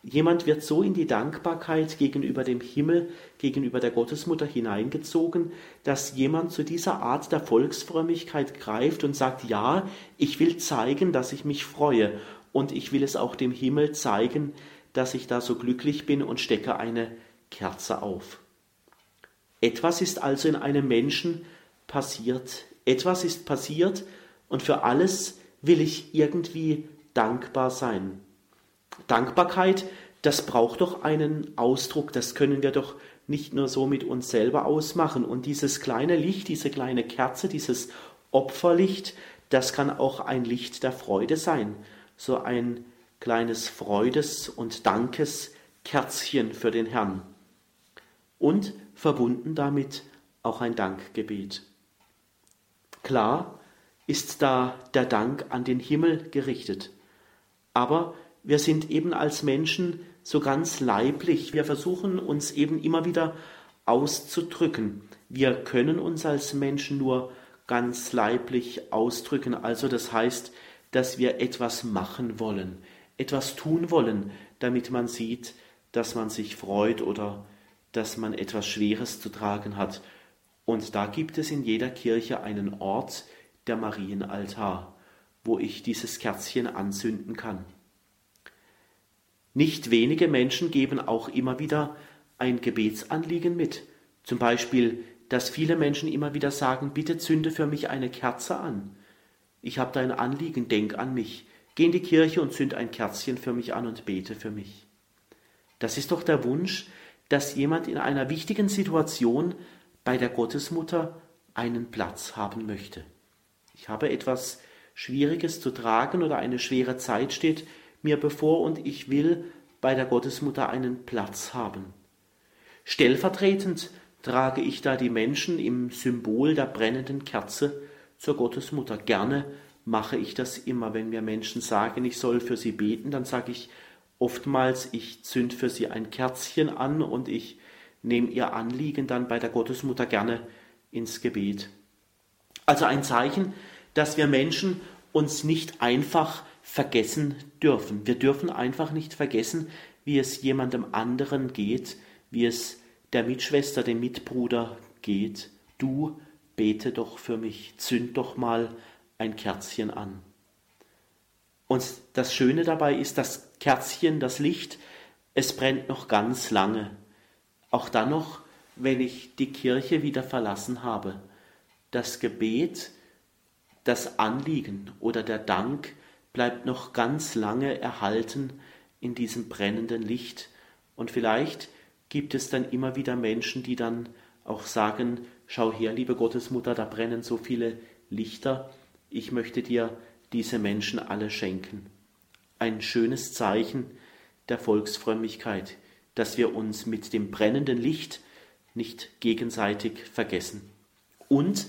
Jemand 0.06 0.44
wird 0.46 0.62
so 0.62 0.82
in 0.82 0.92
die 0.92 1.06
Dankbarkeit 1.06 1.98
gegenüber 1.98 2.44
dem 2.44 2.60
Himmel, 2.60 3.08
gegenüber 3.38 3.80
der 3.80 3.90
Gottesmutter 3.90 4.44
hineingezogen, 4.44 5.52
dass 5.82 6.14
jemand 6.14 6.52
zu 6.52 6.62
dieser 6.62 7.00
Art 7.00 7.32
der 7.32 7.40
Volksfrömmigkeit 7.40 8.60
greift 8.60 9.02
und 9.02 9.16
sagt, 9.16 9.44
ja, 9.44 9.88
ich 10.18 10.38
will 10.40 10.58
zeigen, 10.58 11.12
dass 11.12 11.32
ich 11.32 11.44
mich 11.44 11.64
freue. 11.64 12.20
und 12.52 12.70
ich 12.70 12.92
will 12.92 13.02
es 13.02 13.16
auch 13.16 13.34
dem 13.34 13.50
Himmel 13.50 13.92
zeigen, 13.92 14.52
dass 14.92 15.14
ich 15.14 15.26
da 15.26 15.40
so 15.40 15.56
glücklich 15.56 16.06
bin 16.06 16.22
und 16.22 16.38
stecke 16.38 16.76
eine 16.76 17.10
Kerze 17.50 18.00
auf. 18.00 18.38
Etwas 19.60 20.00
ist 20.00 20.22
also 20.22 20.48
in 20.48 20.54
einem 20.54 20.86
Menschen 20.86 21.44
passiert. 21.88 22.64
Etwas 22.84 23.24
ist 23.24 23.44
passiert 23.44 24.04
und 24.48 24.62
für 24.62 24.84
alles 24.84 25.38
will 25.62 25.80
ich 25.80 26.14
irgendwie 26.14 26.88
dankbar 27.12 27.70
sein. 27.70 28.20
Dankbarkeit, 29.06 29.84
das 30.22 30.46
braucht 30.46 30.80
doch 30.80 31.02
einen 31.02 31.56
Ausdruck, 31.56 32.12
das 32.12 32.34
können 32.34 32.62
wir 32.62 32.70
doch 32.70 32.94
nicht 33.26 33.54
nur 33.54 33.68
so 33.68 33.86
mit 33.86 34.04
uns 34.04 34.30
selber 34.30 34.66
ausmachen. 34.66 35.24
Und 35.24 35.46
dieses 35.46 35.80
kleine 35.80 36.16
Licht, 36.16 36.48
diese 36.48 36.70
kleine 36.70 37.04
Kerze, 37.04 37.48
dieses 37.48 37.88
Opferlicht, 38.30 39.14
das 39.50 39.72
kann 39.72 39.90
auch 39.90 40.20
ein 40.20 40.44
Licht 40.44 40.82
der 40.82 40.92
Freude 40.92 41.36
sein. 41.36 41.76
So 42.16 42.38
ein 42.38 42.84
kleines 43.20 43.68
Freudes- 43.68 44.48
und 44.48 44.86
Dankeskerzchen 44.86 46.52
für 46.52 46.70
den 46.70 46.86
Herrn. 46.86 47.22
Und 48.38 48.74
verbunden 48.94 49.54
damit 49.54 50.02
auch 50.42 50.60
ein 50.60 50.74
Dankgebet. 50.74 51.62
Klar 53.02 53.58
ist 54.06 54.42
da 54.42 54.78
der 54.92 55.06
Dank 55.06 55.46
an 55.50 55.64
den 55.64 55.80
Himmel 55.80 56.28
gerichtet, 56.30 56.90
aber 57.72 58.14
wir 58.44 58.58
sind 58.58 58.90
eben 58.90 59.14
als 59.14 59.42
Menschen 59.42 60.00
so 60.22 60.38
ganz 60.38 60.80
leiblich, 60.80 61.54
wir 61.54 61.64
versuchen 61.64 62.18
uns 62.18 62.52
eben 62.52 62.80
immer 62.82 63.04
wieder 63.04 63.34
auszudrücken. 63.86 65.02
Wir 65.28 65.64
können 65.64 65.98
uns 65.98 66.24
als 66.24 66.54
Menschen 66.54 66.98
nur 66.98 67.32
ganz 67.66 68.12
leiblich 68.12 68.92
ausdrücken, 68.92 69.54
also 69.54 69.88
das 69.88 70.12
heißt, 70.12 70.52
dass 70.90 71.18
wir 71.18 71.40
etwas 71.40 71.84
machen 71.84 72.38
wollen, 72.38 72.78
etwas 73.16 73.56
tun 73.56 73.90
wollen, 73.90 74.30
damit 74.58 74.90
man 74.90 75.08
sieht, 75.08 75.54
dass 75.92 76.14
man 76.14 76.28
sich 76.28 76.56
freut 76.56 77.02
oder 77.02 77.46
dass 77.92 78.16
man 78.16 78.34
etwas 78.34 78.66
Schweres 78.66 79.20
zu 79.20 79.28
tragen 79.30 79.76
hat. 79.76 80.02
Und 80.64 80.94
da 80.94 81.06
gibt 81.06 81.38
es 81.38 81.50
in 81.50 81.64
jeder 81.64 81.90
Kirche 81.90 82.42
einen 82.42 82.74
Ort, 82.80 83.24
der 83.66 83.76
Marienaltar, 83.76 84.94
wo 85.44 85.58
ich 85.58 85.82
dieses 85.82 86.18
Kerzchen 86.18 86.66
anzünden 86.66 87.36
kann. 87.36 87.64
Nicht 89.54 89.90
wenige 89.90 90.28
Menschen 90.28 90.70
geben 90.70 90.98
auch 91.00 91.28
immer 91.28 91.60
wieder 91.60 91.96
ein 92.38 92.60
Gebetsanliegen 92.60 93.56
mit. 93.56 93.84
Zum 94.24 94.38
Beispiel, 94.38 95.04
dass 95.28 95.48
viele 95.48 95.76
Menschen 95.76 96.12
immer 96.12 96.34
wieder 96.34 96.50
sagen, 96.50 96.92
bitte 96.92 97.18
zünde 97.18 97.50
für 97.50 97.66
mich 97.66 97.88
eine 97.88 98.10
Kerze 98.10 98.58
an. 98.58 98.96
Ich 99.62 99.78
habe 99.78 99.92
da 99.92 100.00
ein 100.00 100.12
Anliegen, 100.12 100.68
denk 100.68 100.98
an 100.98 101.14
mich. 101.14 101.46
Geh 101.76 101.86
in 101.86 101.92
die 101.92 102.02
Kirche 102.02 102.42
und 102.42 102.52
zünd 102.52 102.74
ein 102.74 102.90
Kerzchen 102.90 103.38
für 103.38 103.52
mich 103.52 103.74
an 103.74 103.86
und 103.86 104.04
bete 104.04 104.34
für 104.34 104.50
mich. 104.50 104.86
Das 105.78 105.98
ist 105.98 106.10
doch 106.10 106.22
der 106.22 106.44
Wunsch, 106.44 106.86
dass 107.28 107.54
jemand 107.54 107.88
in 107.88 107.96
einer 107.96 108.28
wichtigen 108.30 108.68
Situation 108.68 109.54
bei 110.04 110.18
der 110.18 110.28
Gottesmutter 110.28 111.20
einen 111.54 111.90
Platz 111.90 112.36
haben 112.36 112.66
möchte. 112.66 113.04
Ich 113.74 113.88
habe 113.88 114.10
etwas 114.10 114.60
Schwieriges 114.94 115.60
zu 115.60 115.70
tragen 115.70 116.22
oder 116.22 116.36
eine 116.36 116.58
schwere 116.58 116.96
Zeit 116.96 117.32
steht 117.32 117.66
mir 118.04 118.18
bevor 118.18 118.60
und 118.60 118.86
ich 118.86 119.10
will 119.10 119.44
bei 119.80 119.94
der 119.94 120.04
Gottesmutter 120.04 120.68
einen 120.68 121.04
Platz 121.04 121.54
haben. 121.54 121.86
Stellvertretend 122.84 123.90
trage 124.22 124.60
ich 124.60 124.82
da 124.82 124.96
die 124.96 125.10
Menschen 125.10 125.58
im 125.58 125.90
Symbol 125.90 126.54
der 126.54 126.66
brennenden 126.66 127.24
Kerze 127.24 127.82
zur 128.18 128.36
Gottesmutter. 128.36 128.96
Gerne 128.96 129.44
mache 129.84 130.16
ich 130.16 130.34
das 130.34 130.56
immer, 130.58 130.94
wenn 130.94 131.10
mir 131.10 131.22
Menschen 131.22 131.60
sagen, 131.60 132.04
ich 132.04 132.18
soll 132.18 132.40
für 132.40 132.56
sie 132.56 132.72
beten, 132.72 133.10
dann 133.10 133.24
sage 133.24 133.52
ich 133.52 133.68
oftmals, 134.18 134.88
ich 134.92 135.24
zünd 135.24 135.52
für 135.52 135.68
sie 135.68 135.88
ein 135.88 136.10
Kerzchen 136.10 136.70
an 136.70 137.02
und 137.02 137.28
ich 137.28 137.58
nehme 138.02 138.28
ihr 138.28 138.54
Anliegen 138.54 139.06
dann 139.06 139.28
bei 139.28 139.38
der 139.38 139.50
Gottesmutter 139.50 140.06
gerne 140.06 140.46
ins 140.90 141.20
Gebet. 141.20 141.68
Also 142.66 142.84
ein 142.86 143.02
Zeichen, 143.02 143.52
dass 143.92 144.16
wir 144.16 144.26
Menschen 144.26 144.80
uns 145.12 145.44
nicht 145.44 145.82
einfach 145.82 146.42
vergessen 146.64 147.36
dürfen. 147.62 148.06
Wir 148.06 148.18
dürfen 148.18 148.48
einfach 148.48 148.90
nicht 148.90 149.12
vergessen, 149.14 149.68
wie 150.04 150.18
es 150.18 150.42
jemandem 150.42 150.86
anderen 150.92 151.52
geht, 151.52 151.96
wie 152.30 152.46
es 152.46 152.80
der 153.12 153.22
Mitschwester, 153.22 153.82
dem 153.82 154.00
Mitbruder 154.00 154.76
geht. 155.02 155.50
Du 155.78 156.20
bete 156.56 156.90
doch 156.90 157.18
für 157.18 157.36
mich, 157.36 157.74
zünd 157.76 158.16
doch 158.16 158.38
mal 158.38 158.74
ein 159.18 159.36
Kerzchen 159.36 159.90
an. 159.90 160.20
Und 161.68 161.84
das 162.14 162.34
Schöne 162.34 162.64
dabei 162.64 162.94
ist, 162.94 163.18
das 163.18 163.50
Kerzchen, 163.60 164.18
das 164.18 164.38
Licht, 164.38 164.78
es 165.34 165.54
brennt 165.54 165.88
noch 165.88 166.08
ganz 166.08 166.50
lange. 166.50 166.96
Auch 167.70 167.88
dann 167.90 168.10
noch, 168.10 168.40
wenn 168.74 169.00
ich 169.00 169.36
die 169.36 169.52
Kirche 169.52 170.02
wieder 170.02 170.22
verlassen 170.22 170.82
habe. 170.82 171.20
Das 171.90 172.20
Gebet, 172.20 172.90
das 173.84 174.18
Anliegen 174.18 174.92
oder 174.98 175.22
der 175.22 175.38
Dank 175.38 175.94
bleibt 176.34 176.66
noch 176.66 176.92
ganz 176.92 177.34
lange 177.34 177.80
erhalten 177.80 178.52
in 179.00 179.14
diesem 179.14 179.48
brennenden 179.48 180.02
Licht. 180.02 180.50
Und 180.96 181.10
vielleicht 181.10 181.70
gibt 182.10 182.34
es 182.34 182.50
dann 182.50 182.68
immer 182.70 182.96
wieder 182.96 183.16
Menschen, 183.16 183.62
die 183.62 183.76
dann 183.76 184.10
auch 184.44 184.66
sagen, 184.66 185.20
schau 185.46 185.72
her, 185.72 185.94
liebe 185.94 186.16
Gottesmutter, 186.16 186.74
da 186.74 186.84
brennen 186.84 187.22
so 187.22 187.38
viele 187.38 187.78
Lichter, 188.10 188.70
ich 189.08 189.32
möchte 189.32 189.62
dir 189.62 189.96
diese 190.32 190.58
Menschen 190.58 190.98
alle 190.98 191.30
schenken. 191.30 191.86
Ein 192.58 192.82
schönes 192.82 193.32
Zeichen 193.32 193.86
der 194.48 194.58
Volksfrömmigkeit, 194.58 195.76
dass 196.16 196.36
wir 196.36 196.54
uns 196.54 196.84
mit 196.84 197.12
dem 197.12 197.30
brennenden 197.30 197.78
Licht 197.78 198.20
nicht 198.74 199.20
gegenseitig 199.20 200.04
vergessen. 200.12 200.68
Und 201.28 201.66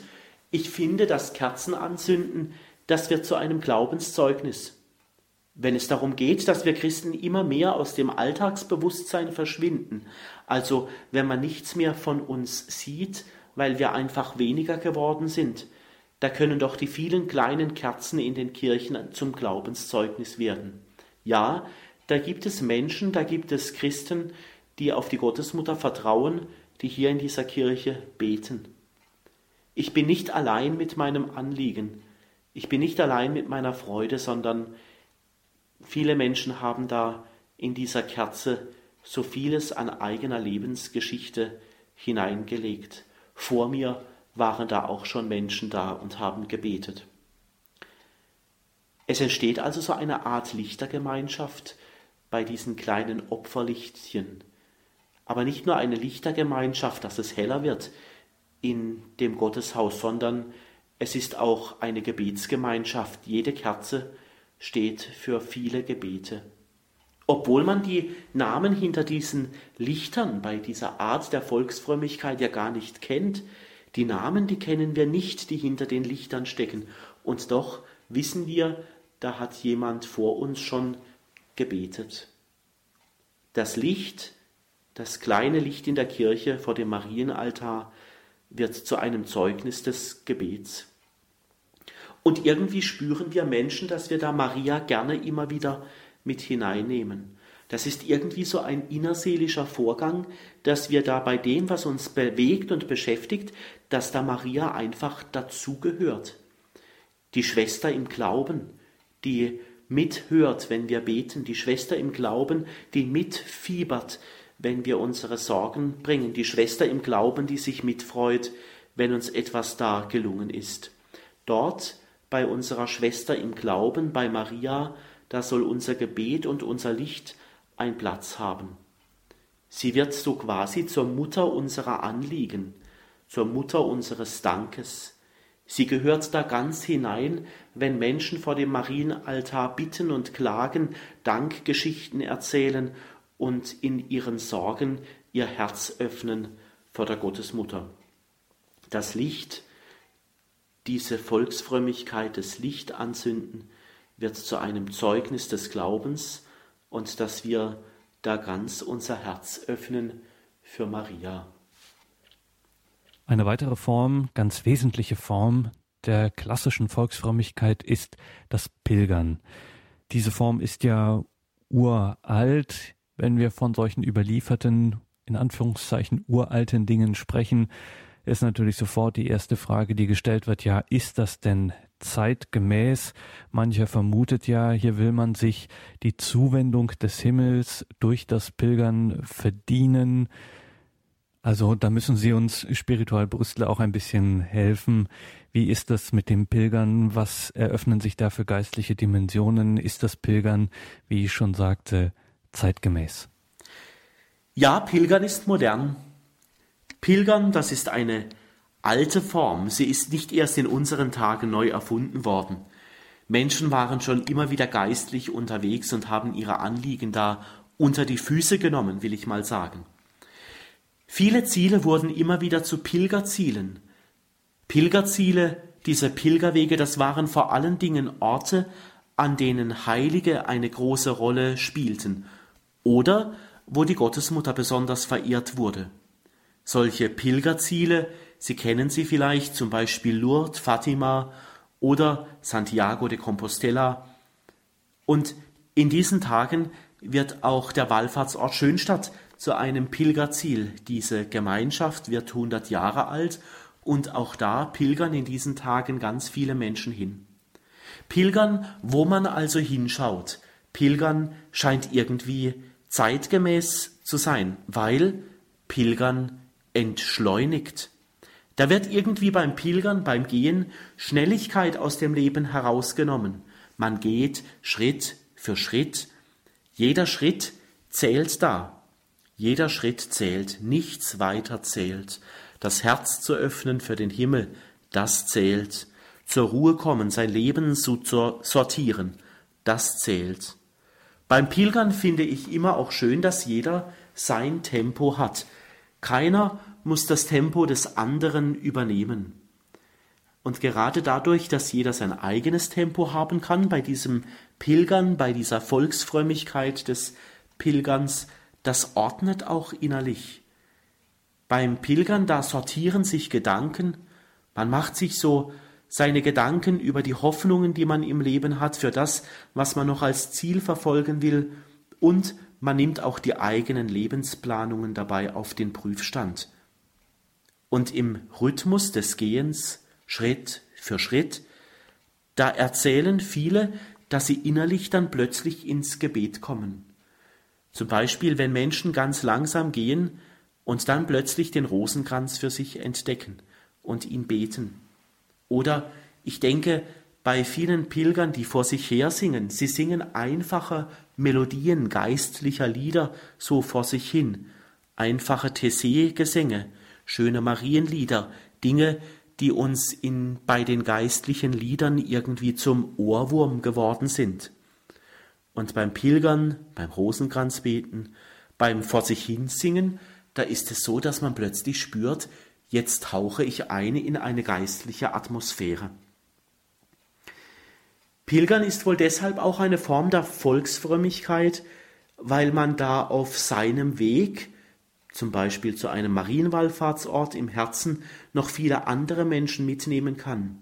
ich 0.50 0.70
finde, 0.70 1.06
das 1.06 1.34
Kerzenanzünden, 1.34 2.54
das 2.88 3.10
wird 3.10 3.26
zu 3.26 3.36
einem 3.36 3.62
Glaubenszeugnis. 3.62 4.82
Wenn 5.54 5.76
es 5.76 5.88
darum 5.88 6.16
geht, 6.16 6.48
dass 6.48 6.66
wir 6.66 6.74
Christen 6.74 7.14
immer 7.14 7.44
mehr 7.44 7.76
aus 7.76 7.96
dem 7.96 8.10
Alltagsbewusstsein 8.10 9.32
verschwinden, 9.32 10.06
also 10.48 10.90
wenn 11.12 11.28
man 11.28 11.40
nichts 11.40 11.76
mehr 11.76 11.94
von 11.94 12.20
uns 12.20 12.66
sieht, 12.68 13.24
weil 13.56 13.80
wir 13.80 13.94
einfach 13.94 14.38
weniger 14.38 14.78
geworden 14.78 15.30
sind, 15.30 15.68
da 16.20 16.30
können 16.30 16.60
doch 16.60 16.76
die 16.76 16.88
vielen 16.88 17.28
kleinen 17.28 17.74
Kerzen 17.74 18.20
in 18.20 18.36
den 18.36 18.54
Kirchen 18.54 18.98
zum 19.14 19.32
Glaubenszeugnis 19.32 20.40
werden. 20.40 20.82
Ja, 21.24 21.66
da 22.08 22.18
gibt 22.18 22.46
es 22.46 22.62
Menschen, 22.62 23.12
da 23.12 23.24
gibt 23.24 23.52
es 23.52 23.74
Christen, 23.74 24.34
die 24.80 24.94
auf 24.94 25.10
die 25.10 25.18
Gottesmutter 25.18 25.76
vertrauen, 25.76 26.48
die 26.82 26.88
hier 26.88 27.10
in 27.10 27.18
dieser 27.18 27.44
Kirche 27.44 28.02
beten. 28.18 28.68
Ich 29.74 29.94
bin 29.94 30.06
nicht 30.06 30.34
allein 30.34 30.78
mit 30.78 30.98
meinem 30.98 31.32
Anliegen, 31.32 32.02
ich 32.56 32.70
bin 32.70 32.80
nicht 32.80 33.02
allein 33.02 33.34
mit 33.34 33.50
meiner 33.50 33.74
Freude, 33.74 34.18
sondern 34.18 34.74
viele 35.82 36.16
Menschen 36.16 36.62
haben 36.62 36.88
da 36.88 37.26
in 37.58 37.74
dieser 37.76 38.02
Kerze 38.02 38.70
so 39.04 39.24
vieles 39.24 39.74
an 39.74 39.90
eigener 39.90 40.40
Lebensgeschichte 40.40 41.60
hineingelegt. 41.96 43.04
Vor 43.34 43.68
mir 43.68 44.02
waren 44.36 44.70
da 44.70 44.86
auch 44.86 45.06
schon 45.06 45.28
Menschen 45.28 45.70
da 45.70 45.92
und 45.92 46.20
haben 46.20 46.48
gebetet. 46.48 47.06
Es 49.06 49.20
entsteht 49.20 49.60
also 49.60 49.82
so 49.82 49.92
eine 49.92 50.26
Art 50.26 50.54
Lichtergemeinschaft 50.54 51.76
bei 52.30 52.46
diesen 52.46 52.78
kleinen 52.78 53.24
Opferlichtchen. 53.30 54.46
Aber 55.26 55.44
nicht 55.44 55.66
nur 55.66 55.76
eine 55.76 55.96
Lichtergemeinschaft, 55.96 57.04
dass 57.04 57.20
es 57.20 57.36
heller 57.36 57.64
wird 57.64 57.92
in 58.62 59.04
dem 59.20 59.38
Gotteshaus, 59.38 60.00
sondern 60.00 60.54
es 61.00 61.16
ist 61.16 61.38
auch 61.38 61.82
eine 61.82 62.02
Gebetsgemeinschaft. 62.02 63.28
Jede 63.28 63.54
Kerze 63.54 64.14
steht 64.60 65.02
für 65.02 65.42
viele 65.42 65.84
Gebete. 65.84 66.42
Obwohl 67.28 67.64
man 67.64 67.82
die 67.82 68.16
Namen 68.34 68.76
hinter 68.76 69.04
diesen 69.04 69.50
Lichtern 69.78 70.42
bei 70.42 70.58
dieser 70.58 71.00
Art 71.00 71.34
der 71.34 71.42
Volksfrömmigkeit 71.42 72.40
ja 72.40 72.48
gar 72.48 72.72
nicht 72.72 73.02
kennt, 73.02 73.44
die 73.96 74.06
Namen, 74.06 74.46
die 74.48 74.60
kennen 74.60 74.96
wir 74.96 75.08
nicht, 75.08 75.50
die 75.50 75.58
hinter 75.58 75.86
den 75.86 76.04
Lichtern 76.04 76.46
stecken. 76.46 76.88
Und 77.24 77.50
doch 77.52 77.84
wissen 78.10 78.46
wir, 78.46 78.84
da 79.20 79.40
hat 79.40 79.56
jemand 79.56 80.06
vor 80.06 80.38
uns 80.38 80.60
schon 80.60 80.98
gebetet. 81.56 82.28
Das 83.54 83.78
Licht, 83.78 84.34
das 84.94 85.20
kleine 85.20 85.60
Licht 85.60 85.88
in 85.88 85.96
der 85.96 86.08
Kirche 86.08 86.60
vor 86.60 86.74
dem 86.74 86.90
Marienaltar, 86.90 87.92
wird 88.58 88.76
zu 88.76 88.98
einem 88.98 89.26
Zeugnis 89.26 89.84
des 89.84 90.26
Gebets. 90.26 90.88
Und 92.24 92.46
irgendwie 92.46 92.82
spüren 92.82 93.34
wir 93.34 93.46
Menschen, 93.46 93.88
dass 93.88 94.10
wir 94.10 94.18
da 94.18 94.32
Maria 94.32 94.80
gerne 94.80 95.16
immer 95.16 95.50
wieder 95.50 95.86
mit 96.24 96.42
hineinnehmen. 96.42 97.38
Das 97.68 97.86
ist 97.86 98.08
irgendwie 98.08 98.46
so 98.46 98.60
ein 98.60 98.90
innerseelischer 98.90 99.66
Vorgang, 99.66 100.28
dass 100.64 100.90
wir 100.90 101.04
da 101.04 101.20
bei 101.20 101.38
dem, 101.38 101.70
was 101.70 101.86
uns 101.86 102.10
bewegt 102.10 102.72
und 102.72 102.88
beschäftigt, 102.88 103.54
dass 103.90 104.12
da 104.12 104.22
Maria 104.22 104.74
einfach 104.74 105.24
dazugehört. 105.24 106.38
Die 107.34 107.44
Schwester 107.44 107.92
im 107.92 108.08
Glauben, 108.08 108.70
die 109.24 109.60
mithört, 109.88 110.70
wenn 110.70 110.90
wir 110.90 111.00
beten, 111.00 111.44
die 111.44 111.56
Schwester 111.56 111.98
im 111.98 112.12
Glauben, 112.12 112.66
die 112.94 113.06
mitfiebert, 113.06 114.20
wenn 114.58 114.86
wir 114.86 115.00
unsere 115.00 115.38
Sorgen 115.38 116.02
bringen, 116.02 116.34
die 116.34 116.46
Schwester 116.46 116.88
im 116.88 117.02
Glauben, 117.02 117.48
die 117.48 117.58
sich 117.58 117.84
mitfreut, 117.84 118.52
wenn 118.96 119.14
uns 119.14 119.30
etwas 119.30 119.78
da 119.78 120.08
gelungen 120.10 120.50
ist. 120.50 120.92
Dort 121.46 122.00
bei 122.30 122.46
unserer 122.46 122.88
Schwester 122.88 123.36
im 123.36 123.54
Glauben, 123.56 124.14
bei 124.14 124.30
Maria, 124.30 124.96
da 125.30 125.42
soll 125.42 125.64
unser 125.64 125.96
Gebet 125.96 126.46
und 126.46 126.64
unser 126.64 126.94
Licht 126.94 127.36
ein 127.78 127.98
Platz 127.98 128.40
haben. 128.40 128.78
Sie 129.70 129.94
wird 129.96 130.14
so 130.14 130.36
quasi 130.36 130.86
zur 130.86 131.06
Mutter 131.06 131.52
unserer 131.52 132.04
Anliegen, 132.04 132.74
zur 133.28 133.46
Mutter 133.46 133.84
unseres 133.84 134.42
Dankes. 134.42 135.20
Sie 135.66 135.88
gehört 135.88 136.34
da 136.34 136.44
ganz 136.44 136.84
hinein, 136.84 137.48
wenn 137.74 137.98
Menschen 137.98 138.40
vor 138.40 138.56
dem 138.56 138.72
Marienaltar 138.72 139.76
bitten 139.76 140.12
und 140.12 140.34
klagen, 140.34 140.96
Dankgeschichten 141.24 142.22
erzählen 142.22 142.92
und 143.38 143.74
in 143.84 144.10
ihren 144.10 144.40
Sorgen 144.40 145.00
ihr 145.32 145.46
Herz 145.46 145.96
öffnen 146.00 146.58
vor 146.92 147.06
der 147.06 147.18
Gottesmutter. 147.18 147.90
Das 148.90 149.16
Licht, 149.16 149.64
diese 150.88 151.18
Volksfrömmigkeit, 151.18 152.38
das 152.38 152.60
Licht 152.60 152.94
anzünden, 152.94 153.70
wird 154.18 154.38
zu 154.38 154.58
einem 154.58 154.92
Zeugnis 154.92 155.48
des 155.50 155.70
Glaubens 155.70 156.46
und 156.90 157.20
dass 157.20 157.44
wir 157.44 157.84
da 158.22 158.38
ganz 158.38 158.82
unser 158.82 159.18
Herz 159.18 159.66
öffnen 159.68 160.22
für 160.62 160.86
Maria. 160.86 161.48
Eine 163.26 163.46
weitere 163.46 163.76
Form, 163.76 164.30
ganz 164.34 164.66
wesentliche 164.66 165.16
Form 165.16 165.72
der 166.06 166.30
klassischen 166.30 166.88
Volksfrömmigkeit 166.88 167.84
ist 167.84 168.18
das 168.50 168.70
Pilgern. 168.84 169.40
Diese 170.12 170.32
Form 170.32 170.60
ist 170.60 170.84
ja 170.84 171.24
uralt, 171.70 172.95
wenn 173.18 173.38
wir 173.38 173.52
von 173.52 173.74
solchen 173.74 174.04
überlieferten, 174.04 174.98
in 175.26 175.36
Anführungszeichen 175.36 176.24
uralten 176.28 176.86
Dingen 176.86 177.16
sprechen, 177.16 177.68
ist 178.26 178.42
natürlich 178.42 178.76
sofort 178.76 179.18
die 179.18 179.28
erste 179.28 179.56
Frage, 179.56 179.96
die 179.96 180.08
gestellt 180.08 180.48
wird, 180.48 180.64
ja, 180.64 180.84
ist 180.90 181.20
das 181.20 181.40
denn 181.40 181.74
zeitgemäß? 182.00 183.14
Mancher 183.52 183.88
vermutet 183.88 184.48
ja, 184.48 184.72
hier 184.72 184.98
will 184.98 185.12
man 185.12 185.36
sich 185.36 185.70
die 186.04 186.18
Zuwendung 186.18 186.88
des 187.02 187.20
Himmels 187.20 187.86
durch 188.00 188.28
das 188.28 188.52
Pilgern 188.52 189.22
verdienen. 189.24 190.28
Also 191.42 191.76
da 191.76 191.92
müssen 191.92 192.16
Sie 192.16 192.34
uns 192.34 192.66
Spiritual 192.72 193.28
Brüssel 193.28 193.64
auch 193.64 193.80
ein 193.80 193.92
bisschen 193.92 194.42
helfen. 194.42 195.08
Wie 195.52 195.70
ist 195.70 195.92
das 195.92 196.12
mit 196.12 196.30
dem 196.30 196.48
Pilgern? 196.48 197.14
Was 197.14 197.52
eröffnen 197.52 198.02
sich 198.02 198.18
da 198.18 198.32
für 198.32 198.46
geistliche 198.46 198.96
Dimensionen? 198.96 199.78
Ist 199.78 200.02
das 200.02 200.16
Pilgern, 200.16 200.70
wie 201.08 201.26
ich 201.26 201.32
schon 201.32 201.54
sagte, 201.54 202.14
zeitgemäß? 202.56 203.30
Ja, 204.54 204.80
Pilgern 204.80 205.24
ist 205.24 205.48
modern. 205.48 205.98
Pilgern, 207.02 207.52
das 207.52 207.72
ist 207.74 207.90
eine 207.90 208.30
alte 208.82 209.22
Form. 209.22 209.70
Sie 209.70 209.86
ist 209.86 210.14
nicht 210.14 210.32
erst 210.32 210.58
in 210.58 210.66
unseren 210.66 211.12
Tagen 211.12 211.50
neu 211.50 211.68
erfunden 211.68 212.24
worden. 212.24 212.58
Menschen 213.28 213.72
waren 213.72 214.00
schon 214.02 214.24
immer 214.24 214.52
wieder 214.52 214.68
geistlich 214.68 215.30
unterwegs 215.30 215.92
und 215.92 216.10
haben 216.10 216.34
ihre 216.36 216.60
Anliegen 216.60 217.12
da 217.12 217.44
unter 217.78 218.06
die 218.06 218.18
Füße 218.18 218.58
genommen, 218.58 219.02
will 219.02 219.14
ich 219.14 219.28
mal 219.28 219.44
sagen. 219.44 219.86
Viele 221.08 221.44
Ziele 221.44 221.84
wurden 221.84 222.10
immer 222.10 222.40
wieder 222.40 222.64
zu 222.64 222.78
Pilgerzielen. 222.78 223.80
Pilgerziele, 224.68 225.62
diese 225.86 226.10
Pilgerwege, 226.10 226.78
das 226.78 226.98
waren 226.98 227.28
vor 227.28 227.52
allen 227.52 227.78
Dingen 227.78 228.10
Orte, 228.22 228.68
an 229.18 229.38
denen 229.38 229.86
Heilige 229.86 230.48
eine 230.48 230.70
große 230.70 231.10
Rolle 231.10 231.58
spielten 231.58 232.26
oder 232.86 233.34
wo 233.66 233.84
die 233.84 233.96
Gottesmutter 233.96 234.54
besonders 234.54 235.04
verehrt 235.04 235.58
wurde. 235.58 235.90
Solche 236.64 237.10
Pilgerziele, 237.10 238.08
Sie 238.38 238.56
kennen 238.56 238.90
sie 238.90 239.06
vielleicht, 239.06 239.56
zum 239.56 239.70
Beispiel 239.70 240.16
Lourdes, 240.16 240.60
Fatima 240.60 241.32
oder 241.80 242.28
Santiago 242.42 243.08
de 243.08 243.18
Compostela. 243.18 244.06
Und 245.06 245.36
in 245.74 245.90
diesen 245.90 246.22
Tagen 246.22 246.70
wird 247.02 247.44
auch 247.44 247.72
der 247.72 247.90
Wallfahrtsort 247.90 248.54
Schönstadt 248.54 249.12
zu 249.38 249.56
einem 249.56 249.90
Pilgerziel. 249.90 250.74
Diese 250.88 251.26
Gemeinschaft 251.26 252.10
wird 252.10 252.30
100 252.30 252.70
Jahre 252.70 253.08
alt 253.08 253.40
und 253.84 254.14
auch 254.14 254.36
da 254.36 254.66
pilgern 254.66 255.14
in 255.14 255.26
diesen 255.26 255.56
Tagen 255.56 256.00
ganz 256.00 256.30
viele 256.30 256.56
Menschen 256.56 256.94
hin. 256.94 257.26
Pilgern, 258.10 258.66
wo 258.82 259.06
man 259.06 259.26
also 259.26 259.60
hinschaut. 259.60 260.40
Pilgern 260.74 261.34
scheint 261.52 261.90
irgendwie 261.94 262.64
zeitgemäß 262.96 264.04
zu 264.04 264.16
sein, 264.16 264.56
weil 264.68 265.22
Pilgern 265.68 266.40
entschleunigt. 266.74 267.90
Da 268.56 268.70
wird 268.70 268.90
irgendwie 268.90 269.32
beim 269.32 269.58
Pilgern, 269.58 270.06
beim 270.06 270.28
Gehen 270.28 270.72
Schnelligkeit 270.96 271.76
aus 271.76 271.98
dem 271.98 272.14
Leben 272.14 272.46
herausgenommen. 272.46 273.42
Man 273.76 274.00
geht 274.00 274.44
Schritt 274.62 275.18
für 275.36 275.58
Schritt. 275.58 276.08
Jeder 276.74 277.06
Schritt 277.06 277.52
zählt 277.90 278.42
da. 278.42 278.82
Jeder 279.36 279.68
Schritt 279.68 280.00
zählt, 280.00 280.60
nichts 280.62 281.20
weiter 281.20 281.62
zählt. 281.64 282.22
Das 282.62 282.86
Herz 282.86 283.20
zu 283.20 283.34
öffnen 283.34 283.82
für 283.82 283.98
den 283.98 284.10
Himmel, 284.10 284.48
das 284.92 285.28
zählt. 285.28 285.88
Zur 286.26 286.48
Ruhe 286.48 286.78
kommen, 286.78 287.12
sein 287.12 287.30
Leben 287.30 287.76
zu 287.76 288.00
sortieren, 288.42 289.18
das 289.66 290.00
zählt. 290.00 290.56
Beim 291.28 291.50
Pilgern 291.50 291.92
finde 291.92 292.24
ich 292.24 292.52
immer 292.52 292.78
auch 292.78 292.92
schön, 292.92 293.22
dass 293.22 293.46
jeder 293.46 293.92
sein 294.14 294.62
Tempo 294.62 295.18
hat. 295.18 295.46
Keiner 296.02 296.60
muss 296.84 297.08
das 297.08 297.26
Tempo 297.26 297.66
des 297.66 297.98
anderen 297.98 298.54
übernehmen. 298.54 299.42
Und 300.44 300.62
gerade 300.62 301.02
dadurch, 301.02 301.48
dass 301.50 301.72
jeder 301.72 301.92
sein 301.92 302.14
eigenes 302.14 302.70
Tempo 302.70 303.12
haben 303.12 303.42
kann, 303.42 303.68
bei 303.68 303.82
diesem 303.82 304.24
Pilgern, 304.60 305.18
bei 305.18 305.34
dieser 305.34 305.60
Volksfrömmigkeit 305.60 306.88
des 306.88 307.16
Pilgerns, 307.58 308.28
das 308.62 308.96
ordnet 308.96 309.48
auch 309.48 309.74
innerlich. 309.74 310.44
Beim 311.48 311.78
Pilgern, 311.78 312.28
da 312.28 312.44
sortieren 312.44 313.04
sich 313.04 313.32
Gedanken, 313.32 313.98
man 314.54 314.70
macht 314.70 314.96
sich 314.96 315.18
so 315.18 315.52
seine 315.98 316.22
Gedanken 316.22 316.78
über 316.78 317.02
die 317.02 317.14
Hoffnungen, 317.14 317.74
die 317.74 317.86
man 317.86 318.04
im 318.04 318.20
Leben 318.20 318.60
hat, 318.60 318.76
für 318.76 318.92
das, 318.92 319.24
was 319.54 319.78
man 319.78 319.88
noch 319.88 320.02
als 320.02 320.30
Ziel 320.30 320.60
verfolgen 320.60 321.22
will, 321.22 321.54
und 322.02 322.36
man 322.60 322.76
nimmt 322.76 323.00
auch 323.00 323.18
die 323.18 323.38
eigenen 323.38 323.88
Lebensplanungen 323.88 324.94
dabei 324.94 325.34
auf 325.34 325.54
den 325.54 325.72
Prüfstand. 325.72 326.50
Und 327.70 327.96
im 327.96 328.20
Rhythmus 328.42 328.92
des 328.92 329.16
Gehens, 329.16 329.86
Schritt 330.06 330.64
für 330.76 331.00
Schritt, 331.00 331.44
da 332.36 332.50
erzählen 332.50 333.22
viele, 333.22 333.72
dass 334.10 334.28
sie 334.28 334.36
innerlich 334.36 334.90
dann 334.90 335.12
plötzlich 335.12 335.66
ins 335.66 336.00
Gebet 336.00 336.42
kommen. 336.42 336.84
Zum 337.72 337.88
Beispiel, 337.88 338.38
wenn 338.38 338.52
Menschen 338.52 338.92
ganz 338.92 339.24
langsam 339.24 339.72
gehen 339.72 340.20
und 340.66 340.90
dann 340.90 341.08
plötzlich 341.08 341.52
den 341.52 341.64
Rosenkranz 341.64 342.38
für 342.38 342.50
sich 342.50 342.82
entdecken 342.82 343.38
und 343.82 344.04
ihn 344.04 344.28
beten. 344.28 344.82
Oder 345.48 345.92
ich 346.24 346.40
denke 346.40 346.84
bei 347.24 347.44
vielen 347.44 347.90
Pilgern, 347.90 348.32
die 348.32 348.44
vor 348.44 348.64
sich 348.64 348.90
her 348.92 349.10
singen, 349.12 349.50
sie 349.50 349.68
singen 349.68 350.16
einfache 350.16 350.88
Melodien 351.18 351.90
geistlicher 351.90 352.68
Lieder 352.68 353.14
so 353.38 353.62
vor 353.62 353.84
sich 353.84 354.10
hin, 354.10 354.46
einfache 354.96 355.48
Tessé-Gesänge, 355.48 356.68
schöne 357.06 357.42
Marienlieder, 357.42 358.32
Dinge, 358.64 359.00
die 359.40 359.52
uns 359.52 359.92
in, 359.92 360.38
bei 360.46 360.64
den 360.64 360.84
geistlichen 360.84 361.52
Liedern 361.52 361.98
irgendwie 361.98 362.56
zum 362.56 362.94
Ohrwurm 362.98 363.62
geworden 363.62 364.08
sind. 364.08 364.52
Und 365.54 365.74
beim 365.74 365.94
Pilgern, 365.94 366.58
beim 366.74 366.92
Rosenkranzbeten, 366.92 368.16
beim 368.58 368.84
vor 368.84 369.02
sich 369.02 369.26
hin 369.26 369.48
singen, 369.48 370.00
da 370.34 370.44
ist 370.44 370.70
es 370.72 370.84
so, 370.84 371.00
dass 371.00 371.22
man 371.22 371.34
plötzlich 371.34 371.82
spürt, 371.82 372.30
jetzt 372.76 373.04
tauche 373.04 373.44
ich 373.44 373.72
ein 373.72 373.96
in 373.96 374.18
eine 374.18 374.44
geistliche 374.44 375.14
Atmosphäre. 375.16 375.90
Pilgern 378.26 378.64
ist 378.64 378.86
wohl 378.86 378.98
deshalb 378.98 379.38
auch 379.38 379.60
eine 379.60 379.78
Form 379.78 380.10
der 380.10 380.24
Volksfrömmigkeit, 380.24 381.64
weil 382.18 382.52
man 382.52 382.76
da 382.76 383.02
auf 383.02 383.38
seinem 383.38 383.98
Weg 383.98 384.50
zum 385.16 385.32
Beispiel 385.32 385.76
zu 385.76 385.88
einem 385.88 386.12
Marienwallfahrtsort 386.12 387.36
im 387.36 387.48
Herzen, 387.48 388.04
noch 388.34 388.50
viele 388.50 388.86
andere 388.88 389.24
Menschen 389.24 389.66
mitnehmen 389.66 390.18
kann. 390.18 390.60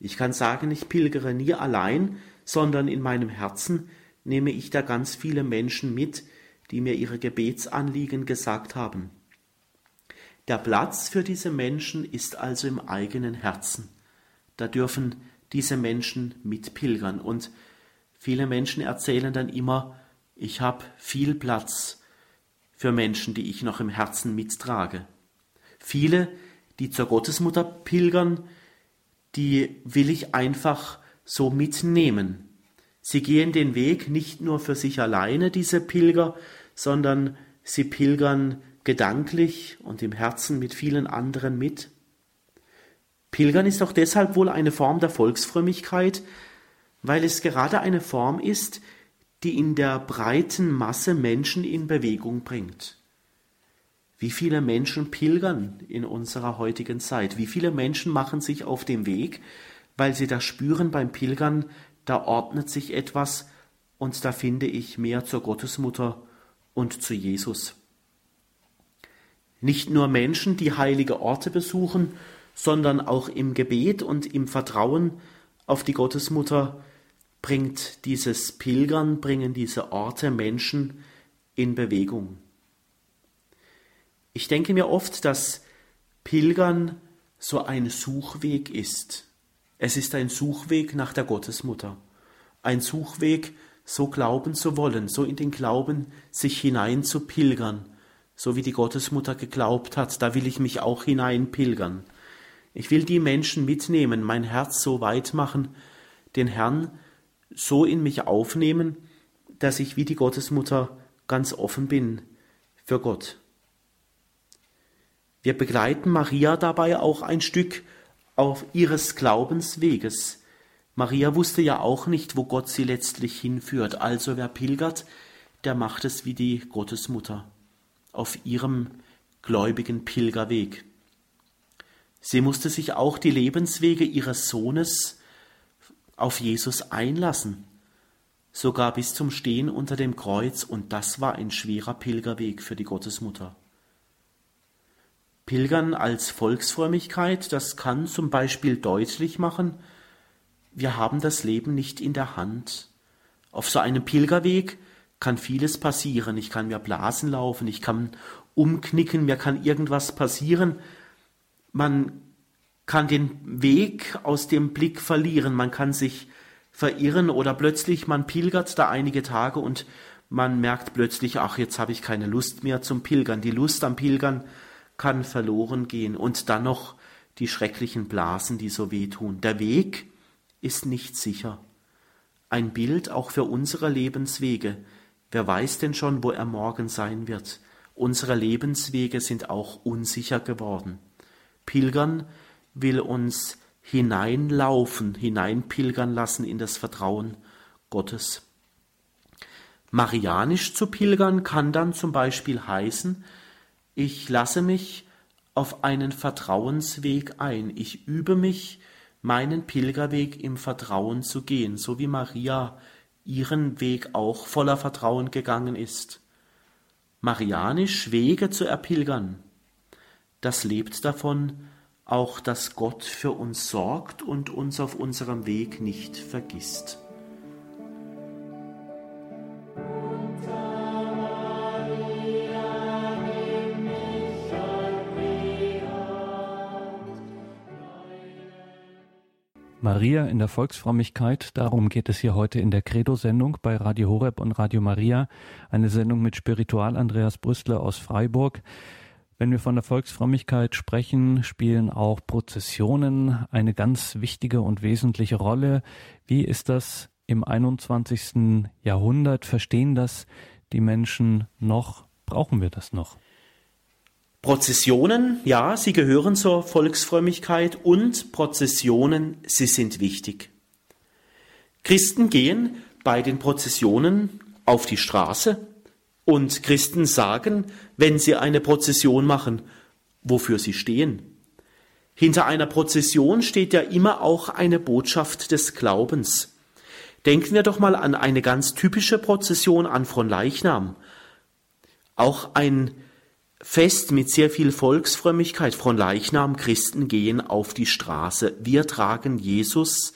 Ich 0.00 0.16
kann 0.16 0.32
sagen, 0.32 0.70
ich 0.70 0.88
pilgere 0.88 1.34
nie 1.34 1.52
allein, 1.52 2.16
sondern 2.46 2.88
in 2.88 3.02
meinem 3.02 3.28
Herzen 3.28 3.90
nehme 4.24 4.50
ich 4.50 4.70
da 4.70 4.80
ganz 4.80 5.14
viele 5.14 5.44
Menschen 5.44 5.94
mit, 5.94 6.22
die 6.70 6.80
mir 6.80 6.94
ihre 6.94 7.18
Gebetsanliegen 7.18 8.24
gesagt 8.24 8.76
haben. 8.76 9.10
Der 10.48 10.58
Platz 10.58 11.08
für 11.08 11.24
diese 11.24 11.50
Menschen 11.50 12.04
ist 12.04 12.36
also 12.36 12.68
im 12.68 12.80
eigenen 12.80 13.34
Herzen. 13.34 13.88
Da 14.56 14.68
dürfen 14.68 15.16
diese 15.52 15.76
Menschen 15.76 16.34
mitpilgern 16.44 17.20
und 17.20 17.50
Viele 18.18 18.46
Menschen 18.46 18.82
erzählen 18.82 19.32
dann 19.32 19.48
immer, 19.48 19.96
ich 20.34 20.60
habe 20.60 20.84
viel 20.96 21.34
Platz 21.34 22.02
für 22.72 22.92
Menschen, 22.92 23.34
die 23.34 23.48
ich 23.48 23.62
noch 23.62 23.80
im 23.80 23.88
Herzen 23.88 24.34
mittrage. 24.34 25.06
Viele, 25.78 26.28
die 26.78 26.90
zur 26.90 27.06
Gottesmutter 27.06 27.62
pilgern, 27.62 28.42
die 29.34 29.76
will 29.84 30.10
ich 30.10 30.34
einfach 30.34 30.98
so 31.24 31.50
mitnehmen. 31.50 32.48
Sie 33.00 33.22
gehen 33.22 33.52
den 33.52 33.74
Weg 33.74 34.08
nicht 34.08 34.40
nur 34.40 34.58
für 34.58 34.74
sich 34.74 35.00
alleine, 35.00 35.50
diese 35.50 35.80
Pilger, 35.80 36.34
sondern 36.74 37.36
sie 37.62 37.84
pilgern 37.84 38.60
gedanklich 38.86 39.78
und 39.82 40.00
im 40.00 40.12
Herzen 40.12 40.60
mit 40.60 40.72
vielen 40.72 41.08
anderen 41.08 41.58
mit. 41.58 41.90
Pilgern 43.32 43.66
ist 43.66 43.82
auch 43.82 43.92
deshalb 43.92 44.36
wohl 44.36 44.48
eine 44.48 44.70
Form 44.70 45.00
der 45.00 45.10
Volksfrömmigkeit, 45.10 46.22
weil 47.02 47.24
es 47.24 47.42
gerade 47.42 47.80
eine 47.80 48.00
Form 48.00 48.38
ist, 48.38 48.80
die 49.42 49.58
in 49.58 49.74
der 49.74 49.98
breiten 49.98 50.70
Masse 50.70 51.14
Menschen 51.14 51.64
in 51.64 51.88
Bewegung 51.88 52.44
bringt. 52.44 52.96
Wie 54.18 54.30
viele 54.30 54.60
Menschen 54.60 55.10
pilgern 55.10 55.80
in 55.88 56.04
unserer 56.04 56.56
heutigen 56.56 57.00
Zeit? 57.00 57.36
Wie 57.36 57.46
viele 57.46 57.72
Menschen 57.72 58.12
machen 58.12 58.40
sich 58.40 58.62
auf 58.62 58.84
den 58.84 59.04
Weg, 59.04 59.42
weil 59.96 60.14
sie 60.14 60.28
da 60.28 60.40
spüren 60.40 60.92
beim 60.92 61.10
Pilgern, 61.10 61.66
da 62.04 62.22
ordnet 62.22 62.70
sich 62.70 62.94
etwas 62.94 63.48
und 63.98 64.24
da 64.24 64.30
finde 64.30 64.66
ich 64.66 64.96
mehr 64.96 65.24
zur 65.24 65.42
Gottesmutter 65.42 66.22
und 66.72 67.02
zu 67.02 67.14
Jesus. 67.14 67.74
Nicht 69.60 69.90
nur 69.90 70.08
Menschen, 70.08 70.56
die 70.56 70.72
heilige 70.72 71.20
Orte 71.20 71.50
besuchen, 71.50 72.12
sondern 72.54 73.00
auch 73.00 73.28
im 73.28 73.54
Gebet 73.54 74.02
und 74.02 74.32
im 74.32 74.48
Vertrauen 74.48 75.12
auf 75.66 75.82
die 75.82 75.92
Gottesmutter 75.92 76.82
bringt 77.42 78.04
dieses 78.04 78.52
Pilgern, 78.52 79.20
bringen 79.20 79.54
diese 79.54 79.92
Orte 79.92 80.30
Menschen 80.30 81.04
in 81.54 81.74
Bewegung. 81.74 82.38
Ich 84.32 84.48
denke 84.48 84.74
mir 84.74 84.88
oft, 84.88 85.24
dass 85.24 85.62
Pilgern 86.24 87.00
so 87.38 87.62
ein 87.62 87.88
Suchweg 87.88 88.70
ist. 88.70 89.28
Es 89.78 89.96
ist 89.96 90.14
ein 90.14 90.28
Suchweg 90.28 90.94
nach 90.94 91.12
der 91.12 91.24
Gottesmutter. 91.24 91.96
Ein 92.62 92.80
Suchweg, 92.80 93.54
so 93.84 94.08
glauben 94.08 94.54
zu 94.54 94.76
wollen, 94.76 95.08
so 95.08 95.22
in 95.22 95.36
den 95.36 95.50
Glauben 95.50 96.06
sich 96.30 96.60
hinein 96.60 97.04
zu 97.04 97.20
pilgern, 97.20 97.88
so 98.36 98.54
wie 98.54 98.62
die 98.62 98.72
Gottesmutter 98.72 99.34
geglaubt 99.34 99.96
hat, 99.96 100.20
da 100.20 100.34
will 100.34 100.46
ich 100.46 100.60
mich 100.60 100.80
auch 100.80 101.04
hinein 101.04 101.50
pilgern. 101.50 102.04
Ich 102.74 102.90
will 102.90 103.04
die 103.04 103.18
Menschen 103.18 103.64
mitnehmen, 103.64 104.22
mein 104.22 104.44
Herz 104.44 104.82
so 104.82 105.00
weit 105.00 105.32
machen, 105.32 105.74
den 106.36 106.46
Herrn 106.46 106.90
so 107.50 107.86
in 107.86 108.02
mich 108.02 108.26
aufnehmen, 108.26 108.98
dass 109.58 109.80
ich 109.80 109.96
wie 109.96 110.04
die 110.04 110.14
Gottesmutter 110.14 110.94
ganz 111.26 111.54
offen 111.54 111.88
bin 111.88 112.20
für 112.84 113.00
Gott. 113.00 113.38
Wir 115.42 115.56
begleiten 115.56 116.10
Maria 116.10 116.58
dabei 116.58 116.98
auch 116.98 117.22
ein 117.22 117.40
Stück 117.40 117.82
auf 118.34 118.66
ihres 118.74 119.16
Glaubensweges. 119.16 120.42
Maria 120.94 121.34
wusste 121.34 121.62
ja 121.62 121.80
auch 121.80 122.06
nicht, 122.06 122.36
wo 122.36 122.44
Gott 122.44 122.68
sie 122.68 122.84
letztlich 122.84 123.40
hinführt. 123.40 124.00
Also 124.00 124.36
wer 124.36 124.48
pilgert, 124.48 125.06
der 125.64 125.74
macht 125.74 126.04
es 126.04 126.26
wie 126.26 126.34
die 126.34 126.58
Gottesmutter 126.58 127.50
auf 128.16 128.38
ihrem 128.44 128.90
gläubigen 129.42 130.04
Pilgerweg. 130.04 130.84
Sie 132.20 132.40
musste 132.40 132.70
sich 132.70 132.94
auch 132.94 133.18
die 133.18 133.30
Lebenswege 133.30 134.04
ihres 134.04 134.48
Sohnes 134.48 135.18
auf 136.16 136.40
Jesus 136.40 136.90
einlassen, 136.90 137.64
sogar 138.52 138.94
bis 138.94 139.14
zum 139.14 139.30
Stehen 139.30 139.68
unter 139.68 139.96
dem 139.96 140.16
Kreuz, 140.16 140.64
und 140.64 140.92
das 140.92 141.20
war 141.20 141.36
ein 141.36 141.50
schwerer 141.50 141.94
Pilgerweg 141.94 142.62
für 142.62 142.74
die 142.74 142.84
Gottesmutter. 142.84 143.54
Pilgern 145.44 145.94
als 145.94 146.30
Volksfrömmigkeit, 146.30 147.52
das 147.52 147.76
kann 147.76 148.08
zum 148.08 148.30
Beispiel 148.30 148.76
deutlich 148.76 149.38
machen, 149.38 149.78
wir 150.72 150.96
haben 150.96 151.20
das 151.20 151.44
Leben 151.44 151.74
nicht 151.74 152.00
in 152.00 152.12
der 152.12 152.36
Hand. 152.36 152.88
Auf 153.50 153.70
so 153.70 153.78
einem 153.78 154.04
Pilgerweg 154.04 154.78
kann 155.20 155.38
vieles 155.38 155.78
passieren. 155.78 156.36
Ich 156.36 156.50
kann 156.50 156.68
mir 156.68 156.78
Blasen 156.78 157.30
laufen, 157.30 157.68
ich 157.68 157.82
kann 157.82 158.10
umknicken, 158.54 159.24
mir 159.24 159.36
kann 159.36 159.64
irgendwas 159.64 160.14
passieren. 160.14 160.76
Man 161.72 162.20
kann 162.86 163.08
den 163.08 163.40
Weg 163.44 164.18
aus 164.22 164.48
dem 164.48 164.72
Blick 164.72 165.00
verlieren, 165.00 165.54
man 165.54 165.70
kann 165.70 165.92
sich 165.92 166.28
verirren 166.70 167.30
oder 167.30 167.54
plötzlich 167.54 168.06
man 168.06 168.26
pilgert 168.26 168.78
da 168.78 168.88
einige 168.88 169.22
Tage 169.22 169.60
und 169.60 169.86
man 170.28 170.60
merkt 170.60 170.92
plötzlich, 170.92 171.38
ach, 171.38 171.58
jetzt 171.58 171.78
habe 171.78 171.92
ich 171.92 172.02
keine 172.02 172.26
Lust 172.26 172.64
mehr 172.64 172.82
zum 172.82 173.02
Pilgern. 173.02 173.40
Die 173.40 173.50
Lust 173.50 173.84
am 173.84 173.96
Pilgern 173.96 174.44
kann 174.96 175.24
verloren 175.24 175.88
gehen 175.88 176.16
und 176.16 176.48
dann 176.48 176.64
noch 176.64 176.94
die 177.38 177.48
schrecklichen 177.48 178.08
Blasen, 178.08 178.58
die 178.58 178.68
so 178.68 178.90
wehtun. 178.90 179.40
Der 179.40 179.58
Weg 179.58 180.10
ist 180.60 180.86
nicht 180.86 181.16
sicher. 181.16 181.58
Ein 182.48 182.72
Bild 182.72 183.10
auch 183.10 183.30
für 183.30 183.44
unsere 183.44 183.88
Lebenswege. 183.88 184.76
Wer 185.36 185.46
weiß 185.46 185.76
denn 185.76 185.92
schon, 185.92 186.24
wo 186.24 186.30
er 186.30 186.46
morgen 186.46 186.88
sein 186.88 187.28
wird? 187.28 187.60
Unsere 187.94 188.34
Lebenswege 188.34 189.20
sind 189.20 189.50
auch 189.50 189.84
unsicher 189.84 190.40
geworden. 190.40 190.98
Pilgern 191.66 192.24
will 192.72 193.00
uns 193.00 193.58
hineinlaufen, 193.82 195.14
hineinpilgern 195.14 196.14
lassen 196.14 196.42
in 196.42 196.56
das 196.56 196.78
Vertrauen 196.78 197.36
Gottes. 197.90 198.46
Marianisch 199.90 200.72
zu 200.72 200.86
pilgern 200.86 201.42
kann 201.42 201.70
dann 201.70 201.92
zum 201.92 202.12
Beispiel 202.12 202.66
heißen, 202.66 203.22
ich 203.94 204.30
lasse 204.30 204.62
mich 204.62 205.06
auf 205.52 205.84
einen 205.84 206.12
Vertrauensweg 206.12 207.42
ein. 207.42 207.76
Ich 207.76 208.08
übe 208.08 208.36
mich, 208.36 208.80
meinen 209.20 209.66
Pilgerweg 209.66 210.42
im 210.42 210.56
Vertrauen 210.56 211.22
zu 211.22 211.42
gehen, 211.42 211.76
so 211.76 211.98
wie 211.98 212.06
Maria 212.06 212.78
ihren 213.26 213.80
Weg 213.80 214.10
auch 214.14 214.46
voller 214.46 214.76
Vertrauen 214.76 215.30
gegangen 215.30 215.76
ist. 215.76 216.20
Marianisch 217.20 218.10
Wege 218.12 218.50
zu 218.50 218.64
erpilgern, 218.64 219.42
das 220.40 220.64
lebt 220.64 221.04
davon, 221.04 221.68
auch 222.04 222.40
dass 222.40 222.76
Gott 222.76 223.02
für 223.02 223.32
uns 223.32 223.68
sorgt 223.68 224.22
und 224.22 224.48
uns 224.48 224.78
auf 224.78 224.94
unserem 224.94 225.44
Weg 225.44 225.80
nicht 225.80 226.16
vergisst. 226.16 226.98
Maria 239.82 240.26
in 240.26 240.38
der 240.38 240.48
Volksfrömmigkeit, 240.48 241.56
darum 241.56 241.90
geht 241.90 242.08
es 242.08 242.18
hier 242.18 242.34
heute 242.34 242.60
in 242.60 242.70
der 242.70 242.80
Credo-Sendung 242.80 243.58
bei 243.60 243.76
Radio 243.76 244.08
Horeb 244.08 244.40
und 244.40 244.52
Radio 244.52 244.80
Maria, 244.80 245.28
eine 245.70 245.90
Sendung 245.90 246.22
mit 246.22 246.34
Spiritual 246.34 246.96
Andreas 246.96 247.36
Brüstler 247.36 247.80
aus 247.80 247.98
Freiburg. 247.98 248.62
Wenn 249.38 249.50
wir 249.50 249.58
von 249.58 249.74
der 249.74 249.84
Volksfrömmigkeit 249.84 250.74
sprechen, 250.74 251.44
spielen 251.44 251.90
auch 251.90 252.20
Prozessionen 252.26 253.44
eine 253.50 253.74
ganz 253.74 254.16
wichtige 254.18 254.62
und 254.62 254.80
wesentliche 254.80 255.36
Rolle. 255.36 255.82
Wie 256.26 256.42
ist 256.42 256.70
das 256.70 257.10
im 257.26 257.44
21. 257.44 258.64
Jahrhundert? 258.82 259.44
Verstehen 259.44 259.94
das 259.94 260.26
die 260.72 260.80
Menschen 260.80 261.48
noch? 261.58 262.06
Brauchen 262.24 262.62
wir 262.62 262.70
das 262.70 262.94
noch? 262.94 263.18
Prozessionen, 264.46 265.40
ja, 265.44 265.76
sie 265.76 265.92
gehören 265.92 266.36
zur 266.36 266.62
Volksfrömmigkeit 266.62 267.78
und 267.82 268.30
Prozessionen, 268.30 269.38
sie 269.44 269.66
sind 269.66 269.98
wichtig. 269.98 270.50
Christen 271.82 272.30
gehen 272.30 272.76
bei 273.02 273.22
den 273.22 273.40
Prozessionen 273.40 274.38
auf 274.64 274.86
die 274.86 274.98
Straße 274.98 275.66
und 276.24 276.62
Christen 276.62 277.06
sagen, 277.06 277.64
wenn 277.96 278.20
sie 278.20 278.36
eine 278.36 278.60
Prozession 278.60 279.26
machen, 279.26 279.62
wofür 280.22 280.60
sie 280.60 280.74
stehen. 280.74 281.22
Hinter 282.14 282.46
einer 282.46 282.66
Prozession 282.66 283.42
steht 283.42 283.72
ja 283.72 283.80
immer 283.80 284.20
auch 284.20 284.48
eine 284.48 284.78
Botschaft 284.78 285.50
des 285.50 285.74
Glaubens. 285.74 286.54
Denken 287.24 287.52
wir 287.52 287.64
doch 287.64 287.80
mal 287.80 287.96
an 287.96 288.14
eine 288.14 288.42
ganz 288.42 288.74
typische 288.74 289.18
Prozession 289.18 289.86
an 289.86 290.04
von 290.04 290.28
Leichnam. 290.28 290.94
Auch 292.14 292.54
ein 292.54 292.92
Fest 293.62 294.12
mit 294.12 294.30
sehr 294.30 294.50
viel 294.50 294.70
Volksfrömmigkeit 294.70 295.74
von 295.74 295.96
Leichnam 295.96 296.56
Christen 296.56 297.08
gehen 297.08 297.40
auf 297.40 297.72
die 297.72 297.86
Straße. 297.86 298.54
Wir 298.60 298.86
tragen 298.86 299.38
Jesus 299.38 300.12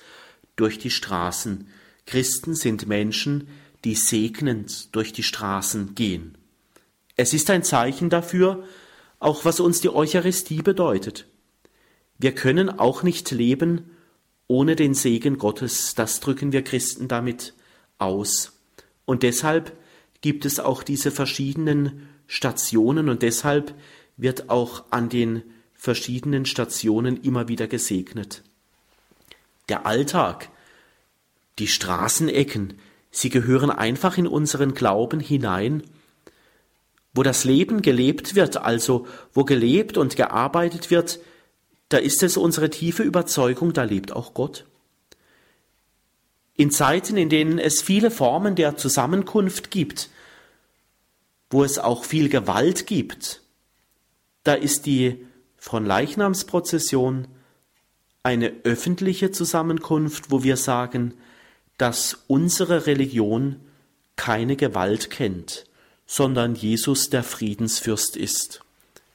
durch 0.56 0.78
die 0.78 0.90
Straßen. 0.90 1.66
Christen 2.06 2.54
sind 2.54 2.86
Menschen, 2.86 3.48
die 3.84 3.94
segnend 3.94 4.94
durch 4.94 5.12
die 5.12 5.22
Straßen 5.22 5.94
gehen. 5.94 6.36
Es 7.16 7.32
ist 7.32 7.48
ein 7.48 7.62
Zeichen 7.62 8.10
dafür, 8.10 8.64
auch 9.20 9.44
was 9.44 9.60
uns 9.60 9.80
die 9.80 9.94
Eucharistie 9.94 10.62
bedeutet. 10.62 11.26
Wir 12.18 12.34
können 12.34 12.68
auch 12.68 13.02
nicht 13.02 13.30
leben 13.30 13.90
ohne 14.48 14.76
den 14.76 14.92
Segen 14.92 15.38
Gottes. 15.38 15.94
Das 15.94 16.20
drücken 16.20 16.52
wir 16.52 16.62
Christen 16.62 17.08
damit 17.08 17.54
aus. 17.96 18.52
Und 19.06 19.22
deshalb 19.22 19.72
gibt 20.20 20.44
es 20.44 20.60
auch 20.60 20.82
diese 20.82 21.10
verschiedenen 21.10 22.09
Stationen 22.32 23.08
und 23.08 23.22
deshalb 23.22 23.74
wird 24.16 24.50
auch 24.50 24.84
an 24.90 25.08
den 25.08 25.42
verschiedenen 25.74 26.46
Stationen 26.46 27.20
immer 27.24 27.48
wieder 27.48 27.66
gesegnet. 27.66 28.44
Der 29.68 29.84
Alltag, 29.84 30.48
die 31.58 31.66
Straßenecken, 31.66 32.78
sie 33.10 33.30
gehören 33.30 33.70
einfach 33.70 34.16
in 34.16 34.28
unseren 34.28 34.74
Glauben 34.74 35.18
hinein, 35.18 35.82
wo 37.14 37.24
das 37.24 37.42
Leben 37.42 37.82
gelebt 37.82 38.36
wird, 38.36 38.58
also 38.58 39.08
wo 39.32 39.42
gelebt 39.42 39.98
und 39.98 40.14
gearbeitet 40.14 40.92
wird, 40.92 41.18
da 41.88 41.96
ist 41.98 42.22
es 42.22 42.36
unsere 42.36 42.70
tiefe 42.70 43.02
Überzeugung, 43.02 43.72
da 43.72 43.82
lebt 43.82 44.12
auch 44.12 44.34
Gott. 44.34 44.66
In 46.54 46.70
Zeiten, 46.70 47.16
in 47.16 47.28
denen 47.28 47.58
es 47.58 47.82
viele 47.82 48.12
Formen 48.12 48.54
der 48.54 48.76
Zusammenkunft 48.76 49.72
gibt, 49.72 50.10
wo 51.50 51.64
es 51.64 51.78
auch 51.78 52.04
viel 52.04 52.28
Gewalt 52.28 52.86
gibt, 52.86 53.42
da 54.44 54.54
ist 54.54 54.86
die 54.86 55.26
Fronleichnamsprozession 55.58 57.28
eine 58.22 58.52
öffentliche 58.64 59.30
Zusammenkunft, 59.30 60.30
wo 60.30 60.42
wir 60.42 60.56
sagen, 60.56 61.14
dass 61.76 62.24
unsere 62.26 62.86
Religion 62.86 63.60
keine 64.16 64.56
Gewalt 64.56 65.10
kennt, 65.10 65.64
sondern 66.06 66.54
Jesus 66.54 67.10
der 67.10 67.22
Friedensfürst 67.22 68.16
ist. 68.16 68.62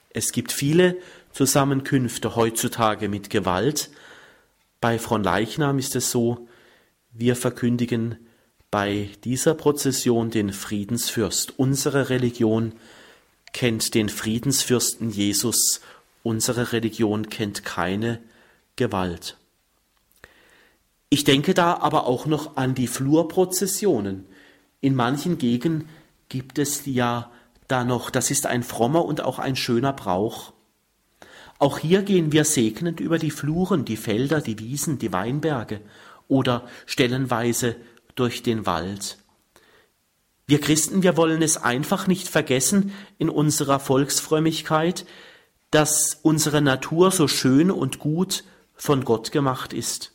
Es 0.10 0.32
gibt 0.32 0.52
viele 0.52 0.98
Zusammenkünfte 1.32 2.36
heutzutage 2.36 3.10
mit 3.10 3.30
Gewalt. 3.30 3.90
Bei 4.82 4.98
Fronleichnam 4.98 5.78
ist 5.78 5.96
es 5.96 6.10
so, 6.10 6.48
wir 7.12 7.36
verkündigen 7.36 8.25
bei 8.76 9.10
dieser 9.24 9.54
Prozession 9.54 10.32
den 10.32 10.52
Friedensfürst. 10.52 11.58
Unsere 11.58 12.10
Religion 12.10 12.74
kennt 13.54 13.96
den 13.96 14.10
Friedensfürsten 14.10 15.12
Jesus. 15.12 15.80
Unsere 16.24 16.74
Religion 16.74 17.30
kennt 17.30 17.64
keine 17.64 18.20
Gewalt. 18.76 19.38
Ich 21.08 21.24
denke 21.24 21.54
da 21.54 21.78
aber 21.78 22.06
auch 22.06 22.26
noch 22.26 22.58
an 22.58 22.76
die 22.76 22.88
Flurprozessionen. 22.88 24.26
In 24.82 24.94
manchen 24.94 25.38
Gegenden 25.38 25.88
gibt 26.28 26.60
es 26.60 26.86
ja 26.86 27.32
da 27.70 27.86
noch, 27.86 28.10
das 28.10 28.30
ist 28.30 28.46
ein 28.46 28.62
frommer 28.62 29.06
und 29.06 29.22
auch 29.22 29.40
ein 29.40 29.56
schöner 29.56 29.94
Brauch. 29.94 30.52
Auch 31.60 31.80
hier 31.80 32.04
gehen 32.04 32.34
wir 32.34 32.44
segnend 32.44 33.00
über 33.00 33.20
die 33.20 33.32
Fluren, 33.32 33.86
die 33.86 33.96
Felder, 33.96 34.42
die 34.42 34.60
Wiesen, 34.60 35.00
die 35.00 35.14
Weinberge 35.14 35.80
oder 36.28 36.68
stellenweise 36.86 37.78
durch 38.16 38.44
den 38.44 38.66
Wald. 38.66 39.18
Wir 40.48 40.62
Christen, 40.62 41.04
wir 41.04 41.18
wollen 41.18 41.42
es 41.42 41.58
einfach 41.58 42.08
nicht 42.08 42.28
vergessen 42.28 42.94
in 43.18 43.30
unserer 43.30 43.80
Volksfrömmigkeit, 43.80 45.06
dass 45.72 46.20
unsere 46.22 46.62
Natur 46.62 47.12
so 47.12 47.28
schön 47.28 47.72
und 47.72 48.00
gut 48.00 48.44
von 48.76 49.04
Gott 49.06 49.32
gemacht 49.32 49.74
ist. 49.74 50.12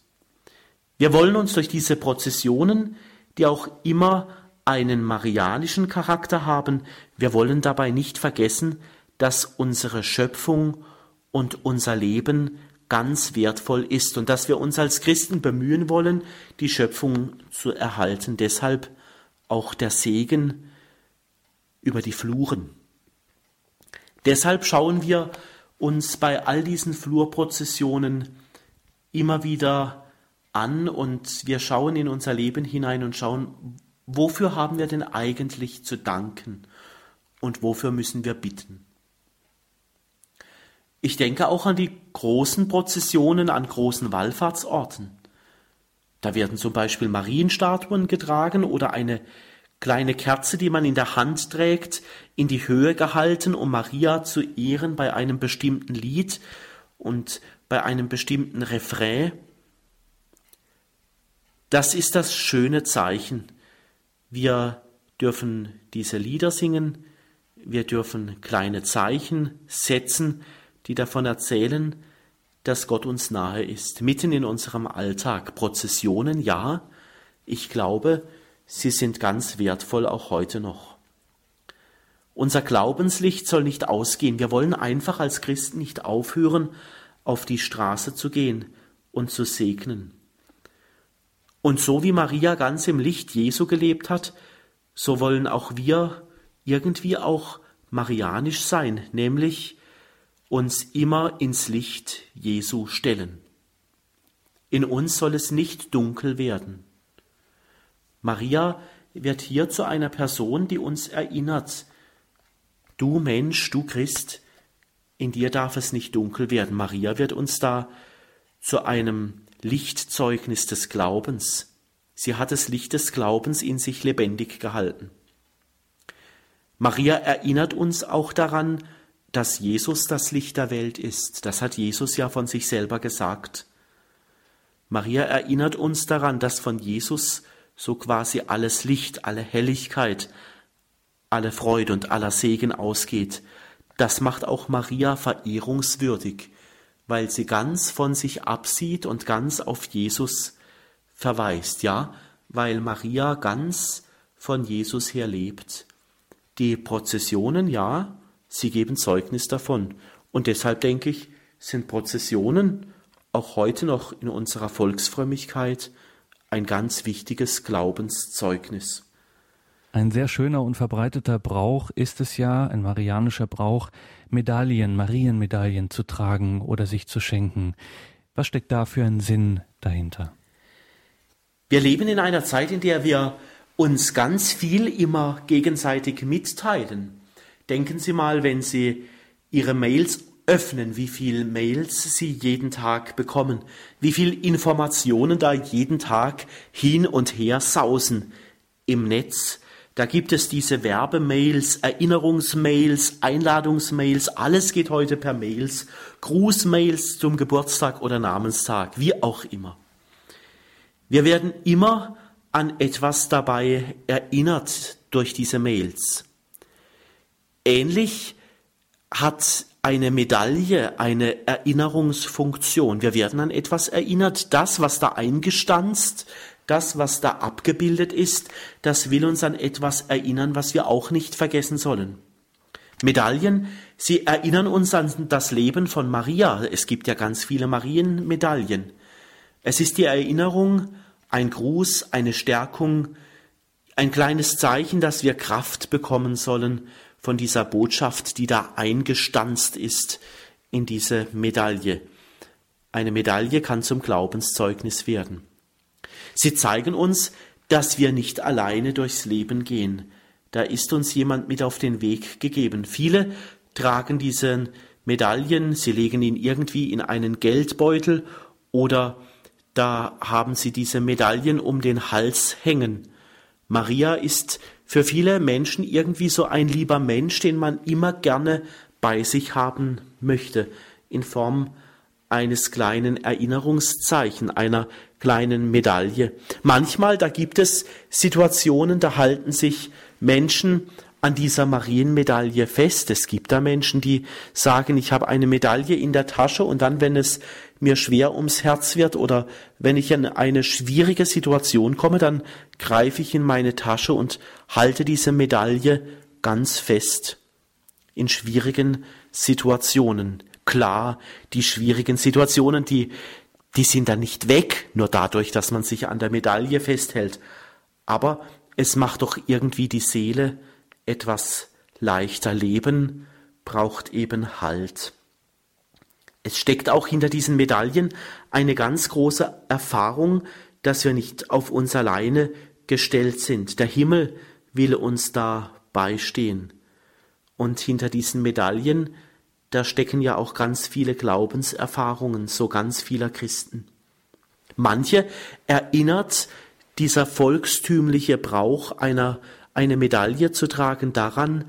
Wir 0.98 1.12
wollen 1.12 1.34
uns 1.34 1.54
durch 1.54 1.68
diese 1.68 1.96
Prozessionen, 1.96 2.96
die 3.38 3.46
auch 3.46 3.68
immer 3.82 4.28
einen 4.64 5.02
marianischen 5.02 5.88
Charakter 5.88 6.46
haben, 6.46 6.82
wir 7.16 7.32
wollen 7.32 7.60
dabei 7.60 7.90
nicht 7.90 8.18
vergessen, 8.18 8.80
dass 9.18 9.44
unsere 9.44 10.02
Schöpfung 10.02 10.84
und 11.32 11.64
unser 11.64 11.96
Leben 11.96 12.58
ganz 12.90 13.34
wertvoll 13.34 13.84
ist 13.84 14.18
und 14.18 14.28
dass 14.28 14.48
wir 14.48 14.60
uns 14.60 14.78
als 14.78 15.00
Christen 15.00 15.40
bemühen 15.40 15.88
wollen, 15.88 16.22
die 16.58 16.68
Schöpfung 16.68 17.32
zu 17.50 17.72
erhalten. 17.72 18.36
Deshalb 18.36 18.90
auch 19.48 19.72
der 19.72 19.88
Segen 19.90 20.70
über 21.80 22.02
die 22.02 22.12
Fluren. 22.12 22.70
Deshalb 24.26 24.66
schauen 24.66 25.02
wir 25.02 25.30
uns 25.78 26.18
bei 26.18 26.46
all 26.46 26.62
diesen 26.62 26.92
Flurprozessionen 26.92 28.28
immer 29.12 29.42
wieder 29.44 30.04
an 30.52 30.88
und 30.88 31.46
wir 31.46 31.58
schauen 31.58 31.96
in 31.96 32.08
unser 32.08 32.34
Leben 32.34 32.64
hinein 32.64 33.02
und 33.02 33.16
schauen, 33.16 33.76
wofür 34.06 34.54
haben 34.54 34.78
wir 34.78 34.88
denn 34.88 35.02
eigentlich 35.02 35.84
zu 35.84 35.96
danken 35.96 36.62
und 37.40 37.62
wofür 37.62 37.92
müssen 37.92 38.24
wir 38.24 38.34
bitten. 38.34 38.84
Ich 41.00 41.16
denke 41.16 41.48
auch 41.48 41.66
an 41.66 41.76
die 41.76 41.90
großen 42.12 42.68
Prozessionen 42.68 43.48
an 43.48 43.66
großen 43.66 44.12
Wallfahrtsorten. 44.12 45.10
Da 46.20 46.34
werden 46.34 46.58
zum 46.58 46.72
Beispiel 46.72 47.08
Marienstatuen 47.08 48.06
getragen 48.06 48.64
oder 48.64 48.92
eine 48.92 49.20
kleine 49.80 50.14
Kerze, 50.14 50.58
die 50.58 50.68
man 50.68 50.84
in 50.84 50.94
der 50.94 51.16
Hand 51.16 51.50
trägt, 51.50 52.02
in 52.36 52.48
die 52.48 52.68
Höhe 52.68 52.94
gehalten, 52.94 53.54
um 53.54 53.70
Maria 53.70 54.22
zu 54.22 54.42
ehren 54.42 54.94
bei 54.94 55.14
einem 55.14 55.38
bestimmten 55.38 55.94
Lied 55.94 56.40
und 56.98 57.40
bei 57.70 57.82
einem 57.82 58.08
bestimmten 58.08 58.62
Refrain. 58.62 59.32
Das 61.70 61.94
ist 61.94 62.14
das 62.14 62.34
schöne 62.34 62.82
Zeichen. 62.82 63.46
Wir 64.28 64.82
dürfen 65.20 65.80
diese 65.94 66.18
Lieder 66.18 66.50
singen, 66.50 67.04
wir 67.56 67.84
dürfen 67.84 68.40
kleine 68.42 68.82
Zeichen 68.82 69.58
setzen, 69.66 70.42
die 70.86 70.94
davon 70.94 71.26
erzählen, 71.26 71.96
dass 72.64 72.86
Gott 72.86 73.06
uns 73.06 73.30
nahe 73.30 73.62
ist, 73.62 74.02
mitten 74.02 74.32
in 74.32 74.44
unserem 74.44 74.86
Alltag. 74.86 75.54
Prozessionen, 75.54 76.40
ja, 76.40 76.82
ich 77.46 77.70
glaube, 77.70 78.22
sie 78.66 78.90
sind 78.90 79.20
ganz 79.20 79.58
wertvoll 79.58 80.06
auch 80.06 80.30
heute 80.30 80.60
noch. 80.60 80.98
Unser 82.34 82.62
Glaubenslicht 82.62 83.46
soll 83.46 83.64
nicht 83.64 83.88
ausgehen. 83.88 84.38
Wir 84.38 84.50
wollen 84.50 84.74
einfach 84.74 85.20
als 85.20 85.40
Christen 85.40 85.78
nicht 85.78 86.04
aufhören, 86.04 86.70
auf 87.24 87.44
die 87.44 87.58
Straße 87.58 88.14
zu 88.14 88.30
gehen 88.30 88.66
und 89.12 89.30
zu 89.30 89.44
segnen. 89.44 90.14
Und 91.62 91.80
so 91.80 92.02
wie 92.02 92.12
Maria 92.12 92.54
ganz 92.54 92.88
im 92.88 92.98
Licht 92.98 93.34
Jesu 93.34 93.66
gelebt 93.66 94.08
hat, 94.08 94.32
so 94.94 95.20
wollen 95.20 95.46
auch 95.46 95.72
wir 95.76 96.26
irgendwie 96.64 97.16
auch 97.16 97.60
marianisch 97.90 98.60
sein, 98.60 99.02
nämlich 99.12 99.76
uns 100.50 100.82
immer 100.82 101.36
ins 101.38 101.68
Licht 101.68 102.24
Jesu 102.34 102.86
stellen. 102.86 103.38
In 104.68 104.84
uns 104.84 105.16
soll 105.16 105.34
es 105.34 105.52
nicht 105.52 105.94
dunkel 105.94 106.38
werden. 106.38 106.84
Maria 108.20 108.82
wird 109.14 109.40
hier 109.40 109.70
zu 109.70 109.84
einer 109.84 110.08
Person, 110.08 110.66
die 110.66 110.78
uns 110.78 111.06
erinnert, 111.06 111.86
du 112.96 113.20
Mensch, 113.20 113.70
du 113.70 113.84
Christ, 113.84 114.42
in 115.18 115.30
dir 115.30 115.50
darf 115.50 115.76
es 115.76 115.92
nicht 115.92 116.16
dunkel 116.16 116.50
werden. 116.50 116.76
Maria 116.76 117.16
wird 117.16 117.32
uns 117.32 117.60
da 117.60 117.88
zu 118.60 118.84
einem 118.84 119.42
Lichtzeugnis 119.62 120.66
des 120.66 120.88
Glaubens. 120.88 121.76
Sie 122.14 122.34
hat 122.34 122.50
das 122.50 122.68
Licht 122.68 122.92
des 122.92 123.12
Glaubens 123.12 123.62
in 123.62 123.78
sich 123.78 124.02
lebendig 124.02 124.58
gehalten. 124.58 125.10
Maria 126.76 127.14
erinnert 127.14 127.72
uns 127.72 128.02
auch 128.02 128.32
daran, 128.32 128.82
dass 129.32 129.58
Jesus 129.58 130.06
das 130.06 130.32
Licht 130.32 130.56
der 130.56 130.70
Welt 130.70 130.98
ist. 130.98 131.46
Das 131.46 131.62
hat 131.62 131.76
Jesus 131.76 132.16
ja 132.16 132.28
von 132.28 132.46
sich 132.46 132.68
selber 132.68 132.98
gesagt. 132.98 133.66
Maria 134.88 135.22
erinnert 135.22 135.76
uns 135.76 136.06
daran, 136.06 136.40
dass 136.40 136.58
von 136.58 136.78
Jesus 136.78 137.42
so 137.76 137.94
quasi 137.94 138.42
alles 138.46 138.84
Licht, 138.84 139.24
alle 139.24 139.40
Helligkeit, 139.40 140.30
alle 141.30 141.52
Freude 141.52 141.92
und 141.92 142.10
aller 142.10 142.32
Segen 142.32 142.72
ausgeht. 142.72 143.42
Das 143.96 144.20
macht 144.20 144.44
auch 144.44 144.68
Maria 144.68 145.14
verehrungswürdig, 145.14 146.50
weil 147.06 147.30
sie 147.30 147.46
ganz 147.46 147.90
von 147.90 148.14
sich 148.14 148.42
absieht 148.42 149.06
und 149.06 149.26
ganz 149.26 149.60
auf 149.60 149.84
Jesus 149.84 150.56
verweist, 151.14 151.82
ja, 151.84 152.14
weil 152.48 152.80
Maria 152.80 153.34
ganz 153.34 154.04
von 154.36 154.64
Jesus 154.64 155.14
her 155.14 155.28
lebt. 155.28 155.86
Die 156.58 156.76
Prozessionen, 156.76 157.68
ja, 157.68 158.19
Sie 158.50 158.70
geben 158.70 158.96
Zeugnis 158.96 159.48
davon. 159.48 159.94
Und 160.32 160.46
deshalb 160.48 160.82
denke 160.82 161.08
ich, 161.08 161.28
sind 161.58 161.86
Prozessionen 161.88 162.92
auch 163.32 163.54
heute 163.54 163.86
noch 163.86 164.12
in 164.20 164.28
unserer 164.28 164.68
Volksfrömmigkeit 164.68 165.92
ein 166.50 166.66
ganz 166.66 167.06
wichtiges 167.06 167.62
Glaubenszeugnis. 167.62 169.04
Ein 169.92 170.10
sehr 170.10 170.26
schöner 170.26 170.62
und 170.62 170.76
verbreiteter 170.76 171.38
Brauch 171.38 171.90
ist 171.90 172.20
es 172.20 172.36
ja, 172.36 172.66
ein 172.66 172.82
marianischer 172.82 173.46
Brauch, 173.46 173.90
Medaillen, 174.30 174.96
Marienmedaillen 174.96 175.90
zu 175.90 176.02
tragen 176.02 176.60
oder 176.60 176.86
sich 176.86 177.06
zu 177.06 177.20
schenken. 177.20 177.74
Was 178.34 178.48
steckt 178.48 178.72
da 178.72 178.84
für 178.84 179.04
ein 179.04 179.20
Sinn 179.20 179.60
dahinter? 179.80 180.32
Wir 181.68 181.80
leben 181.80 182.08
in 182.08 182.18
einer 182.18 182.44
Zeit, 182.44 182.72
in 182.72 182.80
der 182.80 183.04
wir 183.04 183.36
uns 183.76 184.12
ganz 184.12 184.52
viel 184.52 184.88
immer 184.88 185.40
gegenseitig 185.46 186.22
mitteilen. 186.22 187.19
Denken 187.70 188.00
Sie 188.00 188.12
mal, 188.12 188.42
wenn 188.42 188.62
Sie 188.62 189.08
Ihre 189.52 189.74
Mails 189.74 190.24
öffnen, 190.46 190.96
wie 190.96 191.06
viel 191.06 191.44
Mails 191.44 192.16
Sie 192.16 192.32
jeden 192.32 192.72
Tag 192.72 193.14
bekommen, 193.14 193.60
wie 194.00 194.10
viel 194.10 194.44
Informationen 194.44 195.38
da 195.38 195.52
jeden 195.52 196.00
Tag 196.00 196.46
hin 196.72 197.06
und 197.06 197.38
her 197.38 197.60
sausen 197.60 198.32
im 198.86 199.06
Netz. 199.06 199.60
Da 199.94 200.06
gibt 200.06 200.32
es 200.32 200.48
diese 200.48 200.82
Werbemails, 200.82 201.76
Erinnerungsmails, 201.76 203.18
Einladungsmails, 203.20 204.28
alles 204.30 204.72
geht 204.72 204.90
heute 204.90 205.16
per 205.16 205.34
Mails, 205.34 205.86
Grußmails 206.22 207.18
zum 207.18 207.36
Geburtstag 207.36 208.02
oder 208.02 208.18
Namenstag, 208.18 208.98
wie 208.98 209.22
auch 209.22 209.44
immer. 209.44 209.76
Wir 211.08 211.24
werden 211.24 211.52
immer 211.62 212.16
an 212.50 212.74
etwas 212.80 213.28
dabei 213.28 213.94
erinnert 214.08 214.96
durch 215.12 215.34
diese 215.34 215.60
Mails. 215.60 216.24
Ähnlich 217.64 218.36
hat 219.12 219.66
eine 219.82 220.10
Medaille 220.10 220.98
eine 220.98 221.46
Erinnerungsfunktion. 221.46 223.02
Wir 223.02 223.14
werden 223.14 223.40
an 223.40 223.50
etwas 223.50 223.88
erinnert. 223.88 224.52
Das, 224.52 224.80
was 224.80 224.98
da 224.98 225.08
eingestanzt, 225.10 226.26
das, 226.66 226.98
was 226.98 227.20
da 227.20 227.30
abgebildet 227.30 228.12
ist, 228.12 228.48
das 228.82 229.10
will 229.10 229.24
uns 229.24 229.42
an 229.42 229.54
etwas 229.54 230.02
erinnern, 230.02 230.54
was 230.54 230.74
wir 230.74 230.86
auch 230.86 231.10
nicht 231.10 231.34
vergessen 231.34 231.78
sollen. 231.78 232.18
Medaillen, 233.02 233.68
sie 233.96 234.26
erinnern 234.26 234.66
uns 234.66 234.92
an 234.92 235.28
das 235.28 235.50
Leben 235.50 235.86
von 235.86 236.10
Maria. 236.10 236.62
Es 236.64 236.86
gibt 236.86 237.08
ja 237.08 237.14
ganz 237.14 237.44
viele 237.44 237.66
Marienmedaillen. 237.66 238.92
Es 239.62 239.80
ist 239.80 239.96
die 239.96 240.04
Erinnerung, 240.04 240.94
ein 241.30 241.48
Gruß, 241.48 242.12
eine 242.12 242.34
Stärkung, 242.34 243.16
ein 243.96 244.10
kleines 244.10 244.56
Zeichen, 244.56 245.00
dass 245.00 245.24
wir 245.24 245.34
Kraft 245.34 245.90
bekommen 245.90 246.36
sollen 246.36 246.88
von 247.20 247.36
dieser 247.36 247.64
Botschaft, 247.64 248.38
die 248.38 248.46
da 248.46 248.72
eingestanzt 248.76 249.76
ist 249.76 250.20
in 250.70 250.86
diese 250.86 251.26
Medaille. 251.32 252.00
Eine 252.92 253.12
Medaille 253.12 253.60
kann 253.60 253.82
zum 253.82 254.00
Glaubenszeugnis 254.00 255.06
werden. 255.06 255.42
Sie 256.34 256.54
zeigen 256.54 256.94
uns, 256.94 257.32
dass 257.68 257.98
wir 257.98 258.12
nicht 258.12 258.40
alleine 258.40 258.92
durchs 258.92 259.26
Leben 259.26 259.64
gehen. 259.64 260.10
Da 260.50 260.62
ist 260.62 260.92
uns 260.92 261.14
jemand 261.14 261.48
mit 261.48 261.62
auf 261.62 261.78
den 261.78 262.00
Weg 262.00 262.40
gegeben. 262.40 262.84
Viele 262.84 263.32
tragen 263.74 264.18
diese 264.18 264.70
Medaillen, 265.04 265.74
sie 265.74 265.92
legen 265.92 266.22
ihn 266.22 266.36
irgendwie 266.36 266.92
in 266.92 267.00
einen 267.00 267.38
Geldbeutel 267.38 268.26
oder 268.72 269.18
da 269.74 270.18
haben 270.20 270.54
sie 270.54 270.72
diese 270.72 271.00
Medaillen 271.00 271.60
um 271.60 271.80
den 271.80 272.10
Hals 272.10 272.56
hängen. 272.62 273.08
Maria 273.68 274.14
ist 274.14 274.58
für 274.90 275.04
viele 275.04 275.38
Menschen 275.38 275.84
irgendwie 275.84 276.28
so 276.28 276.46
ein 276.46 276.66
lieber 276.66 276.98
Mensch, 276.98 277.38
den 277.38 277.54
man 277.54 277.78
immer 277.84 278.12
gerne 278.12 278.62
bei 279.00 279.22
sich 279.22 279.54
haben 279.54 280.00
möchte, 280.20 280.66
in 281.08 281.22
Form 281.22 281.70
eines 282.28 282.72
kleinen 282.72 283.22
Erinnerungszeichen, 283.22 284.50
einer 284.50 284.88
kleinen 285.20 285.70
Medaille. 285.70 286.32
Manchmal, 286.64 287.18
da 287.18 287.28
gibt 287.28 287.60
es 287.60 287.84
Situationen, 288.08 288.98
da 288.98 289.16
halten 289.16 289.52
sich 289.52 289.92
Menschen 290.18 290.88
an 291.20 291.34
dieser 291.34 291.66
Marienmedaille 291.66 292.66
fest. 292.66 293.10
Es 293.10 293.26
gibt 293.26 293.52
da 293.52 293.60
Menschen, 293.60 294.00
die 294.00 294.24
sagen, 294.52 294.96
ich 294.96 295.12
habe 295.12 295.28
eine 295.28 295.46
Medaille 295.46 295.94
in 295.96 296.12
der 296.12 296.26
Tasche 296.26 296.64
und 296.64 296.80
dann, 296.82 297.00
wenn 297.00 297.16
es 297.16 297.40
mir 297.78 297.96
schwer 297.96 298.34
ums 298.34 298.64
Herz 298.64 298.96
wird 298.96 299.16
oder 299.16 299.46
wenn 299.78 299.96
ich 299.96 300.10
in 300.10 300.26
eine 300.26 300.62
schwierige 300.62 301.26
Situation 301.26 301.96
komme, 301.96 302.18
dann 302.18 302.42
greife 302.78 303.22
ich 303.22 303.34
in 303.34 303.42
meine 303.42 303.74
Tasche 303.74 304.12
und 304.14 304.38
halte 304.68 305.04
diese 305.04 305.32
Medaille 305.32 306.06
ganz 306.42 306.78
fest 306.78 307.38
in 308.14 308.28
schwierigen 308.28 309.04
Situationen. 309.30 310.42
Klar, 310.64 311.18
die 311.52 311.62
schwierigen 311.62 312.16
Situationen, 312.16 312.84
die, 312.84 313.10
die 313.76 313.84
sind 313.84 314.08
dann 314.08 314.20
nicht 314.20 314.48
weg, 314.48 314.88
nur 314.94 315.08
dadurch, 315.08 315.50
dass 315.50 315.70
man 315.70 315.82
sich 315.82 316.08
an 316.08 316.18
der 316.18 316.30
Medaille 316.30 316.80
festhält. 316.80 317.40
Aber 318.06 318.40
es 318.76 318.96
macht 318.96 319.22
doch 319.22 319.38
irgendwie 319.46 319.88
die 319.88 320.00
Seele 320.00 320.58
etwas 321.10 321.70
leichter. 321.98 322.54
Leben 322.54 323.26
braucht 323.64 324.10
eben 324.10 324.60
Halt. 324.60 325.12
Es 326.42 326.56
steckt 326.56 326.88
auch 326.88 327.06
hinter 327.06 327.28
diesen 327.28 327.56
Medaillen 327.56 328.14
eine 328.50 328.74
ganz 328.74 329.10
große 329.10 329.62
Erfahrung, 329.68 330.44
dass 330.82 331.04
wir 331.04 331.12
nicht 331.12 331.50
auf 331.50 331.70
uns 331.70 331.94
alleine 331.94 332.50
gestellt 332.86 333.40
sind. 333.40 333.78
Der 333.78 333.86
Himmel 333.86 334.34
will 334.72 334.94
uns 334.94 335.32
da 335.32 335.74
beistehen. 335.92 336.72
Und 337.56 337.78
hinter 337.78 338.08
diesen 338.08 338.40
Medaillen, 338.40 339.14
da 339.68 339.84
stecken 339.84 340.22
ja 340.22 340.36
auch 340.36 340.54
ganz 340.54 340.86
viele 340.86 341.14
Glaubenserfahrungen, 341.14 342.48
so 342.48 342.68
ganz 342.68 343.02
vieler 343.02 343.28
Christen. 343.28 343.86
Manche 344.76 345.26
erinnert 345.66 346.48
dieser 346.98 347.26
volkstümliche 347.26 348.38
Brauch 348.38 348.92
einer 348.92 349.40
eine 349.80 349.96
Medaille 349.96 350.52
zu 350.52 350.66
tragen 350.66 351.14
daran, 351.14 351.64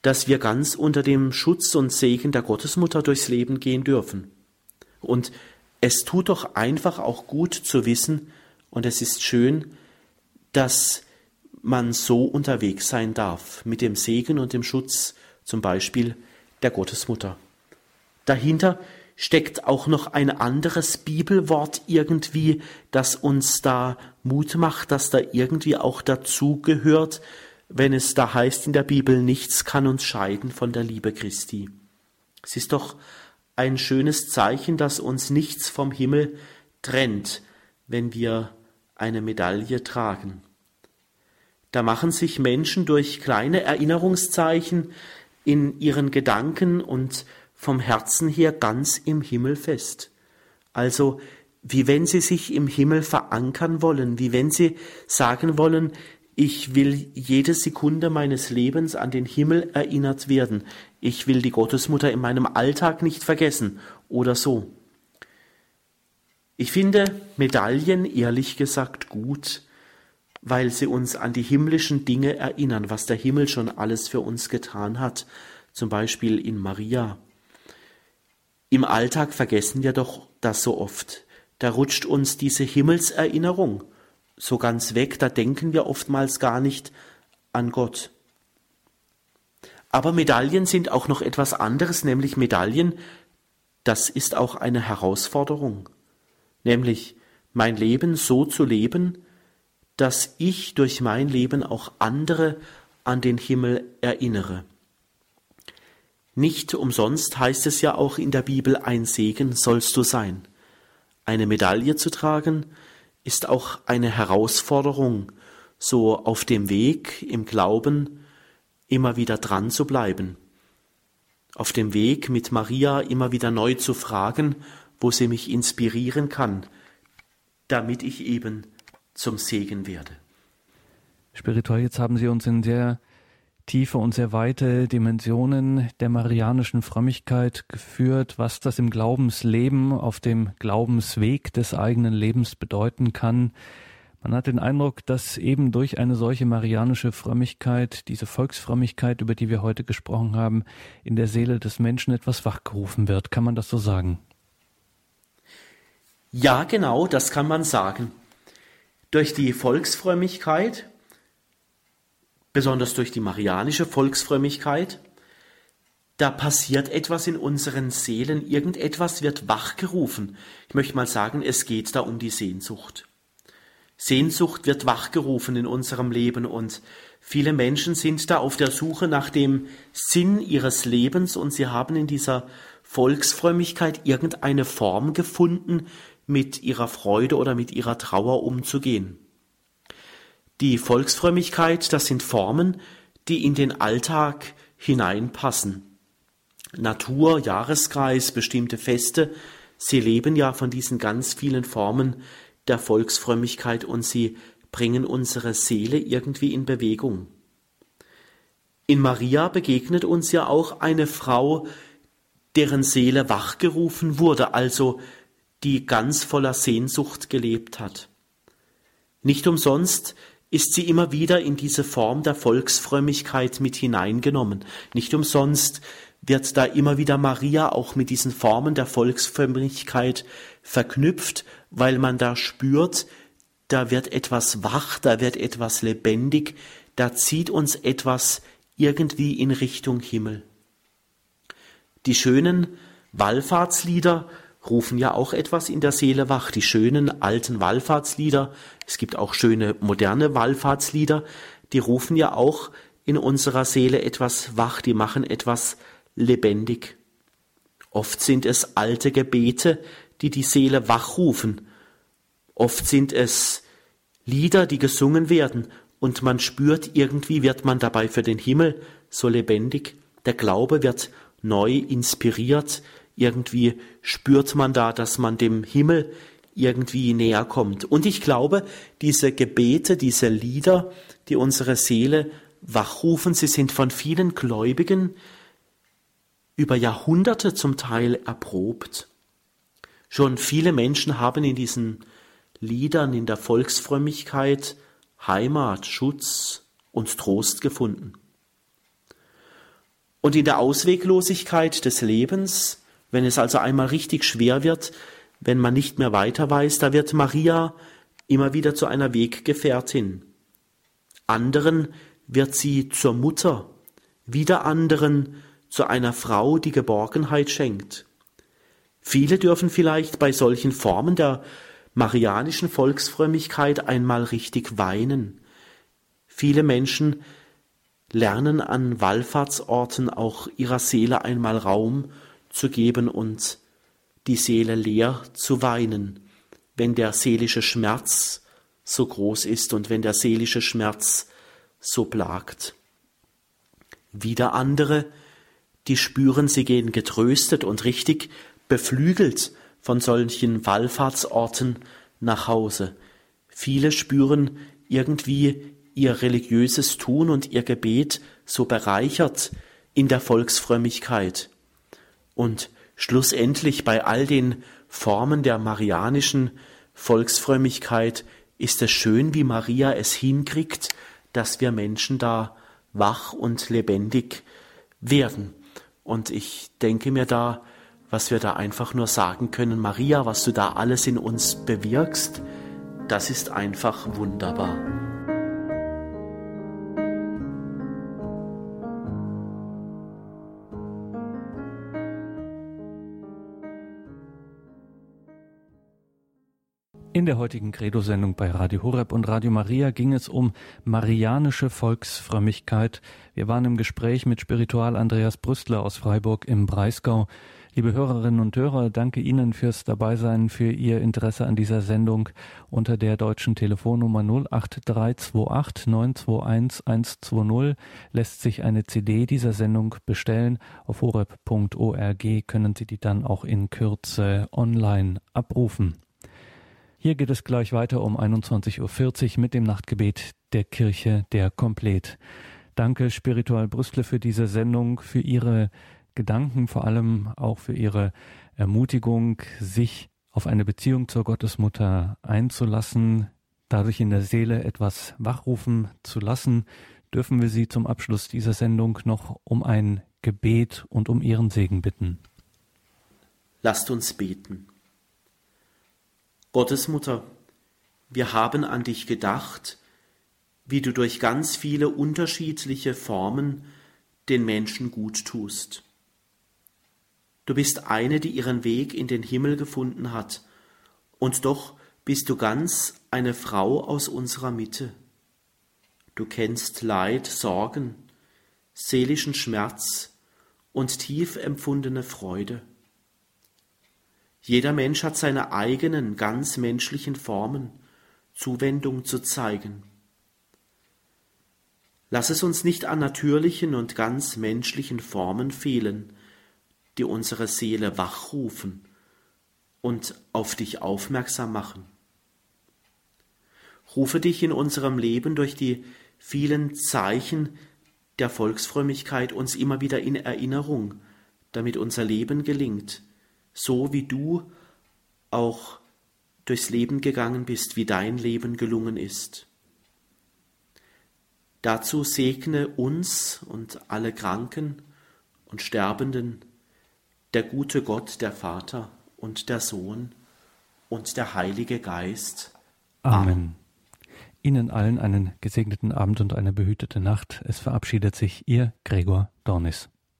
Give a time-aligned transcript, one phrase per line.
[0.00, 4.30] dass wir ganz unter dem Schutz und Segen der Gottesmutter durchs Leben gehen dürfen.
[5.00, 5.30] Und
[5.82, 8.32] es tut doch einfach auch gut zu wissen,
[8.70, 9.72] und es ist schön,
[10.52, 11.02] dass
[11.60, 16.16] man so unterwegs sein darf, mit dem Segen und dem Schutz zum Beispiel
[16.62, 17.36] der Gottesmutter.
[18.26, 18.78] Dahinter
[19.16, 25.76] steckt auch noch ein anderes Bibelwort irgendwie, das uns da Mut macht, das da irgendwie
[25.76, 27.20] auch dazu gehört,
[27.72, 31.70] wenn es da heißt in der Bibel, nichts kann uns scheiden von der Liebe Christi.
[32.42, 32.96] Es ist doch
[33.54, 36.36] ein schönes Zeichen, dass uns nichts vom Himmel
[36.82, 37.42] trennt,
[37.86, 38.54] wenn wir
[38.96, 40.42] eine Medaille tragen.
[41.70, 44.92] Da machen sich Menschen durch kleine Erinnerungszeichen
[45.44, 50.10] in ihren Gedanken und vom Herzen her ganz im Himmel fest.
[50.72, 51.20] Also
[51.62, 55.92] wie wenn sie sich im Himmel verankern wollen, wie wenn sie sagen wollen,
[56.36, 60.64] ich will jede Sekunde meines Lebens an den Himmel erinnert werden.
[61.00, 64.72] Ich will die Gottesmutter in meinem Alltag nicht vergessen oder so.
[66.56, 69.62] Ich finde Medaillen ehrlich gesagt gut,
[70.42, 74.48] weil sie uns an die himmlischen Dinge erinnern, was der Himmel schon alles für uns
[74.48, 75.26] getan hat,
[75.72, 77.18] zum Beispiel in Maria.
[78.68, 81.24] Im Alltag vergessen wir doch das so oft.
[81.58, 83.84] Da rutscht uns diese Himmelserinnerung
[84.40, 86.92] so ganz weg, da denken wir oftmals gar nicht
[87.52, 88.10] an Gott.
[89.90, 92.94] Aber Medaillen sind auch noch etwas anderes, nämlich Medaillen,
[93.84, 95.90] das ist auch eine Herausforderung,
[96.64, 97.16] nämlich
[97.52, 99.18] mein Leben so zu leben,
[99.96, 102.56] dass ich durch mein Leben auch andere
[103.04, 104.64] an den Himmel erinnere.
[106.34, 110.46] Nicht umsonst heißt es ja auch in der Bibel, ein Segen sollst du sein.
[111.26, 112.66] Eine Medaille zu tragen,
[113.24, 115.32] ist auch eine Herausforderung,
[115.78, 118.24] so auf dem Weg im Glauben
[118.86, 120.36] immer wieder dran zu bleiben,
[121.54, 124.56] auf dem Weg mit Maria immer wieder neu zu fragen,
[124.98, 126.66] wo sie mich inspirieren kann,
[127.68, 128.66] damit ich eben
[129.14, 130.12] zum Segen werde.
[131.32, 133.00] Spirituell, jetzt haben Sie uns in sehr
[133.70, 140.50] tiefe und sehr weite Dimensionen der marianischen Frömmigkeit geführt, was das im Glaubensleben auf dem
[140.58, 143.52] Glaubensweg des eigenen Lebens bedeuten kann.
[144.24, 149.48] Man hat den Eindruck, dass eben durch eine solche marianische Frömmigkeit, diese Volksfrömmigkeit, über die
[149.48, 150.64] wir heute gesprochen haben,
[151.04, 153.30] in der Seele des Menschen etwas wachgerufen wird.
[153.30, 154.18] Kann man das so sagen?
[156.32, 158.10] Ja, genau, das kann man sagen.
[159.12, 160.89] Durch die Volksfrömmigkeit,
[162.52, 165.00] besonders durch die marianische Volksfrömmigkeit,
[166.16, 170.36] da passiert etwas in unseren Seelen, irgendetwas wird wachgerufen.
[170.68, 173.06] Ich möchte mal sagen, es geht da um die Sehnsucht.
[173.96, 176.82] Sehnsucht wird wachgerufen in unserem Leben und
[177.20, 181.96] viele Menschen sind da auf der Suche nach dem Sinn ihres Lebens und sie haben
[181.96, 182.46] in dieser
[182.82, 185.86] Volksfrömmigkeit irgendeine Form gefunden,
[186.26, 189.18] mit ihrer Freude oder mit ihrer Trauer umzugehen.
[190.60, 192.80] Die Volksfrömmigkeit, das sind Formen,
[193.28, 195.98] die in den Alltag hineinpassen.
[196.76, 199.32] Natur, Jahreskreis, bestimmte Feste,
[199.78, 202.22] sie leben ja von diesen ganz vielen Formen
[202.68, 204.36] der Volksfrömmigkeit und sie
[204.70, 207.28] bringen unsere Seele irgendwie in Bewegung.
[208.86, 211.66] In Maria begegnet uns ja auch eine Frau,
[212.54, 215.00] deren Seele wachgerufen wurde, also
[215.62, 218.08] die ganz voller Sehnsucht gelebt hat.
[219.22, 220.14] Nicht umsonst
[220.50, 224.64] ist sie immer wieder in diese Form der Volksfrömmigkeit mit hineingenommen.
[224.94, 225.80] Nicht umsonst
[226.22, 230.24] wird da immer wieder Maria auch mit diesen Formen der Volksfrömmigkeit
[230.62, 233.06] verknüpft, weil man da spürt,
[233.68, 236.56] da wird etwas wach, da wird etwas lebendig,
[236.96, 238.42] da zieht uns etwas
[238.76, 240.42] irgendwie in Richtung Himmel.
[242.06, 242.66] Die schönen
[243.12, 244.28] Wallfahrtslieder
[244.68, 248.52] rufen ja auch etwas in der Seele wach, die schönen alten Wallfahrtslieder,
[248.86, 251.24] es gibt auch schöne moderne Wallfahrtslieder,
[251.72, 252.70] die rufen ja auch
[253.04, 255.76] in unserer Seele etwas wach, die machen etwas
[256.14, 256.96] lebendig.
[257.90, 259.78] Oft sind es alte Gebete,
[260.20, 261.66] die die Seele wachrufen.
[262.54, 263.62] Oft sind es
[264.24, 268.80] Lieder, die gesungen werden, und man spürt, irgendwie wird man dabei für den Himmel
[269.10, 269.96] so lebendig.
[270.24, 271.10] Der Glaube wird
[271.42, 272.82] neu inspiriert.
[273.20, 276.10] Irgendwie spürt man da, dass man dem Himmel
[276.54, 277.84] irgendwie näher kommt.
[277.84, 278.64] Und ich glaube,
[279.02, 280.90] diese Gebete, diese Lieder,
[281.28, 282.30] die unsere Seele
[282.62, 285.14] wachrufen, sie sind von vielen Gläubigen
[286.56, 289.08] über Jahrhunderte zum Teil erprobt.
[290.08, 292.06] Schon viele Menschen haben in diesen
[292.58, 294.76] Liedern, in der Volksfrömmigkeit
[295.26, 298.14] Heimat, Schutz und Trost gefunden.
[300.22, 302.79] Und in der Ausweglosigkeit des Lebens,
[303.10, 304.92] wenn es also einmal richtig schwer wird,
[305.40, 307.74] wenn man nicht mehr weiter weiß, da wird Maria
[308.26, 310.22] immer wieder zu einer Weggefährtin.
[311.26, 311.88] Anderen
[312.26, 313.70] wird sie zur Mutter,
[314.26, 318.06] wieder anderen zu einer Frau, die Geborgenheit schenkt.
[319.00, 321.42] Viele dürfen vielleicht bei solchen Formen der
[321.94, 325.40] marianischen Volksfrömmigkeit einmal richtig weinen.
[326.26, 327.22] Viele Menschen
[328.12, 332.10] lernen an Wallfahrtsorten auch ihrer Seele einmal Raum
[332.50, 333.58] zu geben und
[334.26, 336.20] die Seele leer zu weinen,
[336.76, 338.42] wenn der seelische Schmerz
[338.84, 341.28] so groß ist und wenn der seelische Schmerz
[341.80, 342.74] so plagt.
[344.12, 345.06] Wieder andere
[345.86, 348.30] die spüren, sie gehen getröstet und richtig
[348.68, 351.78] beflügelt von solchen Wallfahrtsorten
[352.20, 352.96] nach Hause.
[353.48, 359.52] Viele spüren irgendwie ihr religiöses Tun und ihr Gebet so bereichert
[359.94, 361.50] in der Volksfrömmigkeit.
[362.40, 366.52] Und schlussendlich bei all den Formen der marianischen
[366.94, 368.24] Volksfrömmigkeit
[368.56, 370.88] ist es schön, wie Maria es hinkriegt,
[371.34, 372.56] dass wir Menschen da
[372.94, 374.42] wach und lebendig
[375.02, 375.52] werden.
[376.02, 377.60] Und ich denke mir da,
[378.08, 382.40] was wir da einfach nur sagen können, Maria, was du da alles in uns bewirkst,
[383.06, 385.09] das ist einfach wunderbar.
[397.12, 400.52] In der heutigen Credo-Sendung bei Radio Horeb und Radio Maria ging es um
[400.84, 403.02] marianische Volksfrömmigkeit.
[403.34, 407.26] Wir waren im Gespräch mit Spiritual Andreas Brüstler aus Freiburg im Breisgau.
[407.74, 412.28] Liebe Hörerinnen und Hörer, danke Ihnen fürs Dabeisein, für Ihr Interesse an dieser Sendung.
[412.70, 417.76] Unter der deutschen Telefonnummer 08328 921 120
[418.12, 420.58] lässt sich eine CD dieser Sendung bestellen.
[420.84, 425.96] Auf horeb.org können Sie die dann auch in Kürze online abrufen.
[427.02, 432.18] Hier geht es gleich weiter um 21.40 Uhr mit dem Nachtgebet der Kirche der Komplet.
[432.74, 435.70] Danke Spiritual Brüstle für diese Sendung, für Ihre
[436.14, 438.12] Gedanken, vor allem auch für Ihre
[438.54, 443.30] Ermutigung, sich auf eine Beziehung zur Gottesmutter einzulassen,
[443.70, 446.66] dadurch in der Seele etwas wachrufen zu lassen,
[447.14, 451.80] dürfen wir Sie zum Abschluss dieser Sendung noch um ein Gebet und um Ihren Segen
[451.80, 452.18] bitten.
[453.62, 454.66] Lasst uns beten.
[456.52, 457.22] Gottesmutter,
[458.08, 459.78] wir haben an dich gedacht,
[460.64, 463.64] wie du durch ganz viele unterschiedliche Formen
[464.28, 465.84] den Menschen gut tust.
[467.46, 470.42] Du bist eine, die ihren Weg in den Himmel gefunden hat,
[471.20, 471.74] und doch
[472.04, 474.92] bist du ganz eine Frau aus unserer Mitte.
[476.16, 477.94] Du kennst Leid, Sorgen,
[478.74, 480.16] seelischen Schmerz
[480.72, 482.62] und tief empfundene Freude.
[484.42, 487.70] Jeder Mensch hat seine eigenen, ganz menschlichen Formen,
[488.34, 489.82] Zuwendung zu zeigen.
[492.08, 496.12] Lass es uns nicht an natürlichen und ganz menschlichen Formen fehlen,
[496.98, 498.84] die unsere Seele wachrufen
[499.80, 501.84] und auf dich aufmerksam machen.
[503.94, 505.84] Rufe dich in unserem Leben durch die
[506.18, 507.58] vielen Zeichen
[508.18, 511.00] der Volksfrömmigkeit uns immer wieder in Erinnerung,
[511.52, 513.02] damit unser Leben gelingt,
[513.62, 514.50] so wie du
[515.30, 515.80] auch
[516.44, 519.46] durchs Leben gegangen bist, wie dein Leben gelungen ist.
[521.62, 524.80] Dazu segne uns und alle Kranken
[525.44, 526.40] und Sterbenden
[527.34, 530.14] der gute Gott, der Vater und der Sohn
[530.88, 532.52] und der Heilige Geist.
[533.02, 533.54] Amen.
[534.42, 537.42] Ihnen allen einen gesegneten Abend und eine behütete Nacht.
[537.44, 539.90] Es verabschiedet sich Ihr Gregor Dornis.